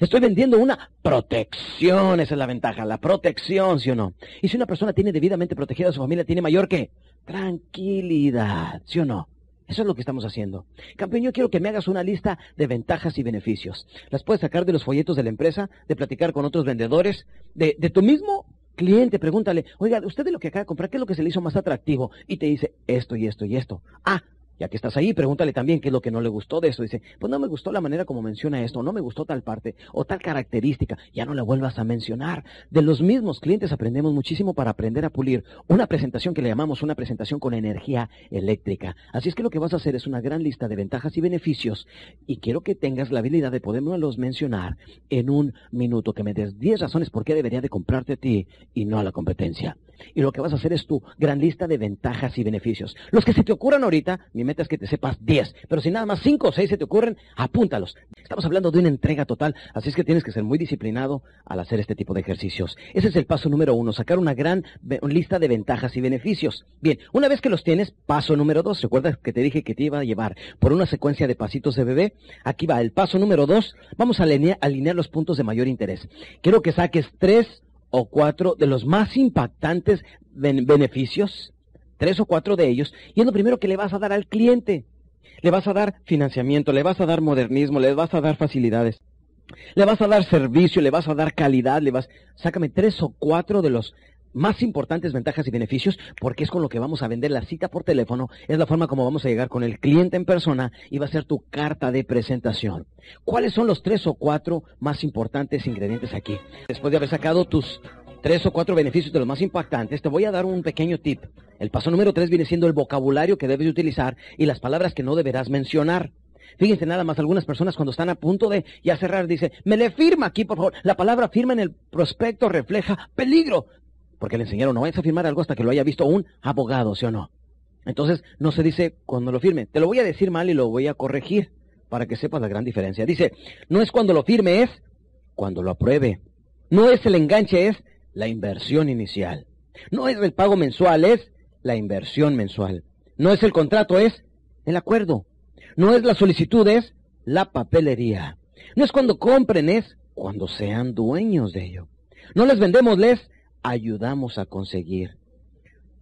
Estoy 0.00 0.20
vendiendo 0.20 0.58
una 0.58 0.90
protección, 1.02 2.20
esa 2.20 2.34
es 2.34 2.38
la 2.38 2.46
ventaja, 2.46 2.86
la 2.86 2.96
protección, 3.02 3.80
¿sí 3.80 3.90
o 3.90 3.94
no? 3.94 4.14
Y 4.40 4.48
si 4.48 4.56
una 4.56 4.64
persona 4.64 4.94
tiene 4.94 5.12
debidamente 5.12 5.54
protegida 5.54 5.90
a 5.90 5.92
su 5.92 6.00
familia, 6.00 6.24
tiene 6.24 6.40
mayor 6.40 6.68
que 6.68 6.90
tranquilidad, 7.26 8.80
¿sí 8.86 9.00
o 9.00 9.04
no? 9.04 9.28
Eso 9.68 9.82
es 9.82 9.88
lo 9.88 9.94
que 9.94 10.00
estamos 10.00 10.24
haciendo. 10.24 10.64
Campeón, 10.96 11.22
yo 11.22 11.32
quiero 11.34 11.50
que 11.50 11.60
me 11.60 11.68
hagas 11.68 11.86
una 11.86 12.02
lista 12.02 12.38
de 12.56 12.66
ventajas 12.66 13.18
y 13.18 13.22
beneficios. 13.22 13.86
Las 14.08 14.24
puedes 14.24 14.40
sacar 14.40 14.64
de 14.64 14.72
los 14.72 14.84
folletos 14.84 15.16
de 15.16 15.24
la 15.24 15.28
empresa, 15.28 15.68
de 15.86 15.96
platicar 15.96 16.32
con 16.32 16.46
otros 16.46 16.64
vendedores, 16.64 17.26
de, 17.54 17.76
de 17.78 17.90
tu 17.90 18.00
mismo 18.00 18.46
cliente, 18.76 19.18
pregúntale, 19.18 19.64
oiga, 19.78 20.00
usted 20.04 20.24
de 20.24 20.30
lo 20.30 20.38
que 20.38 20.48
acaba 20.48 20.62
de 20.62 20.66
comprar, 20.66 20.90
¿qué 20.90 20.98
es 20.98 21.00
lo 21.00 21.06
que 21.06 21.14
se 21.14 21.22
le 21.22 21.30
hizo 21.30 21.40
más 21.40 21.56
atractivo? 21.56 22.12
Y 22.26 22.36
te 22.36 22.46
dice 22.46 22.74
esto 22.86 23.16
y 23.16 23.26
esto 23.26 23.44
y 23.44 23.56
esto. 23.56 23.82
Ah, 24.04 24.22
ya 24.58 24.68
que 24.68 24.76
estás 24.76 24.96
ahí, 24.96 25.12
pregúntale 25.12 25.52
también 25.52 25.80
qué 25.80 25.88
es 25.88 25.92
lo 25.92 26.00
que 26.00 26.10
no 26.10 26.20
le 26.20 26.28
gustó 26.28 26.60
de 26.60 26.68
esto. 26.68 26.82
Dice, 26.82 27.02
pues 27.18 27.30
no 27.30 27.38
me 27.38 27.46
gustó 27.46 27.72
la 27.72 27.80
manera 27.80 28.04
como 28.04 28.22
menciona 28.22 28.62
esto, 28.62 28.82
no 28.82 28.92
me 28.92 29.00
gustó 29.00 29.24
tal 29.24 29.42
parte 29.42 29.74
o 29.92 30.04
tal 30.04 30.20
característica. 30.20 30.98
Ya 31.12 31.24
no 31.24 31.34
la 31.34 31.42
vuelvas 31.42 31.78
a 31.78 31.84
mencionar. 31.84 32.44
De 32.70 32.82
los 32.82 33.00
mismos 33.00 33.40
clientes 33.40 33.72
aprendemos 33.72 34.12
muchísimo 34.12 34.54
para 34.54 34.70
aprender 34.70 35.04
a 35.04 35.10
pulir 35.10 35.44
una 35.68 35.86
presentación 35.86 36.34
que 36.34 36.42
le 36.42 36.48
llamamos 36.48 36.82
una 36.82 36.94
presentación 36.94 37.40
con 37.40 37.54
energía 37.54 38.10
eléctrica. 38.30 38.96
Así 39.12 39.28
es 39.28 39.34
que 39.34 39.42
lo 39.42 39.50
que 39.50 39.58
vas 39.58 39.72
a 39.72 39.76
hacer 39.76 39.94
es 39.94 40.06
una 40.06 40.20
gran 40.20 40.42
lista 40.42 40.68
de 40.68 40.76
ventajas 40.76 41.16
y 41.16 41.20
beneficios 41.20 41.86
y 42.26 42.38
quiero 42.38 42.62
que 42.62 42.74
tengas 42.74 43.10
la 43.10 43.20
habilidad 43.20 43.52
de 43.52 43.60
poderlos 43.60 44.18
mencionar 44.18 44.76
en 45.10 45.30
un 45.30 45.54
minuto, 45.70 46.12
que 46.12 46.22
me 46.22 46.34
des 46.34 46.58
10 46.58 46.80
razones 46.80 47.10
por 47.10 47.24
qué 47.24 47.34
debería 47.34 47.60
de 47.60 47.68
comprarte 47.68 48.14
a 48.14 48.16
ti 48.16 48.46
y 48.74 48.84
no 48.84 48.98
a 48.98 49.04
la 49.04 49.12
competencia. 49.12 49.76
Y 50.14 50.20
lo 50.20 50.32
que 50.32 50.40
vas 50.40 50.52
a 50.52 50.56
hacer 50.56 50.72
es 50.72 50.86
tu 50.86 51.02
gran 51.18 51.38
lista 51.38 51.66
de 51.66 51.78
ventajas 51.78 52.36
y 52.38 52.44
beneficios. 52.44 52.96
Los 53.10 53.24
que 53.24 53.32
se 53.32 53.44
te 53.44 53.52
ocurran 53.52 53.84
ahorita, 53.84 54.20
mi 54.32 54.44
meta 54.46 54.62
es 54.62 54.68
que 54.68 54.78
te 54.78 54.86
sepas 54.86 55.18
10. 55.20 55.54
Pero 55.68 55.82
si 55.82 55.90
nada 55.90 56.06
más 56.06 56.20
5 56.22 56.48
o 56.48 56.52
6 56.52 56.70
se 56.70 56.78
te 56.78 56.84
ocurren, 56.84 57.18
apúntalos. 57.36 57.96
Estamos 58.16 58.44
hablando 58.44 58.70
de 58.70 58.78
una 58.78 58.88
entrega 58.88 59.26
total, 59.26 59.54
así 59.74 59.90
es 59.90 59.94
que 59.94 60.04
tienes 60.04 60.24
que 60.24 60.32
ser 60.32 60.42
muy 60.42 60.58
disciplinado 60.58 61.22
al 61.44 61.60
hacer 61.60 61.78
este 61.78 61.94
tipo 61.94 62.14
de 62.14 62.20
ejercicios. 62.20 62.76
Ese 62.94 63.08
es 63.08 63.16
el 63.16 63.26
paso 63.26 63.48
número 63.48 63.74
uno, 63.74 63.92
sacar 63.92 64.18
una 64.18 64.34
gran 64.34 64.64
lista 65.02 65.38
de 65.38 65.48
ventajas 65.48 65.96
y 65.96 66.00
beneficios. 66.00 66.64
Bien, 66.80 66.98
una 67.12 67.28
vez 67.28 67.40
que 67.40 67.50
los 67.50 67.62
tienes, 67.62 67.92
paso 68.06 68.36
número 68.36 68.62
dos. 68.62 68.80
¿Recuerdas 68.80 69.18
que 69.18 69.32
te 69.32 69.42
dije 69.42 69.62
que 69.62 69.74
te 69.74 69.84
iba 69.84 69.98
a 69.98 70.04
llevar 70.04 70.36
por 70.58 70.72
una 70.72 70.86
secuencia 70.86 71.26
de 71.26 71.36
pasitos 71.36 71.76
de 71.76 71.84
bebé? 71.84 72.14
Aquí 72.44 72.66
va 72.66 72.80
el 72.80 72.92
paso 72.92 73.18
número 73.18 73.46
dos. 73.46 73.74
Vamos 73.96 74.20
a 74.20 74.24
alinear 74.24 74.96
los 74.96 75.08
puntos 75.08 75.36
de 75.36 75.44
mayor 75.44 75.68
interés. 75.68 76.08
Quiero 76.42 76.62
que 76.62 76.72
saques 76.72 77.06
tres 77.18 77.62
o 77.90 78.06
cuatro 78.06 78.54
de 78.56 78.66
los 78.66 78.84
más 78.84 79.16
impactantes 79.16 80.02
beneficios, 80.32 81.52
tres 81.96 82.20
o 82.20 82.26
cuatro 82.26 82.56
de 82.56 82.68
ellos, 82.68 82.92
y 83.14 83.20
es 83.20 83.26
lo 83.26 83.32
primero 83.32 83.58
que 83.58 83.68
le 83.68 83.76
vas 83.76 83.92
a 83.92 83.98
dar 83.98 84.12
al 84.12 84.26
cliente. 84.26 84.84
Le 85.42 85.50
vas 85.50 85.66
a 85.66 85.72
dar 85.72 85.96
financiamiento, 86.04 86.72
le 86.72 86.82
vas 86.82 87.00
a 87.00 87.06
dar 87.06 87.20
modernismo, 87.20 87.78
le 87.78 87.94
vas 87.94 88.14
a 88.14 88.20
dar 88.20 88.36
facilidades, 88.36 89.00
le 89.74 89.84
vas 89.84 90.00
a 90.00 90.06
dar 90.06 90.24
servicio, 90.24 90.80
le 90.80 90.90
vas 90.90 91.08
a 91.08 91.14
dar 91.14 91.34
calidad, 91.34 91.82
le 91.82 91.90
vas... 91.90 92.08
Sácame 92.36 92.68
tres 92.68 93.02
o 93.02 93.14
cuatro 93.18 93.60
de 93.60 93.70
los 93.70 93.94
más 94.36 94.62
importantes 94.62 95.14
ventajas 95.14 95.46
y 95.46 95.50
beneficios 95.50 95.98
porque 96.20 96.44
es 96.44 96.50
con 96.50 96.60
lo 96.60 96.68
que 96.68 96.78
vamos 96.78 97.02
a 97.02 97.08
vender 97.08 97.30
la 97.30 97.42
cita 97.42 97.68
por 97.68 97.84
teléfono, 97.84 98.28
es 98.46 98.58
la 98.58 98.66
forma 98.66 98.86
como 98.86 99.04
vamos 99.04 99.24
a 99.24 99.28
llegar 99.28 99.48
con 99.48 99.64
el 99.64 99.80
cliente 99.80 100.18
en 100.18 100.26
persona 100.26 100.72
y 100.90 100.98
va 100.98 101.06
a 101.06 101.10
ser 101.10 101.24
tu 101.24 101.42
carta 101.48 101.90
de 101.90 102.04
presentación. 102.04 102.86
¿Cuáles 103.24 103.54
son 103.54 103.66
los 103.66 103.82
tres 103.82 104.06
o 104.06 104.14
cuatro 104.14 104.64
más 104.78 105.04
importantes 105.04 105.66
ingredientes 105.66 106.12
aquí? 106.12 106.38
Después 106.68 106.90
de 106.90 106.98
haber 106.98 107.08
sacado 107.08 107.46
tus 107.46 107.80
tres 108.26 108.44
o 108.44 108.50
cuatro 108.50 108.74
beneficios 108.74 109.12
de 109.12 109.20
los 109.20 109.28
más 109.28 109.40
impactantes, 109.40 110.02
te 110.02 110.08
voy 110.08 110.24
a 110.24 110.32
dar 110.32 110.46
un 110.46 110.64
pequeño 110.64 110.98
tip. 110.98 111.20
El 111.60 111.70
paso 111.70 111.92
número 111.92 112.12
tres 112.12 112.28
viene 112.28 112.44
siendo 112.44 112.66
el 112.66 112.72
vocabulario 112.72 113.38
que 113.38 113.46
debes 113.46 113.68
utilizar 113.68 114.16
y 114.36 114.46
las 114.46 114.58
palabras 114.58 114.94
que 114.94 115.04
no 115.04 115.14
deberás 115.14 115.48
mencionar. 115.48 116.10
Fíjense 116.58 116.86
nada 116.86 117.04
más, 117.04 117.20
algunas 117.20 117.44
personas 117.44 117.76
cuando 117.76 117.92
están 117.92 118.08
a 118.08 118.16
punto 118.16 118.48
de 118.48 118.64
ya 118.82 118.96
cerrar, 118.96 119.28
dice, 119.28 119.52
me 119.62 119.76
le 119.76 119.92
firma 119.92 120.26
aquí, 120.26 120.44
por 120.44 120.56
favor. 120.56 120.72
La 120.82 120.96
palabra 120.96 121.28
firma 121.28 121.52
en 121.52 121.60
el 121.60 121.70
prospecto 121.70 122.48
refleja 122.48 123.10
peligro, 123.14 123.66
porque 124.18 124.38
le 124.38 124.42
enseñaron, 124.42 124.74
no 124.74 124.80
vayas 124.80 124.98
a 124.98 125.02
firmar 125.02 125.24
algo 125.24 125.42
hasta 125.42 125.54
que 125.54 125.62
lo 125.62 125.70
haya 125.70 125.84
visto 125.84 126.04
un 126.04 126.26
abogado, 126.42 126.96
¿sí 126.96 127.06
o 127.06 127.12
no? 127.12 127.30
Entonces, 127.84 128.24
no 128.40 128.50
se 128.50 128.64
dice 128.64 128.96
cuando 129.06 129.30
lo 129.30 129.38
firme. 129.38 129.66
Te 129.66 129.78
lo 129.78 129.86
voy 129.86 130.00
a 130.00 130.04
decir 130.04 130.32
mal 130.32 130.50
y 130.50 130.54
lo 130.54 130.68
voy 130.68 130.88
a 130.88 130.94
corregir 130.94 131.52
para 131.88 132.06
que 132.06 132.16
sepas 132.16 132.40
la 132.40 132.48
gran 132.48 132.64
diferencia. 132.64 133.06
Dice, 133.06 133.30
no 133.68 133.82
es 133.82 133.92
cuando 133.92 134.12
lo 134.12 134.24
firme, 134.24 134.64
es 134.64 134.70
cuando 135.36 135.62
lo 135.62 135.70
apruebe. 135.70 136.22
No 136.70 136.90
es 136.90 137.06
el 137.06 137.14
enganche, 137.14 137.68
es 137.68 137.76
la 138.16 138.28
inversión 138.28 138.88
inicial. 138.88 139.46
No 139.90 140.08
es 140.08 140.16
el 140.16 140.32
pago 140.32 140.56
mensual, 140.56 141.04
es 141.04 141.30
la 141.62 141.76
inversión 141.76 142.34
mensual. 142.34 142.82
No 143.18 143.30
es 143.30 143.42
el 143.42 143.52
contrato, 143.52 143.98
es 143.98 144.24
el 144.64 144.76
acuerdo. 144.76 145.26
No 145.76 145.94
es 145.94 146.02
la 146.02 146.14
solicitud, 146.14 146.66
es 146.66 146.94
la 147.26 147.52
papelería. 147.52 148.38
No 148.74 148.84
es 148.84 148.90
cuando 148.90 149.18
compren, 149.18 149.68
es 149.68 149.98
cuando 150.14 150.48
sean 150.48 150.94
dueños 150.94 151.52
de 151.52 151.66
ello. 151.66 151.88
No 152.34 152.46
les 152.46 152.58
vendemos, 152.58 152.96
les 152.96 153.20
ayudamos 153.62 154.38
a 154.38 154.46
conseguir. 154.46 155.18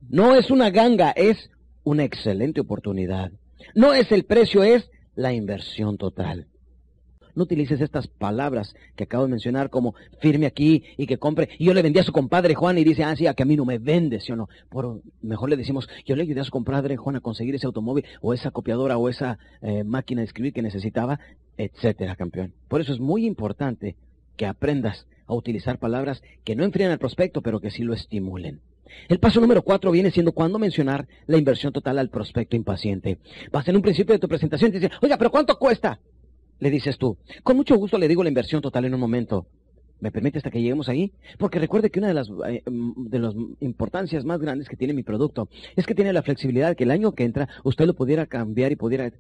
No 0.09 0.37
es 0.37 0.53
una 0.53 0.71
ganga, 0.71 1.11
es 1.11 1.51
una 1.83 2.05
excelente 2.05 2.61
oportunidad. 2.61 3.33
No 3.75 3.93
es 3.93 4.13
el 4.13 4.25
precio, 4.25 4.63
es 4.63 4.89
la 5.17 5.33
inversión 5.33 5.99
total. 5.99 6.47
No 7.35 7.45
utilices 7.45 7.81
estas 7.81 8.07
palabras 8.07 8.75
que 8.97 9.05
acabo 9.05 9.25
de 9.25 9.31
mencionar 9.31 9.71
como 9.71 9.95
firme 10.21 10.47
aquí 10.47 10.85
y 10.97 11.07
que 11.07 11.19
compre. 11.19 11.49
Y 11.59 11.65
yo 11.65 11.75
le 11.75 11.83
vendí 11.83 11.99
a 11.99 12.05
su 12.05 12.13
compadre 12.13 12.55
Juan 12.55 12.79
y 12.79 12.85
dice, 12.85 13.05
ah, 13.05 13.15
sí, 13.17 13.27
a 13.27 13.35
que 13.35 13.43
a 13.43 13.47
mí 13.47 13.57
no 13.57 13.65
me 13.65 13.79
vende, 13.79 14.21
¿sí 14.21 14.33
o 14.33 14.37
no? 14.37 14.49
Por, 14.69 15.03
mejor 15.23 15.51
le 15.51 15.57
decimos, 15.57 15.89
yo 16.05 16.17
le 16.17 16.23
ayudé 16.23 16.41
a 16.41 16.45
su 16.45 16.51
compadre 16.51 16.97
Juan 16.97 17.17
a 17.17 17.21
conseguir 17.21 17.55
ese 17.55 17.67
automóvil 17.67 18.05
o 18.21 18.33
esa 18.35 18.51
copiadora 18.51 18.97
o 18.97 19.09
esa 19.09 19.39
eh, 19.63 19.85
máquina 19.85 20.21
de 20.21 20.27
escribir 20.27 20.53
que 20.53 20.63
necesitaba, 20.63 21.21
etcétera, 21.57 22.17
campeón. 22.17 22.53
Por 22.69 22.81
eso 22.81 22.93
es 22.93 23.01
muy 23.01 23.27
importante 23.27 23.97
que 24.37 24.47
aprendas 24.47 25.07
a 25.27 25.35
utilizar 25.35 25.79
palabras 25.79 26.23
que 26.45 26.57
no 26.57 26.65
enfrían 26.65 26.91
al 26.91 26.99
prospecto, 26.99 27.43
pero 27.43 27.61
que 27.61 27.71
sí 27.71 27.83
lo 27.83 27.95
estimulen. 27.95 28.61
El 29.09 29.19
paso 29.19 29.41
número 29.41 29.63
cuatro 29.63 29.91
viene 29.91 30.11
siendo 30.11 30.33
cuando 30.33 30.59
mencionar 30.59 31.07
la 31.27 31.39
inversión 31.39 31.73
total 31.73 31.99
al 31.99 32.11
prospecto 32.11 32.57
impaciente. 32.57 33.19
Vas 33.51 33.67
en 33.69 33.77
un 33.77 33.83
principio 33.83 34.15
de 34.15 34.19
tu 34.19 34.29
presentación 34.29 34.69
y 34.69 34.73
te 34.73 34.81
dice, 34.81 34.95
oiga, 35.01 35.17
pero 35.17 35.31
¿cuánto 35.31 35.59
cuesta? 35.59 35.99
Le 36.61 36.71
dices 36.71 36.99
tú, 36.99 37.17
con 37.43 37.57
mucho 37.57 37.77
gusto 37.77 37.99
le 37.99 38.09
digo 38.09 38.23
la 38.23 38.29
inversión 38.29 38.63
total 38.63 38.85
en 38.85 38.95
un 38.95 39.01
momento. 39.01 39.47
¿Me 40.01 40.11
permite 40.11 40.39
hasta 40.39 40.51
que 40.51 40.61
lleguemos 40.61 40.89
ahí? 40.89 41.13
Porque 41.39 41.59
recuerde 41.59 41.91
que 41.91 41.99
una 41.99 42.09
de 42.09 42.15
las, 42.15 42.29
eh, 42.47 42.63
mm, 42.69 43.07
de 43.09 43.19
las 43.19 43.35
importancias 43.61 44.25
más 44.25 44.41
grandes 44.41 44.69
que 44.69 44.77
tiene 44.77 44.93
mi 44.93 45.03
producto 45.03 45.49
es 45.77 45.87
que 45.87 45.95
tiene 45.95 46.13
la 46.13 46.23
flexibilidad 46.23 46.77
que 46.77 46.85
el 46.85 46.91
año 46.91 47.13
que 47.13 47.25
entra 47.25 47.49
usted 47.63 47.87
lo 47.87 47.95
pudiera 47.95 48.27
cambiar 48.27 48.73
y 48.73 48.77
pudiera... 48.77 49.13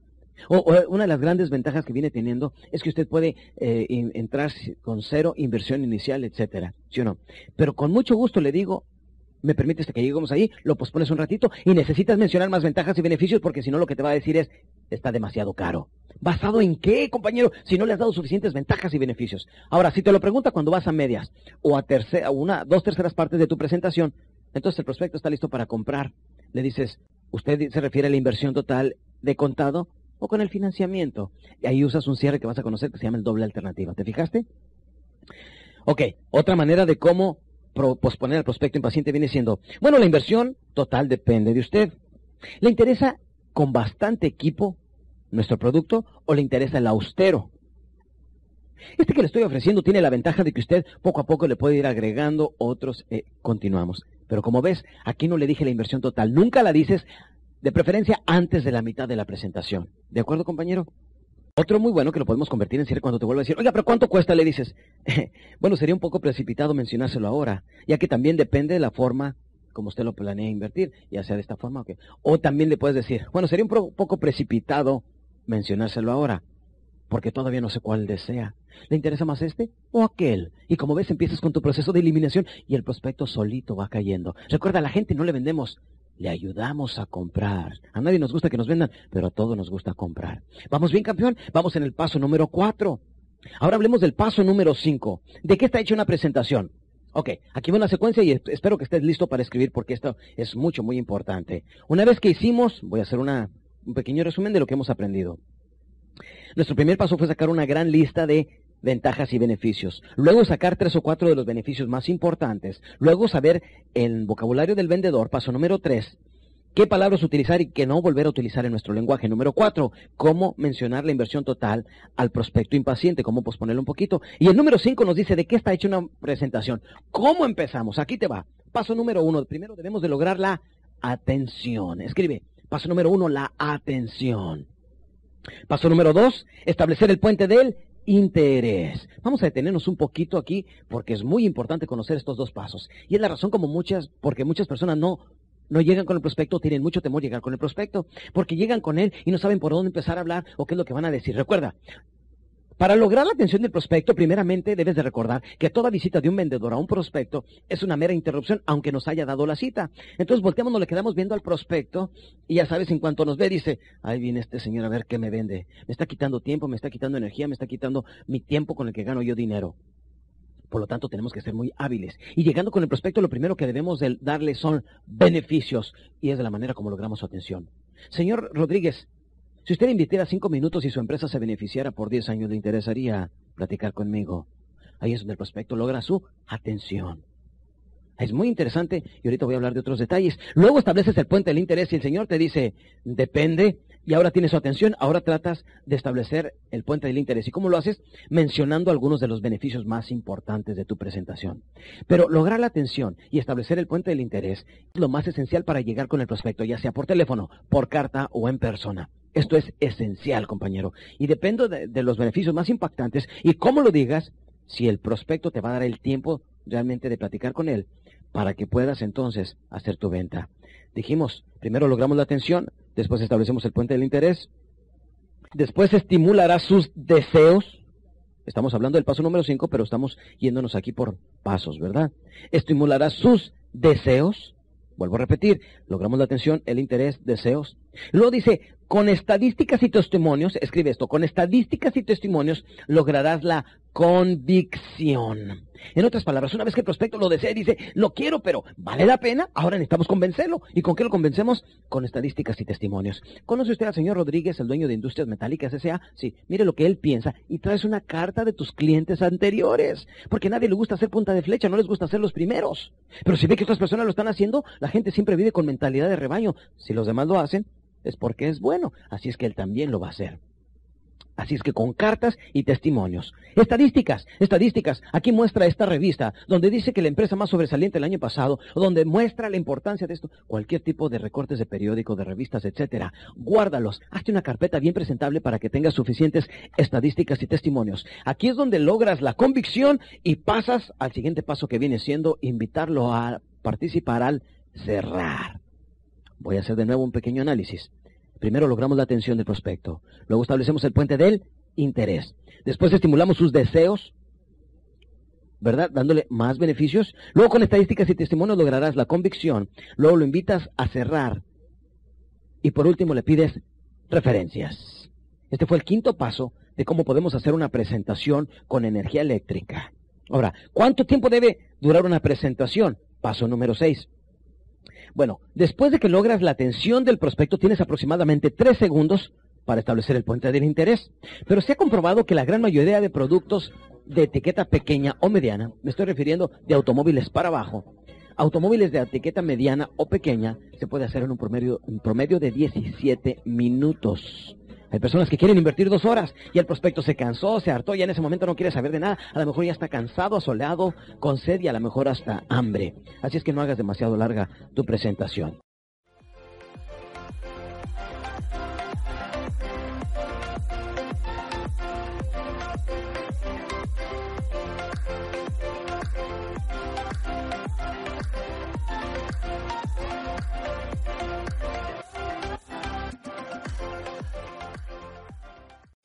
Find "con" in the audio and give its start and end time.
4.82-5.00, 7.74-7.92, 30.28-30.40, 43.52-43.72, 81.40-81.52, 146.06-146.16, 147.40-147.52, 148.80-148.98, 168.74-168.88, 172.72-172.82, 206.06-206.20, 217.52-217.68, 238.94-239.08, 241.08-241.24, 250.82-250.94, 251.88-252.04, 265.50-265.66, 271.72-271.92, 307.48-307.62, 318.68-318.84, 351.18-351.36